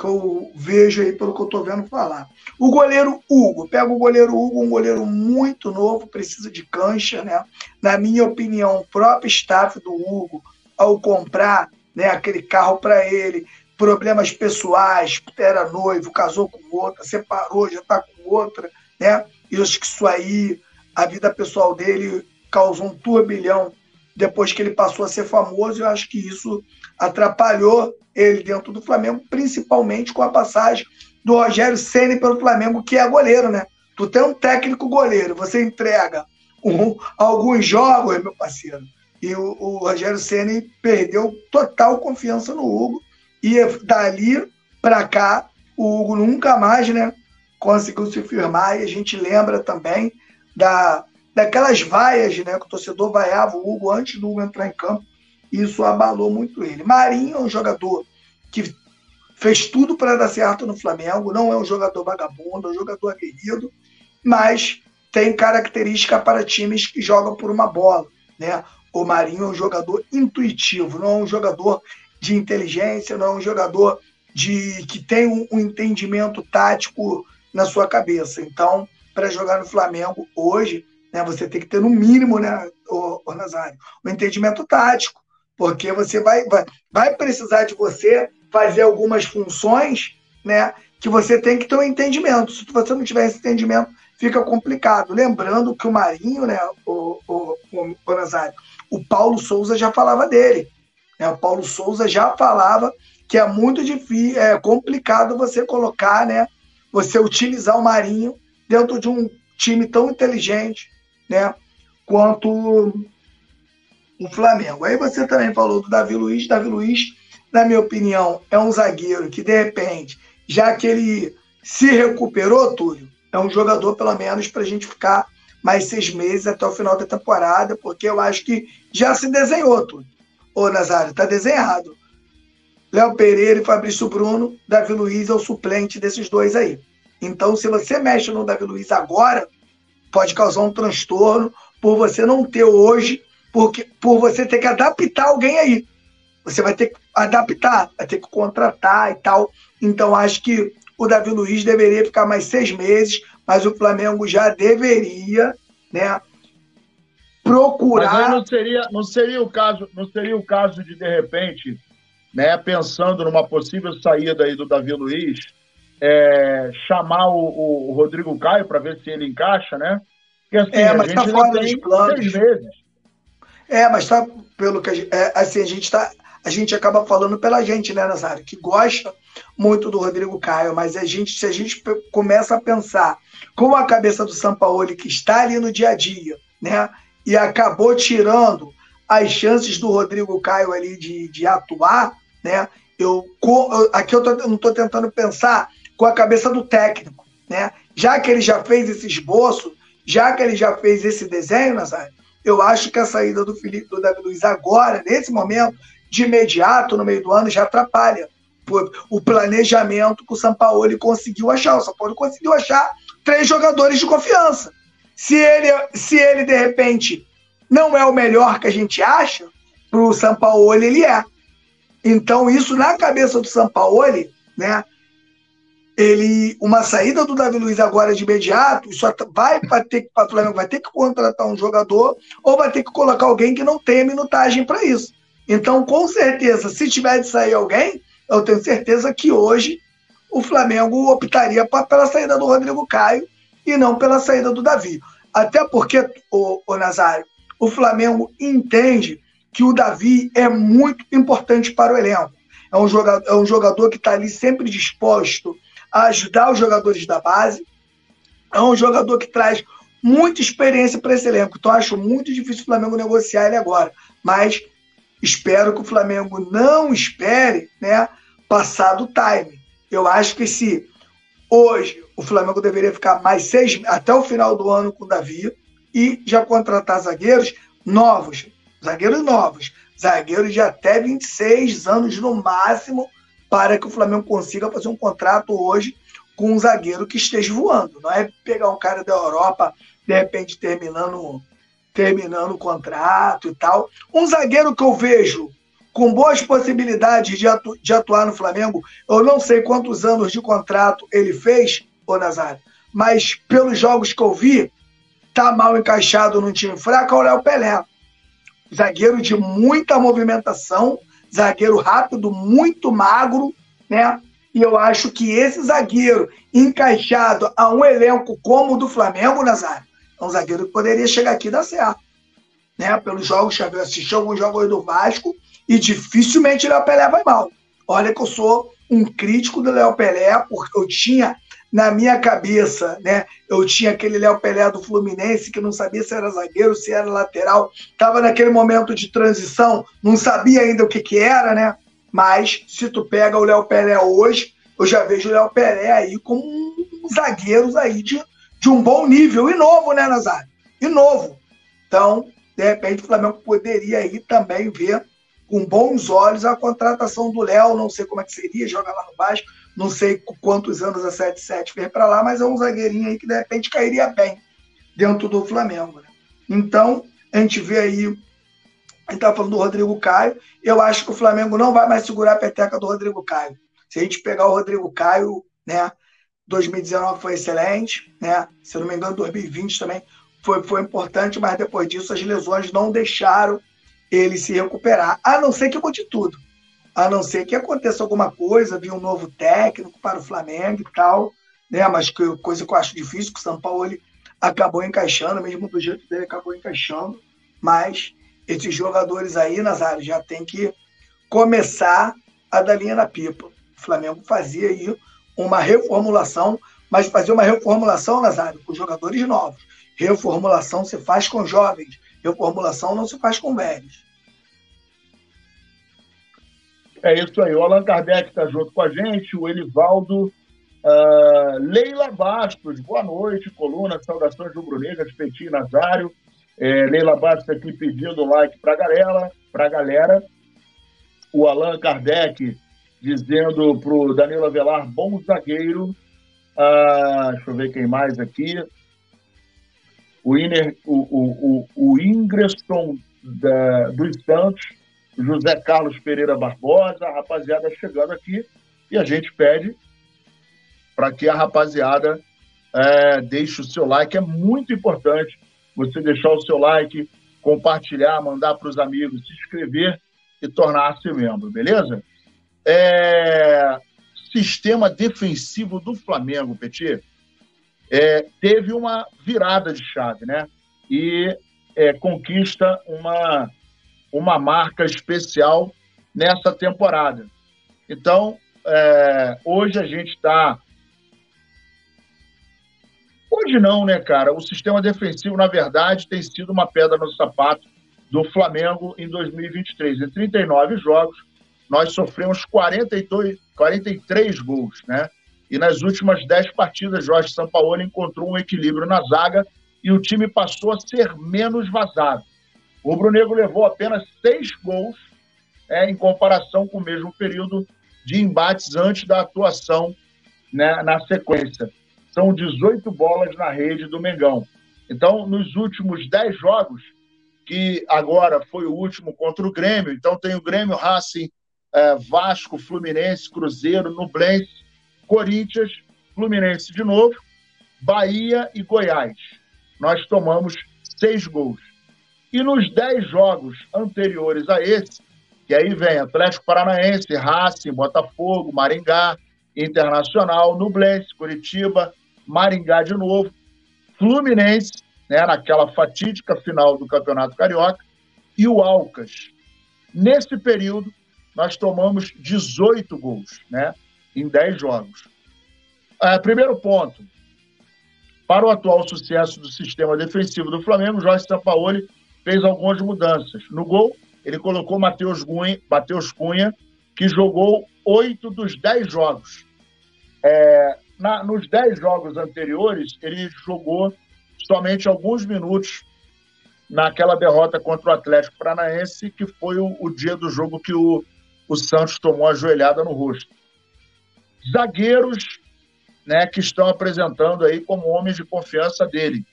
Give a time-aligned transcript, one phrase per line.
[0.01, 2.27] que eu vejo aí pelo que eu estou vendo falar.
[2.57, 7.43] O goleiro Hugo, pega o goleiro Hugo, um goleiro muito novo, precisa de cancha, né?
[7.79, 10.41] Na minha opinião, o próprio staff do Hugo,
[10.75, 13.45] ao comprar né, aquele carro para ele,
[13.77, 19.23] problemas pessoais, era noivo, casou com outra, separou, já está com outra, né?
[19.51, 20.59] Eu acho que isso aí,
[20.95, 23.71] a vida pessoal dele causou um turbilhão
[24.15, 25.83] depois que ele passou a ser famoso.
[25.83, 26.63] Eu acho que isso
[26.97, 30.85] atrapalhou ele dentro do Flamengo, principalmente com a passagem
[31.23, 33.65] do Rogério Ceni pelo Flamengo, que é goleiro, né?
[33.95, 36.25] Tu tem um técnico goleiro, você entrega
[36.63, 38.81] um, alguns jogos, meu parceiro,
[39.21, 43.01] e o, o Rogério Ceni perdeu total confiança no Hugo
[43.43, 44.51] e dali
[44.81, 45.47] para cá
[45.77, 47.13] o Hugo nunca mais, né,
[47.59, 50.11] conseguiu se firmar e a gente lembra também
[50.55, 54.73] da daquelas vaias, né, que o torcedor vaiava o Hugo antes do Hugo entrar em
[54.73, 55.05] campo.
[55.51, 56.83] Isso abalou muito ele.
[56.83, 58.05] Marinho é um jogador
[58.51, 58.75] que
[59.35, 63.09] fez tudo para dar certo no Flamengo, não é um jogador vagabundo, é um jogador
[63.09, 63.71] aguerrido,
[64.23, 64.81] mas
[65.11, 68.05] tem característica para times que jogam por uma bola,
[68.39, 68.63] né?
[68.93, 71.81] O Marinho é um jogador intuitivo, não é um jogador
[72.19, 73.99] de inteligência, não é um jogador
[74.33, 78.41] de que tem um, um entendimento tático na sua cabeça.
[78.41, 83.21] Então, para jogar no Flamengo hoje, né, você tem que ter no mínimo, né, o,
[83.25, 85.21] o Nazário, um entendimento tático,
[85.61, 91.59] porque você vai, vai, vai precisar de você fazer algumas funções, né, que você tem
[91.59, 92.51] que ter um entendimento.
[92.51, 95.13] Se você não tiver esse entendimento, fica complicado.
[95.13, 97.95] Lembrando que o Marinho, né, o, o, o,
[98.89, 100.67] o Paulo Souza já falava dele.
[101.19, 101.29] Né?
[101.29, 102.91] O Paulo Souza já falava
[103.27, 106.47] que é muito difícil, é complicado você colocar, né,
[106.91, 108.33] você utilizar o Marinho
[108.67, 110.89] dentro de um time tão inteligente,
[111.29, 111.53] né,
[112.03, 112.91] quanto
[114.25, 114.85] o Flamengo.
[114.85, 116.47] Aí você também falou do Davi Luiz.
[116.47, 116.99] Davi Luiz,
[117.51, 123.09] na minha opinião, é um zagueiro que, de repente, já que ele se recuperou, Túlio,
[123.31, 125.25] é um jogador, pelo menos, para a gente ficar
[125.63, 129.85] mais seis meses até o final da temporada, porque eu acho que já se desenhou,
[129.85, 130.07] Túlio.
[130.53, 131.95] Ô, Nazário, tá desenhado.
[132.91, 136.79] Léo Pereira e Fabrício Bruno, Davi Luiz é o suplente desses dois aí.
[137.21, 139.47] Então, se você mexe no Davi Luiz agora,
[140.11, 145.27] pode causar um transtorno por você não ter hoje, porque, por você ter que adaptar
[145.27, 145.85] alguém aí.
[146.43, 149.51] Você vai ter que adaptar, vai ter que contratar e tal.
[149.81, 154.49] Então, acho que o Davi Luiz deveria ficar mais seis meses, mas o Flamengo já
[154.49, 155.53] deveria,
[155.91, 156.21] né?
[157.43, 158.13] Procurar.
[158.13, 161.77] Mas não seria, não seria o caso, não seria o caso de de repente,
[162.33, 162.57] né?
[162.57, 165.39] Pensando numa possível saída aí do Davi Luiz,
[165.99, 170.01] é, chamar o, o, Rodrigo Caio para ver se ele encaixa, né?
[170.43, 172.33] Porque, assim, é, mas está fora dos planos.
[173.71, 176.11] É, mas tá pelo que a gente, é, assim, a gente tá,
[176.43, 179.13] a gente acaba falando pela gente, né, Nazário, que gosta
[179.57, 183.17] muito do Rodrigo Caio, mas a gente, se a gente começa a pensar
[183.55, 186.89] com a cabeça do Sampaoli que está ali no dia a dia, né,
[187.25, 188.73] e acabou tirando
[189.07, 192.11] as chances do Rodrigo Caio ali de, de atuar,
[192.43, 192.67] né,
[192.99, 193.25] eu,
[193.93, 197.71] aqui eu, tô, eu não estou tentando pensar com a cabeça do técnico, né?
[197.95, 199.73] Já que ele já fez esse esboço,
[200.05, 202.13] já que ele já fez esse desenho, Nazário,
[202.43, 205.77] eu acho que a saída do Felipe do Davi Luiz agora, nesse momento,
[206.09, 208.27] de imediato, no meio do ano, já atrapalha
[209.09, 211.77] o planejamento que o Sampaoli conseguiu achar.
[211.77, 212.91] O Sampaoli conseguiu achar
[213.23, 214.71] três jogadores de confiança.
[215.15, 217.27] Se ele, se ele de repente,
[217.69, 219.47] não é o melhor que a gente acha,
[219.89, 221.23] para o Sampaoli ele é.
[222.03, 224.83] Então, isso na cabeça do Sampaoli, né,
[225.97, 230.55] ele uma saída do Davi Luiz agora de imediato, isso vai ter que o Flamengo
[230.55, 234.05] vai ter que contratar um jogador ou vai ter que colocar alguém que não tenha
[234.05, 235.13] minutagem para isso.
[235.47, 239.79] Então, com certeza, se tiver de sair alguém, eu tenho certeza que hoje
[240.31, 243.27] o Flamengo optaria pela saída do Rodrigo Caio
[243.65, 245.01] e não pela saída do Davi.
[245.33, 247.25] Até porque, o, o Nazário,
[247.59, 249.19] o Flamengo entende
[249.51, 252.31] que o Davi é muito importante para o elenco.
[252.71, 255.55] É um jogador, é um jogador que está ali sempre disposto
[255.91, 257.65] a ajudar os jogadores da base.
[258.53, 259.63] É um jogador que traz
[260.01, 261.57] muita experiência para esse elenco.
[261.57, 263.91] Então, acho muito difícil o Flamengo negociar ele agora.
[264.23, 264.61] Mas
[265.21, 268.07] espero que o Flamengo não espere né,
[268.47, 269.59] passar do time.
[269.89, 270.89] Eu acho que se
[271.49, 275.51] hoje o Flamengo deveria ficar mais seis até o final do ano com o Davi
[275.93, 277.53] e já contratar zagueiros
[277.85, 278.47] novos,
[278.83, 283.09] zagueiros novos, zagueiros de até 26 anos no máximo
[283.51, 285.93] para que o Flamengo consiga fazer um contrato hoje
[286.37, 287.99] com um zagueiro que esteja voando.
[288.01, 289.73] Não é pegar um cara da Europa,
[290.07, 291.41] de repente terminando,
[291.93, 293.89] terminando o contrato e tal.
[294.13, 295.49] Um zagueiro que eu vejo
[295.91, 300.39] com boas possibilidades de, atu de atuar no Flamengo, eu não sei quantos anos de
[300.39, 302.61] contrato ele fez, ô Nazário,
[302.93, 304.71] mas pelos jogos que eu vi,
[305.33, 307.83] tá mal encaixado num time fraco, é o Léo Pelé.
[308.73, 310.97] Zagueiro de muita movimentação,
[311.33, 313.53] zagueiro rápido, muito magro,
[313.89, 314.21] né?
[314.53, 319.87] E eu acho que esse zagueiro encaixado a um elenco como o do Flamengo, Nazário,
[320.19, 321.99] é um zagueiro que poderia chegar aqui e dar certo.
[322.77, 322.97] Né?
[322.99, 325.33] Pelos jogos que eu assisti alguns jogos do Vasco
[325.67, 327.49] e dificilmente o Léo Pelé vai mal.
[327.87, 331.35] Olha que eu sou um crítico do Léo Pelé, porque eu tinha
[331.71, 333.25] na minha cabeça, né?
[333.49, 337.09] Eu tinha aquele Léo Pelé do Fluminense que não sabia se era zagueiro, se era
[337.09, 341.75] lateral, estava naquele momento de transição, não sabia ainda o que que era, né?
[342.11, 346.19] Mas se tu pega o Léo Pelé hoje, eu já vejo o Léo Pelé aí
[346.19, 348.21] como um zagueiros aí de,
[348.59, 350.49] de um bom nível e novo, né, Nazário?
[350.81, 351.37] E novo.
[351.87, 352.25] Então,
[352.57, 355.05] de repente, o Flamengo poderia aí também ver
[355.47, 357.77] com bons olhos a contratação do Léo.
[357.77, 361.11] Não sei como é que seria, joga lá no Vasco, não sei quantos anos a
[361.11, 364.41] 77 fez para lá, mas é um zagueirinho aí que de repente cairia bem
[364.95, 366.01] dentro do Flamengo.
[366.01, 366.07] Né?
[366.49, 368.17] Então, a gente vê aí
[369.11, 370.37] a gente estava falando do Rodrigo Caio.
[370.63, 373.57] Eu acho que o Flamengo não vai mais segurar a peteca do Rodrigo Caio.
[373.89, 375.91] Se a gente pegar o Rodrigo Caio, né?
[376.47, 378.47] 2019 foi excelente, né?
[378.63, 380.01] Se eu não me engano, 2020 também
[380.41, 383.59] foi, foi importante, mas depois disso as lesões não deixaram
[384.09, 386.37] ele se recuperar, a não ser que mude tudo.
[386.93, 390.93] A não ser que aconteça alguma coisa, vir um novo técnico para o Flamengo e
[390.93, 391.31] tal,
[391.69, 391.87] né?
[391.87, 394.01] Mas que, coisa que eu acho difícil, que o São Paulo ele
[394.39, 397.21] acabou encaixando, mesmo do jeito dele, acabou encaixando.
[397.61, 398.13] Mas
[398.47, 400.73] esses jogadores aí, Nazário, já tem que
[401.29, 402.13] começar
[402.51, 403.47] a dar linha na pipa.
[403.47, 404.95] O Flamengo fazia aí
[405.37, 409.61] uma reformulação, mas fazer uma reformulação, Nazário, com jogadores novos.
[409.95, 414.03] Reformulação se faz com jovens, reformulação não se faz com velhos.
[417.03, 417.55] É isso aí.
[417.55, 423.49] O Allan Kardec está junto com a gente, o Elivaldo, uh, Leila Bastos, boa noite,
[423.51, 426.11] coluna, saudações rubro-negras, Petit Nazário.
[426.59, 430.23] É, Leila Bastos aqui pedindo like para galera, para galera.
[431.33, 432.55] O Allan Kardec
[433.01, 435.95] dizendo para o Danilo Avelar, bom zagueiro.
[436.55, 438.63] Ah, deixa eu ver quem mais aqui.
[440.23, 444.61] O, Iner, o, o, o, o Ingreston da, dos Santos,
[445.17, 448.45] José Carlos Pereira Barbosa, a rapaziada chegando aqui.
[448.89, 449.75] E a gente pede
[450.95, 452.19] para que a rapaziada
[452.73, 454.17] é, deixe o seu like.
[454.17, 455.37] É muito importante
[455.75, 457.09] você deixar o seu like,
[457.41, 459.99] compartilhar, mandar para os amigos, se inscrever
[460.41, 462.03] e tornar-se membro, beleza?
[462.65, 463.77] É...
[464.31, 467.03] Sistema defensivo do Flamengo, Petit,
[467.91, 470.47] é, teve uma virada de chave, né?
[470.89, 471.37] E
[471.75, 473.49] é, conquista uma,
[474.11, 475.71] uma marca especial
[476.13, 477.25] nessa temporada.
[477.89, 480.59] Então, é, hoje a gente está
[483.31, 484.33] Hoje não, né, cara?
[484.33, 487.65] O sistema defensivo, na verdade, tem sido uma pedra no sapato
[488.11, 490.01] do Flamengo em 2023.
[490.01, 491.15] Em 39 jogos,
[491.69, 495.09] nós sofremos 42, 43 gols, né?
[495.49, 499.47] E nas últimas 10 partidas, Jorge Sampaoli encontrou um equilíbrio na zaga
[499.81, 502.23] e o time passou a ser menos vazado.
[502.83, 504.97] O Brunego levou apenas 6 gols
[505.69, 507.65] é, em comparação com o mesmo período
[508.05, 509.95] de embates antes da atuação
[510.51, 511.71] né, na sequência
[512.11, 514.45] são 18 bolas na rede do Mengão.
[514.89, 516.81] Então, nos últimos 10 jogos,
[517.45, 521.29] que agora foi o último contra o Grêmio, então tem o Grêmio, Racing,
[521.73, 524.49] é, Vasco, Fluminense, Cruzeiro, Nublense,
[525.07, 525.71] Corinthians,
[526.13, 527.15] Fluminense de novo,
[527.81, 529.17] Bahia e Goiás.
[529.79, 530.55] Nós tomamos
[530.97, 531.59] seis gols.
[532.31, 535.01] E nos dez jogos anteriores a esse,
[535.45, 539.17] que aí vem Atlético Paranaense, Racing, Botafogo, Maringá,
[539.55, 541.93] Internacional, Nublense, Curitiba,
[542.25, 543.31] Maringá de novo,
[543.97, 544.71] Fluminense,
[545.09, 547.83] né, naquela fatídica final do Campeonato Carioca,
[548.37, 549.29] e o Alcas.
[549.93, 550.89] Nesse período,
[551.35, 553.73] nós tomamos 18 gols, né,
[554.15, 555.09] em 10 jogos.
[556.01, 557.03] É, primeiro ponto,
[558.25, 561.89] para o atual sucesso do sistema defensivo do Flamengo, Jorge Sampaoli
[562.23, 563.43] fez algumas mudanças.
[563.49, 566.53] No gol, ele colocou Matheus Cunha, Mateus Cunha
[566.95, 569.45] que jogou oito dos dez jogos.
[570.23, 573.93] É, na, nos dez jogos anteriores, ele jogou
[574.45, 575.83] somente alguns minutos
[576.69, 581.03] naquela derrota contra o Atlético Paranaense, que foi o, o dia do jogo que o,
[581.47, 583.29] o Santos tomou a joelhada no rosto.
[584.53, 585.39] Zagueiros
[586.05, 589.25] né, que estão apresentando aí como homens de confiança dele.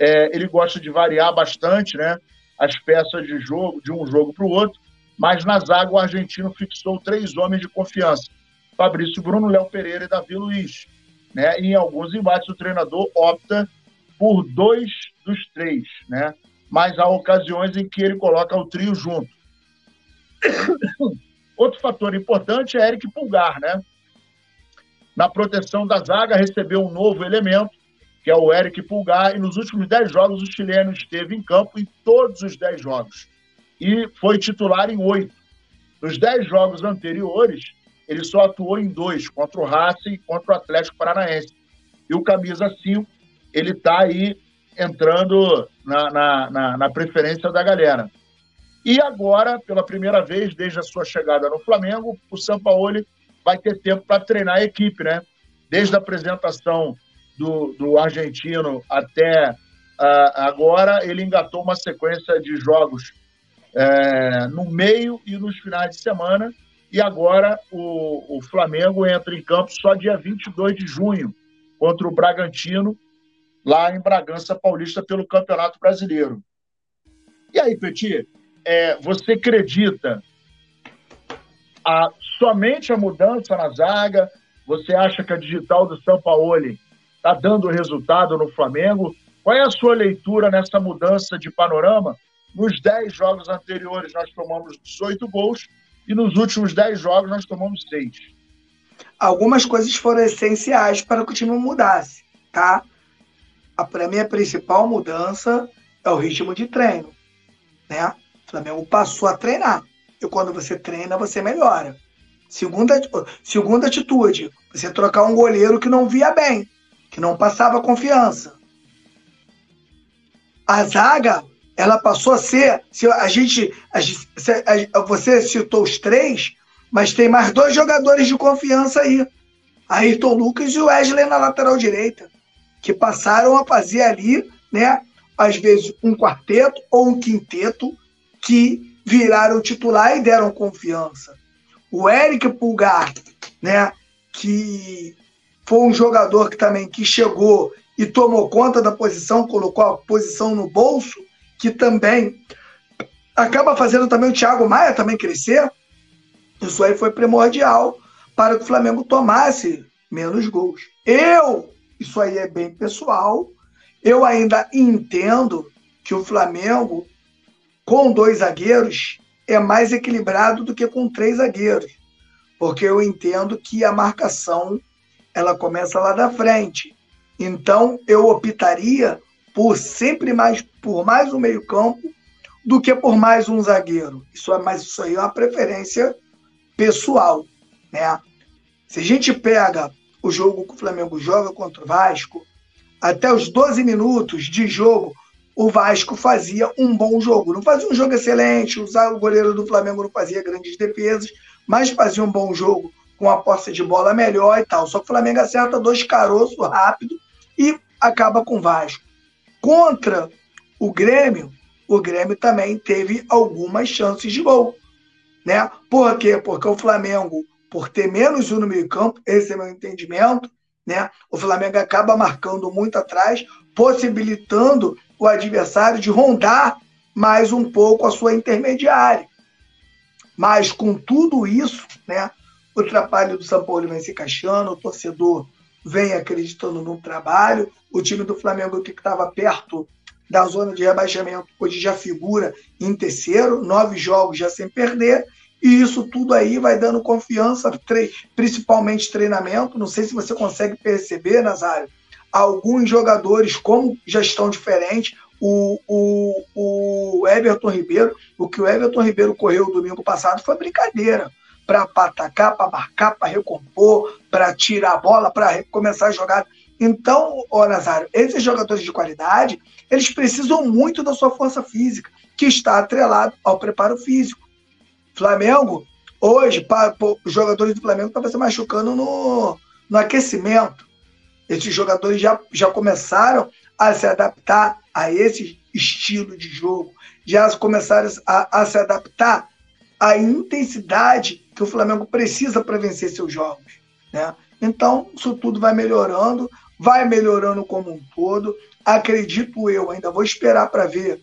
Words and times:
É, 0.00 0.34
ele 0.34 0.48
gosta 0.48 0.80
de 0.80 0.88
variar 0.88 1.34
bastante 1.34 1.96
né, 1.96 2.18
as 2.58 2.76
peças 2.78 3.26
de 3.26 3.38
jogo, 3.40 3.82
de 3.82 3.92
um 3.92 4.06
jogo 4.06 4.32
para 4.32 4.46
o 4.46 4.50
outro, 4.50 4.80
mas 5.18 5.44
na 5.44 5.58
zaga 5.60 5.92
o 5.92 5.98
argentino 5.98 6.52
fixou 6.54 6.98
três 6.98 7.36
homens 7.36 7.60
de 7.60 7.68
confiança. 7.68 8.30
Fabrício 8.76 9.22
Bruno, 9.22 9.46
Léo 9.46 9.66
Pereira 9.66 10.06
e 10.06 10.08
Davi 10.08 10.34
Luiz. 10.34 10.86
Né? 11.34 11.60
E 11.60 11.66
em 11.66 11.74
alguns 11.74 12.14
embates 12.14 12.48
o 12.48 12.54
treinador 12.54 13.06
opta 13.14 13.68
por 14.18 14.42
dois 14.42 14.90
dos 15.26 15.46
três, 15.52 15.86
né? 16.08 16.34
mas 16.70 16.98
há 16.98 17.06
ocasiões 17.06 17.76
em 17.76 17.86
que 17.86 18.02
ele 18.02 18.16
coloca 18.16 18.56
o 18.56 18.66
trio 18.66 18.94
junto. 18.94 19.28
Outro 21.58 21.78
fator 21.80 22.14
importante 22.14 22.78
é 22.78 22.88
Eric 22.88 23.06
Pulgar, 23.12 23.60
né? 23.60 23.82
Na 25.14 25.28
proteção 25.28 25.86
da 25.86 25.98
zaga, 25.98 26.36
recebeu 26.36 26.80
um 26.80 26.90
novo 26.90 27.22
elemento, 27.24 27.70
que 28.22 28.30
é 28.30 28.34
o 28.34 28.52
Eric 28.52 28.82
Pulgar, 28.82 29.34
e 29.34 29.38
nos 29.38 29.56
últimos 29.56 29.88
10 29.88 30.12
jogos 30.12 30.42
o 30.42 30.52
chileno 30.52 30.92
esteve 30.92 31.34
em 31.34 31.42
campo 31.42 31.78
em 31.78 31.86
todos 32.04 32.42
os 32.42 32.56
10 32.56 32.80
jogos. 32.80 33.28
E 33.80 34.08
foi 34.20 34.38
titular 34.38 34.90
em 34.90 34.98
8. 35.02 35.32
Nos 36.02 36.18
10 36.18 36.46
jogos 36.46 36.84
anteriores, 36.84 37.72
ele 38.06 38.24
só 38.24 38.40
atuou 38.40 38.78
em 38.78 38.88
dois, 38.88 39.28
contra 39.28 39.60
o 39.60 39.64
Racing 39.64 40.14
e 40.14 40.18
contra 40.18 40.52
o 40.52 40.56
Atlético 40.56 40.98
Paranaense. 40.98 41.54
E 42.08 42.14
o 42.14 42.22
camisa 42.22 42.68
5, 42.82 43.06
ele 43.52 43.70
está 43.70 44.00
aí 44.00 44.36
entrando 44.78 45.68
na, 45.84 46.10
na, 46.10 46.50
na, 46.50 46.76
na, 46.76 46.90
preferência 46.90 47.50
da 47.50 47.62
galera. 47.62 48.10
E 48.84 49.00
agora, 49.00 49.58
pela 49.60 49.84
primeira 49.84 50.24
vez 50.24 50.54
desde 50.54 50.78
a 50.78 50.82
sua 50.82 51.04
chegada 51.04 51.48
no 51.48 51.58
Flamengo, 51.60 52.18
o 52.30 52.36
Sampaoli 52.36 53.06
vai 53.44 53.58
ter 53.58 53.78
tempo 53.80 54.04
para 54.06 54.24
treinar 54.24 54.56
a 54.56 54.64
equipe, 54.64 55.04
né? 55.04 55.22
Desde 55.68 55.94
a 55.94 55.98
apresentação 55.98 56.96
do, 57.40 57.74
do 57.78 57.98
argentino 57.98 58.82
até 58.88 59.52
uh, 59.52 60.30
agora, 60.34 61.00
ele 61.02 61.24
engatou 61.24 61.62
uma 61.62 61.74
sequência 61.74 62.38
de 62.38 62.54
jogos 62.56 63.14
é, 63.74 64.46
no 64.48 64.70
meio 64.70 65.18
e 65.26 65.38
nos 65.38 65.58
finais 65.60 65.96
de 65.96 66.02
semana 66.02 66.52
e 66.92 67.00
agora 67.00 67.58
o, 67.70 68.36
o 68.36 68.42
Flamengo 68.42 69.06
entra 69.06 69.34
em 69.34 69.42
campo 69.42 69.70
só 69.72 69.94
dia 69.94 70.18
22 70.18 70.76
de 70.76 70.86
junho 70.86 71.34
contra 71.78 72.06
o 72.06 72.14
Bragantino, 72.14 72.94
lá 73.64 73.94
em 73.94 74.00
Bragança 74.00 74.54
Paulista, 74.54 75.02
pelo 75.02 75.26
Campeonato 75.26 75.78
Brasileiro. 75.80 76.42
E 77.54 77.58
aí, 77.58 77.78
Petit, 77.78 78.28
é, 78.66 78.96
você 79.00 79.32
acredita 79.32 80.22
a, 81.86 82.08
somente 82.38 82.92
a 82.92 82.98
mudança 82.98 83.56
na 83.56 83.70
zaga? 83.70 84.28
Você 84.66 84.94
acha 84.94 85.24
que 85.24 85.32
a 85.32 85.38
digital 85.38 85.86
do 85.86 86.00
São 86.02 86.20
Paulo 86.20 86.52
está 87.20 87.34
dando 87.34 87.68
resultado 87.68 88.36
no 88.36 88.48
Flamengo? 88.48 89.14
Qual 89.44 89.54
é 89.54 89.60
a 89.60 89.70
sua 89.70 89.94
leitura 89.94 90.50
nessa 90.50 90.80
mudança 90.80 91.38
de 91.38 91.50
panorama? 91.50 92.16
Nos 92.54 92.80
10 92.80 93.12
jogos 93.12 93.48
anteriores, 93.48 94.12
nós 94.14 94.30
tomamos 94.32 94.78
18 94.82 95.28
gols 95.28 95.68
e 96.08 96.14
nos 96.14 96.36
últimos 96.36 96.72
10 96.72 96.98
jogos 96.98 97.30
nós 97.30 97.44
tomamos 97.44 97.84
6. 97.88 98.10
Algumas 99.18 99.66
coisas 99.66 99.94
foram 99.94 100.22
essenciais 100.22 101.02
para 101.02 101.24
que 101.24 101.32
o 101.32 101.34
time 101.34 101.52
mudasse, 101.52 102.24
tá? 102.50 102.82
Para 103.90 104.08
mim, 104.08 104.18
a 104.18 104.28
principal 104.28 104.88
mudança 104.88 105.68
é 106.02 106.10
o 106.10 106.16
ritmo 106.16 106.54
de 106.54 106.66
treino, 106.66 107.12
né? 107.88 108.08
O 108.46 108.50
Flamengo 108.50 108.84
passou 108.86 109.28
a 109.28 109.36
treinar. 109.36 109.82
E 110.22 110.26
quando 110.26 110.52
você 110.52 110.78
treina, 110.78 111.16
você 111.16 111.40
melhora. 111.40 111.96
Segunda, 112.48 113.00
segunda 113.42 113.86
atitude, 113.86 114.50
você 114.74 114.90
trocar 114.90 115.24
um 115.24 115.34
goleiro 115.34 115.78
que 115.78 115.88
não 115.88 116.08
via 116.08 116.32
bem, 116.32 116.68
que 117.10 117.20
não 117.20 117.36
passava 117.36 117.82
confiança. 117.82 118.54
A 120.66 120.84
zaga 120.84 121.44
ela 121.76 121.98
passou 121.98 122.34
a 122.34 122.38
ser. 122.38 122.82
Se 122.92 123.10
a 123.10 123.26
gente, 123.28 123.72
a, 123.92 123.98
a, 124.98 125.00
você 125.02 125.42
citou 125.42 125.82
os 125.82 125.98
três, 125.98 126.54
mas 126.90 127.14
tem 127.14 127.28
mais 127.28 127.52
dois 127.52 127.74
jogadores 127.74 128.26
de 128.26 128.36
confiança 128.36 129.00
aí. 129.00 129.26
Ayrton 129.88 130.34
Lucas 130.34 130.72
e 130.72 130.78
o 130.78 130.86
Wesley 130.86 131.24
na 131.24 131.36
lateral 131.36 131.76
direita, 131.76 132.30
que 132.80 132.92
passaram 132.92 133.56
a 133.56 133.66
fazer 133.66 134.02
ali, 134.02 134.48
né? 134.70 135.00
Às 135.36 135.56
vezes 135.56 135.92
um 136.02 136.14
quarteto 136.14 136.80
ou 136.90 137.08
um 137.08 137.18
quinteto 137.18 137.96
que 138.42 138.96
viraram 139.04 139.60
titular 139.60 140.16
e 140.16 140.22
deram 140.22 140.50
confiança. 140.50 141.34
O 141.90 142.08
Eric 142.08 142.48
Pulgar, 142.50 143.12
né? 143.60 143.90
Que 144.32 145.16
foi 145.70 145.78
um 145.86 145.94
jogador 145.94 146.50
que 146.50 146.56
também 146.56 146.88
que 146.88 147.04
chegou 147.04 147.72
e 147.96 148.04
tomou 148.04 148.50
conta 148.50 148.82
da 148.82 148.90
posição, 148.90 149.46
colocou 149.46 149.84
a 149.84 149.96
posição 149.98 150.52
no 150.52 150.68
bolso, 150.68 151.20
que 151.60 151.70
também 151.70 152.44
acaba 153.36 153.76
fazendo 153.76 154.08
também 154.08 154.30
o 154.30 154.32
Thiago 154.32 154.68
Maia 154.68 154.92
também 154.92 155.16
crescer. 155.16 155.70
Isso 156.60 156.82
aí 156.82 156.96
foi 156.96 157.12
primordial 157.12 157.96
para 158.34 158.56
que 158.56 158.64
o 158.64 158.66
Flamengo 158.66 159.04
tomasse 159.04 159.86
menos 160.10 160.48
gols. 160.48 160.80
Eu, 161.06 161.70
isso 162.00 162.20
aí 162.20 162.36
é 162.36 162.48
bem 162.48 162.74
pessoal, 162.74 163.46
eu 164.02 164.24
ainda 164.24 164.68
entendo 164.74 165.70
que 166.02 166.12
o 166.12 166.24
Flamengo, 166.24 167.06
com 167.84 168.10
dois 168.10 168.38
zagueiros, 168.38 169.20
é 169.46 169.60
mais 169.60 169.92
equilibrado 169.92 170.64
do 170.64 170.74
que 170.74 170.88
com 170.88 171.08
três 171.08 171.36
zagueiros. 171.36 171.92
Porque 172.58 172.84
eu 172.84 173.00
entendo 173.00 173.56
que 173.56 173.84
a 173.84 173.92
marcação 173.92 174.80
ela 175.34 175.56
começa 175.56 175.98
lá 175.98 176.12
da 176.12 176.30
frente. 176.30 176.94
Então, 177.38 177.98
eu 178.06 178.26
optaria 178.26 179.20
por 179.54 179.76
sempre 179.76 180.32
mais 180.32 180.62
por 180.82 181.04
mais 181.04 181.32
um 181.32 181.38
meio-campo 181.38 182.00
do 182.64 182.80
que 182.80 182.94
por 182.94 183.16
mais 183.16 183.48
um 183.48 183.60
zagueiro. 183.60 184.24
Isso 184.32 184.52
é, 184.52 184.62
mas 184.62 184.82
isso 184.82 185.02
aí 185.02 185.14
é 185.14 185.18
uma 185.18 185.30
preferência 185.30 186.14
pessoal, 186.76 187.44
né? 187.92 188.18
Se 188.86 189.00
a 189.00 189.02
gente 189.02 189.32
pega 189.32 189.90
o 190.22 190.30
jogo 190.30 190.64
que 190.64 190.74
o 190.74 190.78
Flamengo 190.78 191.18
joga 191.18 191.52
contra 191.52 191.82
o 191.82 191.86
Vasco, 191.86 192.42
até 193.00 193.32
os 193.32 193.48
12 193.48 193.82
minutos 193.82 194.44
de 194.44 194.66
jogo, 194.66 195.14
o 195.56 195.70
Vasco 195.70 196.16
fazia 196.16 196.70
um 196.78 196.96
bom 196.96 197.20
jogo. 197.20 197.52
Não 197.52 197.62
fazia 197.62 197.88
um 197.88 197.94
jogo 197.94 198.14
excelente, 198.14 198.78
o 198.80 199.18
goleiro 199.18 199.54
do 199.54 199.66
Flamengo 199.66 200.02
não 200.02 200.10
fazia 200.10 200.42
grandes 200.42 200.76
defesas, 200.76 201.30
mas 201.66 201.90
fazia 201.90 202.22
um 202.22 202.30
bom 202.30 202.52
jogo 202.52 202.92
com 203.20 203.28
a 203.28 203.36
posse 203.36 203.70
de 203.70 203.84
bola 203.84 204.14
melhor 204.14 204.58
e 204.58 204.64
tal. 204.64 204.86
Só 204.86 204.98
que 204.98 205.04
o 205.04 205.08
Flamengo 205.08 205.40
acerta 205.40 205.78
dois 205.78 206.02
caroços 206.02 206.56
rápido 206.66 207.14
e 207.56 207.78
acaba 208.00 208.42
com 208.42 208.56
o 208.56 208.62
Vasco. 208.62 209.04
Contra 209.60 210.30
o 210.78 210.90
Grêmio, 210.90 211.52
o 211.86 212.00
Grêmio 212.00 212.34
também 212.34 212.78
teve 212.78 213.26
algumas 213.28 213.90
chances 213.90 214.32
de 214.32 214.40
gol. 214.40 214.74
Né? 215.44 215.70
Por 215.90 216.16
quê? 216.16 216.38
Porque 216.38 216.66
o 216.66 216.78
Flamengo, 216.78 217.44
por 217.70 217.90
ter 217.90 218.10
menos 218.10 218.50
um 218.50 218.58
no 218.58 218.66
meio-campo, 218.66 219.20
esse 219.26 219.52
é 219.52 219.56
meu 219.56 219.68
entendimento, 219.68 220.50
né? 220.86 221.10
o 221.30 221.36
Flamengo 221.36 221.76
acaba 221.76 222.16
marcando 222.16 222.72
muito 222.72 222.96
atrás, 222.96 223.44
possibilitando 223.76 224.96
o 225.18 225.26
adversário 225.26 226.00
de 226.00 226.08
rondar 226.08 226.78
mais 227.14 227.52
um 227.52 227.70
pouco 227.70 228.06
a 228.06 228.10
sua 228.10 228.32
intermediária. 228.32 229.26
Mas 230.38 230.72
com 230.72 230.94
tudo 230.94 231.46
isso, 231.46 231.86
né, 232.08 232.30
o 232.74 232.82
trabalho 232.82 233.36
do 233.36 233.44
São 233.44 233.64
Paulo 233.64 233.88
vem 233.88 234.00
se 234.00 234.12
encaixando, 234.12 234.70
o 234.70 234.76
torcedor 234.76 235.46
vem 235.84 236.12
acreditando 236.12 236.82
no 236.82 237.00
trabalho. 237.00 237.70
O 237.92 238.02
time 238.02 238.24
do 238.24 238.34
Flamengo 238.34 238.82
que 238.82 238.90
estava 238.90 239.30
perto 239.30 239.88
da 240.28 240.44
zona 240.46 240.74
de 240.74 240.84
rebaixamento 240.84 241.48
hoje 241.58 241.80
já 241.80 241.92
figura 241.92 242.54
em 242.80 242.94
terceiro, 242.94 243.62
nove 243.62 243.96
jogos 243.96 244.38
já 244.38 244.48
sem 244.48 244.68
perder. 244.68 245.24
E 245.62 245.82
isso 245.82 246.04
tudo 246.04 246.32
aí 246.32 246.58
vai 246.58 246.78
dando 246.78 247.02
confiança, 247.02 247.70
principalmente 248.34 249.10
treinamento. 249.10 249.78
Não 249.78 249.86
sei 249.86 250.04
se 250.04 250.14
você 250.14 250.34
consegue 250.34 250.76
perceber, 250.76 251.42
Nazário, 251.42 251.88
alguns 252.32 252.88
jogadores 252.88 253.56
como 253.56 253.98
já 254.06 254.20
estão 254.20 254.48
diferentes. 254.48 255.18
O, 255.42 255.78
o, 255.88 256.44
o 256.54 257.28
Everton 257.28 257.70
Ribeiro, 257.70 258.14
o 258.38 258.46
que 258.48 258.60
o 258.60 258.66
Everton 258.66 259.02
Ribeiro 259.02 259.34
correu 259.34 259.72
domingo 259.72 260.02
passado 260.02 260.42
foi 260.42 260.56
brincadeira 260.56 261.30
para 261.70 262.06
atacar, 262.06 262.56
para 262.56 262.68
marcar, 262.68 263.12
para 263.12 263.28
recompor, 263.28 264.18
para 264.28 264.52
tirar 264.52 264.94
a 264.94 264.96
bola, 264.96 265.30
para 265.30 265.62
começar 265.70 266.08
a 266.08 266.10
jogar. 266.10 266.44
Então, 266.80 267.44
ô 267.48 267.64
Nazário, 267.64 268.08
esses 268.12 268.42
jogadores 268.42 268.82
de 268.82 268.90
qualidade, 268.90 269.56
eles 269.88 270.12
precisam 270.12 270.66
muito 270.66 271.04
da 271.04 271.14
sua 271.14 271.30
força 271.30 271.62
física, 271.62 272.10
que 272.36 272.46
está 272.46 272.78
atrelado 272.78 273.34
ao 273.44 273.56
preparo 273.56 273.96
físico. 273.96 274.48
Flamengo, 275.14 275.86
hoje, 276.20 276.60
para, 276.60 276.96
os 277.24 277.32
jogadores 277.32 277.76
do 277.76 277.82
Flamengo 277.82 278.08
estavam 278.08 278.28
se 278.28 278.36
machucando 278.36 278.96
no, 278.96 279.56
no 279.88 279.96
aquecimento. 279.96 280.84
Esses 281.48 281.72
jogadores 281.72 282.20
já, 282.20 282.40
já 282.50 282.68
começaram 282.68 283.48
a 283.78 283.94
se 283.94 284.08
adaptar 284.08 284.80
a 284.92 285.12
esse 285.12 285.60
estilo 285.72 286.36
de 286.36 286.48
jogo, 286.48 286.92
já 287.24 287.48
começaram 287.56 288.10
a, 288.26 288.60
a 288.60 288.66
se 288.66 288.76
adaptar 288.76 289.48
à 290.00 290.16
intensidade 290.16 291.48
que 291.60 291.64
o 291.64 291.66
Flamengo 291.66 292.06
precisa 292.06 292.64
para 292.64 292.78
vencer 292.78 293.10
seus 293.10 293.30
jogos. 293.30 293.80
Né? 294.10 294.34
Então, 294.62 295.10
isso 295.14 295.34
tudo 295.34 295.60
vai 295.60 295.74
melhorando, 295.74 296.48
vai 296.78 297.06
melhorando 297.06 297.62
como 297.66 297.90
um 297.92 298.00
todo. 298.16 298.56
Acredito 298.82 299.68
eu, 299.68 299.90
ainda 299.90 300.10
vou 300.10 300.22
esperar 300.22 300.70
para 300.70 300.86
ver 300.86 301.20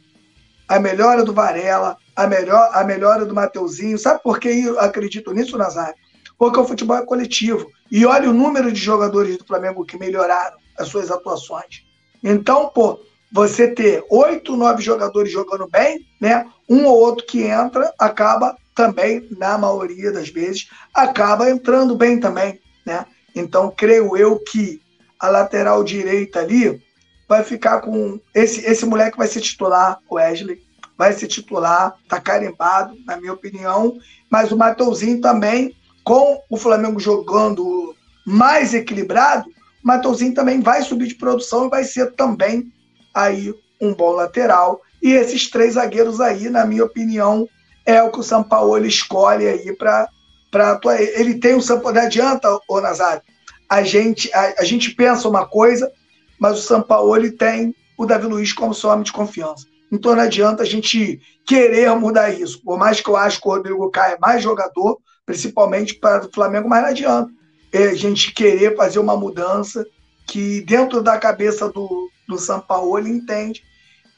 a 0.67 0.79
melhora 0.79 1.23
do 1.23 1.33
Varela, 1.33 1.97
a, 2.15 2.27
melhor, 2.27 2.69
a 2.71 2.83
melhora 2.83 3.25
do 3.25 3.33
Mateuzinho. 3.33 3.97
Sabe 3.97 4.21
por 4.21 4.39
que 4.39 4.47
eu 4.47 4.79
acredito 4.79 5.33
nisso, 5.33 5.57
Nazário? 5.57 5.95
Porque 6.37 6.59
o 6.59 6.65
futebol 6.65 6.97
é 6.97 7.05
coletivo. 7.05 7.67
E 7.91 8.05
olha 8.05 8.29
o 8.29 8.33
número 8.33 8.71
de 8.71 8.79
jogadores 8.79 9.39
do 9.39 9.45
Flamengo 9.45 9.85
que 9.85 9.97
melhoraram 9.97 10.57
as 10.77 10.87
suas 10.87 11.09
atuações. 11.09 11.83
Então, 12.23 12.69
pô, 12.69 12.99
você 13.31 13.67
ter 13.67 14.05
oito, 14.11 14.55
nove 14.55 14.83
jogadores 14.83 15.31
jogando 15.31 15.67
bem, 15.67 16.05
né? 16.21 16.45
Um 16.69 16.85
ou 16.85 16.95
outro 16.95 17.25
que 17.25 17.41
entra 17.41 17.91
acaba 17.97 18.55
também, 18.77 19.27
na 19.35 19.57
maioria 19.57 20.11
das 20.11 20.29
vezes, 20.29 20.69
acaba 20.93 21.49
entrando 21.49 21.95
bem 21.95 22.19
também, 22.19 22.61
né? 22.85 23.07
Então, 23.35 23.73
creio 23.75 24.15
eu 24.15 24.37
que 24.37 24.79
a 25.19 25.29
lateral 25.29 25.83
direita 25.83 26.39
ali 26.39 26.79
vai 27.27 27.43
ficar 27.43 27.81
com. 27.81 28.19
Esse, 28.35 28.63
esse 28.63 28.85
moleque 28.85 29.17
vai 29.17 29.27
ser 29.27 29.41
titular, 29.41 29.99
o 30.07 30.15
Wesley, 30.15 30.61
vai 30.95 31.11
ser 31.11 31.25
titular, 31.25 31.95
tá 32.07 32.21
carimbado, 32.21 32.95
na 33.03 33.17
minha 33.17 33.33
opinião. 33.33 33.97
Mas 34.29 34.51
o 34.51 34.57
Mateuzinho 34.57 35.19
também, 35.21 35.75
com 36.03 36.43
o 36.47 36.55
Flamengo 36.55 36.99
jogando 36.99 37.95
mais 38.23 38.75
equilibrado, 38.75 39.49
o 39.83 39.87
Mateuzinho 39.87 40.35
também 40.35 40.61
vai 40.61 40.83
subir 40.83 41.07
de 41.07 41.15
produção 41.15 41.65
e 41.65 41.69
vai 41.69 41.83
ser 41.83 42.11
também 42.11 42.71
aí 43.11 43.51
um 43.81 43.91
bom 43.91 44.11
lateral. 44.11 44.81
E 45.01 45.13
esses 45.13 45.49
três 45.49 45.73
zagueiros 45.73 46.21
aí, 46.21 46.47
na 46.47 46.63
minha 46.63 46.85
opinião, 46.85 47.49
é 47.87 48.03
o 48.03 48.11
que 48.11 48.19
o 48.19 48.23
São 48.23 48.43
Paulo 48.43 48.85
escolhe 48.85 49.47
aí 49.47 49.73
para 49.73 50.09
atuar. 50.53 51.01
Ele 51.01 51.35
tem 51.39 51.55
o 51.55 51.61
São 51.61 51.79
Paulo, 51.79 51.97
não 51.97 52.05
adianta, 52.05 52.59
ô 52.67 52.81
Nazário, 52.81 53.21
a 53.69 53.81
gente, 53.81 54.31
a, 54.33 54.55
a, 54.59 54.63
gente 54.63 54.91
pensa 54.91 55.27
uma 55.27 55.47
coisa, 55.47 55.91
mas 56.39 56.59
o 56.59 56.61
São 56.61 56.81
Paulo 56.81 57.31
tem 57.31 57.73
o 57.97 58.05
Davi 58.05 58.27
Luiz 58.27 58.53
como 58.53 58.73
seu 58.73 58.89
homem 58.89 59.03
de 59.03 59.11
confiança. 59.11 59.65
Então 59.91 60.15
não 60.15 60.23
adianta 60.23 60.63
a 60.63 60.65
gente 60.65 61.19
querer 61.45 61.89
mudar 61.95 62.29
isso. 62.29 62.61
Por 62.61 62.77
mais 62.77 62.99
que 62.99 63.09
eu 63.09 63.15
acho 63.15 63.41
que 63.41 63.47
o 63.47 63.51
Rodrigo 63.51 63.89
Caio 63.89 64.15
é 64.15 64.19
mais 64.19 64.43
jogador, 64.43 64.99
principalmente 65.25 65.95
para 65.95 66.25
o 66.25 66.31
Flamengo, 66.31 66.67
mas 66.67 66.81
não 66.81 66.89
adianta 66.89 67.37
é 67.71 67.89
a 67.89 67.95
gente 67.95 68.33
querer 68.33 68.75
fazer 68.75 68.99
uma 68.99 69.15
mudança 69.15 69.85
que 70.25 70.61
dentro 70.61 71.01
da 71.01 71.17
cabeça 71.17 71.69
do, 71.69 72.09
do 72.27 72.37
São 72.37 72.59
Paulo 72.59 72.97
ele 72.97 73.09
entende 73.09 73.61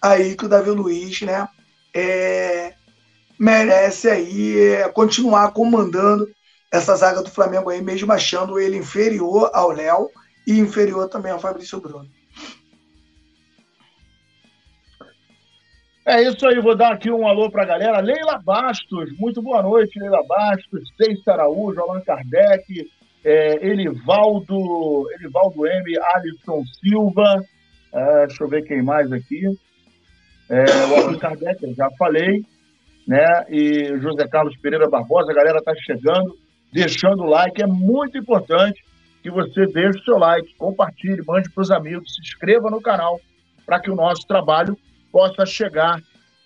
aí 0.02 0.36
que 0.36 0.46
o 0.46 0.50
Davi 0.50 0.70
Luiz 0.72 1.22
né, 1.22 1.48
é, 1.94 2.74
merece 3.40 4.10
aí 4.10 4.60
é, 4.74 4.90
continuar 4.90 5.52
comandando 5.52 6.28
essa 6.72 6.96
zaga 6.96 7.24
do 7.24 7.32
Flamengo 7.32 7.70
aí, 7.70 7.82
mesmo 7.82 8.12
achando 8.12 8.60
ele 8.60 8.78
inferior 8.78 9.50
ao 9.54 9.72
Léo 9.72 10.10
e 10.46 10.60
inferior 10.60 11.08
também 11.08 11.32
ao 11.32 11.40
Fabrício 11.40 11.80
Bruno. 11.80 12.08
É 16.06 16.24
isso 16.24 16.46
aí, 16.48 16.60
vou 16.60 16.76
dar 16.76 16.94
aqui 16.94 17.12
um 17.12 17.28
alô 17.28 17.50
para 17.52 17.64
a 17.64 17.68
galera. 17.68 18.00
Leila 18.00 18.40
Bastos, 18.40 19.16
muito 19.18 19.42
boa 19.42 19.62
noite, 19.62 20.00
Leila 20.00 20.24
Bastos, 20.28 20.82
Ceissa 20.98 21.34
Araújo, 21.34 21.80
Allan 21.80 22.02
Kardec, 22.02 22.90
é, 23.24 23.68
Elivaldo, 23.68 25.08
Elivaldo 25.14 25.68
M, 25.68 26.00
Alisson 26.16 26.64
Silva, 26.80 27.44
é, 27.94 28.28
deixa 28.28 28.44
eu 28.44 28.48
ver 28.48 28.64
quem 28.64 28.82
mais 28.82 29.12
aqui. 29.12 29.46
É, 30.50 30.66
o 30.88 30.96
Allan 30.96 31.18
Kardec, 31.20 31.74
já 31.76 31.90
falei, 31.92 32.44
né? 33.10 33.44
E 33.50 33.98
José 33.98 34.28
Carlos 34.28 34.56
Pereira 34.58 34.88
Barbosa, 34.88 35.32
a 35.32 35.34
galera 35.34 35.64
tá 35.64 35.74
chegando, 35.84 36.38
deixando 36.72 37.24
o 37.24 37.26
like, 37.26 37.60
é 37.60 37.66
muito 37.66 38.16
importante 38.20 38.86
que 39.24 39.32
você 39.32 39.66
deixe 39.66 39.98
o 39.98 40.04
seu 40.04 40.20
like, 40.20 40.54
compartilhe, 40.54 41.24
mande 41.26 41.50
para 41.50 41.64
os 41.64 41.72
amigos, 41.72 42.14
se 42.14 42.22
inscreva 42.22 42.70
no 42.70 42.80
canal 42.80 43.20
para 43.66 43.80
que 43.80 43.90
o 43.90 43.96
nosso 43.96 44.28
trabalho 44.28 44.78
possa 45.12 45.44
chegar 45.44 46.00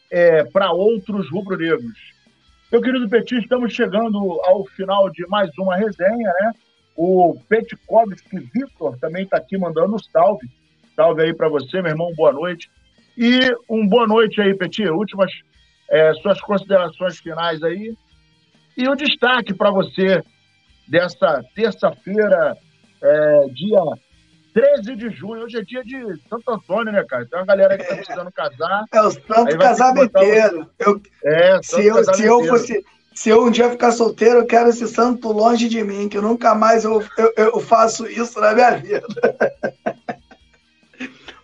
é, 0.09 0.45
para 0.45 0.72
outros 0.72 1.30
rubro-negros. 1.30 2.14
Meu 2.72 2.82
querido 2.82 3.09
Petit, 3.09 3.39
estamos 3.39 3.74
chegando 3.74 4.18
ao 4.45 4.66
final 4.68 5.09
de 5.09 5.28
mais 5.28 5.49
uma 5.57 5.76
resenha, 5.76 6.34
né? 6.39 6.53
O 6.95 7.38
Petkovski 7.49 8.39
Vitor 8.39 8.97
também 8.99 9.26
está 9.26 9.36
aqui 9.36 9.57
mandando 9.57 9.95
um 9.95 9.99
salve. 9.99 10.47
Salve 10.95 11.24
aí 11.24 11.34
para 11.34 11.49
você, 11.49 11.82
meu 11.82 11.91
irmão, 11.91 12.14
boa 12.16 12.32
noite. 12.32 12.72
E 13.18 13.53
um 13.70 13.86
boa 13.86 14.07
noite 14.07 14.39
aí, 14.39 14.53
Petit. 14.53 14.88
Últimas 14.89 15.30
é, 15.94 16.12
suas 16.16 16.41
considerações 16.41 17.20
finais 17.20 17.62
aí. 17.62 17.96
E 18.76 18.89
o 18.89 18.96
destaque 18.96 19.54
para 19.54 19.70
você 19.70 20.24
dessa 20.88 21.44
terça-feira, 21.54 22.58
é, 23.00 23.46
dia 23.50 23.80
13 24.56 24.96
de 24.96 25.10
junho. 25.12 25.44
Hoje 25.44 25.60
é 25.60 25.62
dia 25.62 25.84
de 25.84 26.20
Santo 26.28 26.50
Antônio, 26.50 26.91
né, 26.91 27.04
cara? 27.08 27.28
Tem 27.28 27.38
uma 27.38 27.46
galera 27.46 27.78
que 27.78 27.84
tá 27.84 27.96
precisando 27.96 28.32
casar. 28.32 28.86
É 28.91 29.02
o 29.04 29.12
Santo 29.12 29.56
Casamenteiro. 29.56 30.68
Eu, 30.80 31.00
é, 31.24 31.60
se, 31.62 31.86
eu, 31.86 32.04
se 32.04 32.24
eu 32.24 32.44
fosse. 32.46 32.84
Se 33.14 33.30
eu 33.30 33.46
um 33.46 33.52
dia 33.52 33.70
ficar 33.70 33.91
solteiro, 33.91 34.39
eu 34.39 34.48
quero 34.48 34.70
esse 34.70 34.88
santo 34.88 35.32
longe 35.32 35.70
de 35.70 35.84
mim, 35.84 36.10
que 36.10 36.20
nunca 36.20 36.56
mais 36.56 36.84
eu, 36.84 37.04
eu, 37.16 37.34
eu 37.38 37.60
faço 37.60 38.08
isso 38.08 38.41
na 38.41 38.56
minha 38.56 38.72
vida. 38.72 39.06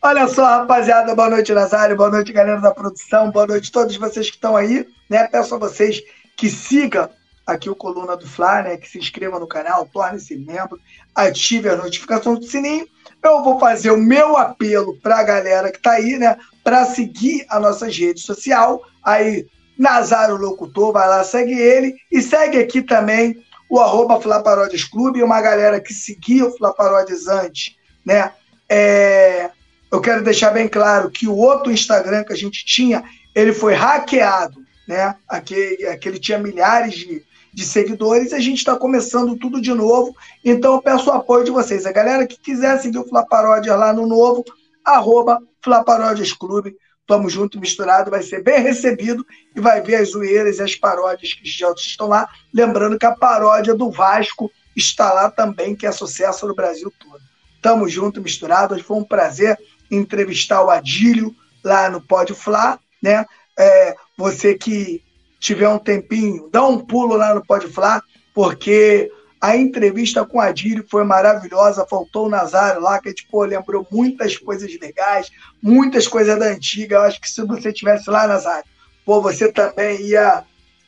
Olha 0.01 0.27
só, 0.27 0.45
rapaziada, 0.45 1.13
boa 1.13 1.29
noite, 1.29 1.53
Nazário, 1.53 1.95
boa 1.95 2.09
noite, 2.09 2.31
galera 2.31 2.61
da 2.61 2.71
produção, 2.71 3.31
boa 3.31 3.45
noite 3.45 3.69
a 3.69 3.73
todos 3.73 3.95
vocês 3.97 4.29
que 4.29 4.35
estão 4.37 4.55
aí, 4.55 4.87
né? 5.09 5.27
Peço 5.27 5.55
a 5.55 5.57
vocês 5.57 6.01
que 6.37 6.49
sigam 6.49 7.09
aqui 7.45 7.69
o 7.69 7.75
Coluna 7.75 8.15
do 8.15 8.27
Fla, 8.27 8.61
né? 8.61 8.77
Que 8.77 8.87
se 8.87 8.97
inscreva 8.97 9.39
no 9.39 9.47
canal, 9.47 9.85
torne-se 9.85 10.37
membro, 10.37 10.79
ative 11.13 11.69
a 11.69 11.75
notificação 11.75 12.35
do 12.35 12.45
sininho 12.45 12.87
eu 13.23 13.43
vou 13.43 13.59
fazer 13.59 13.91
o 13.91 13.97
meu 13.97 14.37
apelo 14.37 14.97
para 15.01 15.19
a 15.19 15.23
galera 15.23 15.71
que 15.71 15.77
está 15.77 15.91
aí, 15.91 16.17
né? 16.17 16.37
Para 16.63 16.85
seguir 16.85 17.45
as 17.49 17.61
nossas 17.61 17.97
redes 17.97 18.23
sociais. 18.23 18.79
Aí, 19.03 19.47
Nazário 19.77 20.37
Locutor, 20.37 20.93
vai 20.93 21.07
lá, 21.07 21.23
segue 21.23 21.53
ele. 21.53 21.95
E 22.11 22.21
segue 22.21 22.57
aqui 22.57 22.81
também 22.81 23.43
o 23.69 23.79
arroba 23.79 24.19
Flaparodes 24.19 24.83
Clube, 24.83 25.23
uma 25.23 25.41
galera 25.41 25.79
que 25.79 25.93
seguia 25.93 26.45
o 26.45 26.57
Flaparodes 26.57 27.27
antes, 27.27 27.75
né? 28.05 28.31
É, 28.67 29.49
eu 29.91 30.01
quero 30.01 30.23
deixar 30.23 30.51
bem 30.51 30.67
claro 30.67 31.09
que 31.09 31.27
o 31.27 31.35
outro 31.35 31.71
Instagram 31.71 32.23
que 32.23 32.33
a 32.33 32.37
gente 32.37 32.65
tinha, 32.65 33.03
ele 33.33 33.53
foi 33.53 33.73
hackeado, 33.73 34.59
né? 34.87 35.15
Aquele, 35.27 35.87
aquele 35.87 36.19
tinha 36.19 36.37
milhares 36.37 36.95
de, 36.95 37.23
de 37.53 37.65
seguidores, 37.65 38.33
a 38.33 38.39
gente 38.39 38.57
está 38.57 38.75
começando 38.75 39.37
tudo 39.37 39.61
de 39.61 39.73
novo. 39.73 40.15
Então 40.43 40.75
eu 40.75 40.81
peço 40.81 41.09
o 41.09 41.13
apoio 41.13 41.43
de 41.43 41.51
vocês. 41.51 41.85
A 41.85 41.91
galera 41.91 42.27
que 42.27 42.39
quiser 42.39 42.79
seguir 42.79 42.99
o 42.99 43.07
Flaparódias 43.07 43.77
lá 43.77 43.91
no 43.91 44.07
novo, 44.07 44.43
arroba 44.85 45.41
Flaparódias 45.61 46.33
Clube. 46.33 46.75
Tamo 47.07 47.27
junto, 47.27 47.59
misturado, 47.59 48.11
vai 48.11 48.21
ser 48.21 48.43
bem 48.43 48.61
recebido 48.61 49.25
e 49.55 49.59
vai 49.59 49.81
ver 49.81 49.95
as 49.95 50.11
zoeiras 50.11 50.59
e 50.59 50.61
as 50.61 50.75
paródias 50.75 51.33
que 51.33 51.49
já 51.49 51.71
estão 51.71 52.07
lá. 52.07 52.29
Lembrando 52.53 52.99
que 52.99 53.05
a 53.05 53.15
paródia 53.15 53.73
do 53.73 53.89
Vasco 53.89 54.51
está 54.75 55.11
lá 55.11 55.31
também, 55.31 55.75
que 55.75 55.87
é 55.87 55.91
sucesso 55.91 56.47
no 56.47 56.53
Brasil 56.53 56.93
todo. 56.99 57.19
Tamo 57.63 57.89
junto, 57.89 58.21
misturado. 58.21 58.81
Foi 58.83 58.97
um 58.97 59.03
prazer 59.03 59.57
entrevistar 59.89 60.63
o 60.63 60.69
Adílio 60.69 61.35
lá 61.63 61.89
no 61.89 62.01
Pode 62.01 62.33
Fla, 62.33 62.79
né? 63.01 63.25
É, 63.57 63.95
você 64.17 64.55
que 64.55 65.03
tiver 65.39 65.69
um 65.69 65.79
tempinho, 65.79 66.49
dá 66.51 66.65
um 66.65 66.79
pulo 66.79 67.15
lá 67.15 67.33
no 67.33 67.45
Pode 67.45 67.67
Falar, 67.67 68.03
porque 68.33 69.11
a 69.41 69.55
entrevista 69.55 70.25
com 70.25 70.39
a 70.39 70.47
Adílio 70.47 70.85
foi 70.89 71.03
maravilhosa, 71.03 71.87
faltou 71.89 72.25
o 72.25 72.29
Nazário 72.29 72.81
lá, 72.81 72.99
que 73.01 73.07
a 73.07 73.11
gente 73.11 73.27
pô, 73.27 73.43
lembrou 73.45 73.87
muitas 73.89 74.37
coisas 74.37 74.69
legais, 74.79 75.31
muitas 75.61 76.07
coisas 76.07 76.37
da 76.37 76.47
antiga. 76.47 76.97
Eu 76.97 77.01
acho 77.03 77.21
que 77.21 77.29
se 77.29 77.41
você 77.45 77.71
tivesse 77.71 78.09
lá, 78.09 78.27
Nazário, 78.27 78.65
pô, 79.05 79.21
você 79.21 79.51
também 79.51 80.01
ia, 80.01 80.43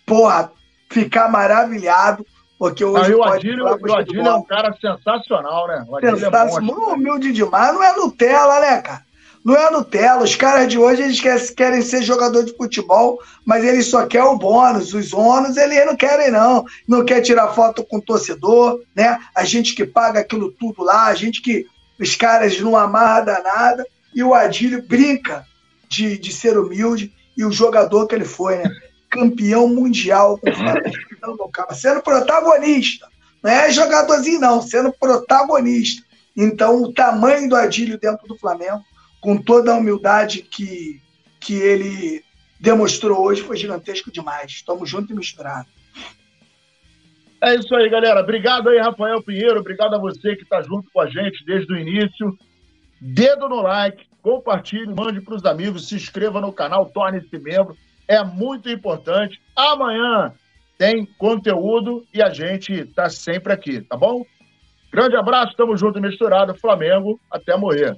porra, 0.05 0.51
ficar 0.89 1.29
maravilhado, 1.29 2.25
porque 2.61 2.85
hoje. 2.85 3.15
O 3.15 3.23
Adílio, 3.23 3.65
o 3.65 3.95
Adílio 3.95 4.21
é 4.21 4.35
um 4.35 4.43
cara 4.43 4.71
sensacional, 4.79 5.67
né? 5.67 5.83
O 5.87 5.97
é 5.97 6.15
sensacional, 6.15 6.91
é 6.91 6.93
humilde 6.93 7.31
demais, 7.31 7.73
não 7.73 7.83
é 7.83 7.97
Nutella, 7.97 8.59
né, 8.59 8.81
cara? 8.83 9.01
Não 9.43 9.55
é 9.55 9.71
Nutella. 9.71 10.23
Os 10.23 10.35
caras 10.35 10.67
de 10.67 10.77
hoje 10.77 11.01
eles 11.01 11.49
querem 11.49 11.81
ser 11.81 12.03
jogador 12.03 12.43
de 12.43 12.55
futebol, 12.55 13.17
mas 13.43 13.63
eles 13.63 13.87
só 13.87 14.05
querem 14.05 14.27
o 14.27 14.37
bônus. 14.37 14.93
Os 14.93 15.11
ônus 15.11 15.57
eles 15.57 15.83
não 15.87 15.95
querem, 15.95 16.29
não. 16.29 16.63
Não 16.87 17.03
quer 17.03 17.21
tirar 17.21 17.47
foto 17.47 17.83
com 17.83 17.97
o 17.97 18.01
torcedor, 18.01 18.79
né? 18.95 19.17
A 19.35 19.43
gente 19.43 19.73
que 19.73 19.83
paga 19.83 20.19
aquilo 20.19 20.51
tudo 20.51 20.83
lá, 20.83 21.07
a 21.07 21.15
gente 21.15 21.41
que 21.41 21.65
os 21.99 22.15
caras 22.15 22.61
não 22.61 22.77
amarram 22.77 23.25
danada. 23.25 23.83
E 24.13 24.21
o 24.21 24.35
Adílio 24.35 24.85
brinca 24.87 25.47
de, 25.89 26.15
de 26.15 26.31
ser 26.31 26.59
humilde 26.59 27.11
e 27.35 27.43
o 27.43 27.51
jogador 27.51 28.05
que 28.05 28.13
ele 28.13 28.25
foi, 28.25 28.57
né? 28.57 28.69
Campeão 29.11 29.67
mundial 29.67 30.39
com 30.39 30.49
o 30.49 31.75
sendo 31.75 32.01
protagonista. 32.01 33.07
Não 33.43 33.51
é 33.51 33.71
jogadorzinho, 33.71 34.39
não, 34.39 34.61
sendo 34.61 34.93
protagonista. 34.93 36.03
Então, 36.35 36.81
o 36.81 36.93
tamanho 36.93 37.49
do 37.49 37.55
Adílio 37.55 37.99
dentro 37.99 38.27
do 38.27 38.37
Flamengo 38.37 38.81
com 39.21 39.37
toda 39.37 39.71
a 39.71 39.77
humildade 39.77 40.41
que, 40.41 40.99
que 41.39 41.53
ele 41.53 42.23
demonstrou 42.59 43.21
hoje, 43.23 43.41
foi 43.41 43.55
gigantesco 43.55 44.11
demais. 44.11 44.51
Estamos 44.51 44.89
juntos 44.89 45.11
e 45.11 45.13
misturados. 45.13 45.71
É 47.41 47.55
isso 47.55 47.73
aí, 47.75 47.89
galera. 47.89 48.21
Obrigado 48.21 48.69
aí, 48.69 48.79
Rafael 48.79 49.21
Pinheiro. 49.21 49.59
Obrigado 49.59 49.95
a 49.95 49.99
você 49.99 50.35
que 50.35 50.43
está 50.43 50.61
junto 50.61 50.89
com 50.91 51.01
a 51.01 51.07
gente 51.07 51.43
desde 51.45 51.71
o 51.73 51.77
início. 51.77 52.37
Dedo 52.99 53.49
no 53.49 53.61
like, 53.61 54.05
compartilhe, 54.21 54.93
mande 54.93 55.21
para 55.21 55.35
os 55.35 55.45
amigos, 55.45 55.87
se 55.87 55.95
inscreva 55.95 56.39
no 56.39 56.53
canal, 56.53 56.85
torne-se 56.85 57.39
membro. 57.39 57.75
É 58.11 58.21
muito 58.25 58.69
importante. 58.69 59.41
Amanhã 59.55 60.33
tem 60.77 61.05
conteúdo 61.17 62.05
e 62.13 62.21
a 62.21 62.29
gente 62.29 62.73
está 62.73 63.09
sempre 63.09 63.53
aqui, 63.53 63.79
tá 63.79 63.95
bom? 63.95 64.25
Grande 64.91 65.15
abraço, 65.15 65.55
tamo 65.55 65.77
junto 65.77 66.01
misturado. 66.01 66.53
Flamengo, 66.53 67.17
até 67.31 67.55
morrer. 67.55 67.97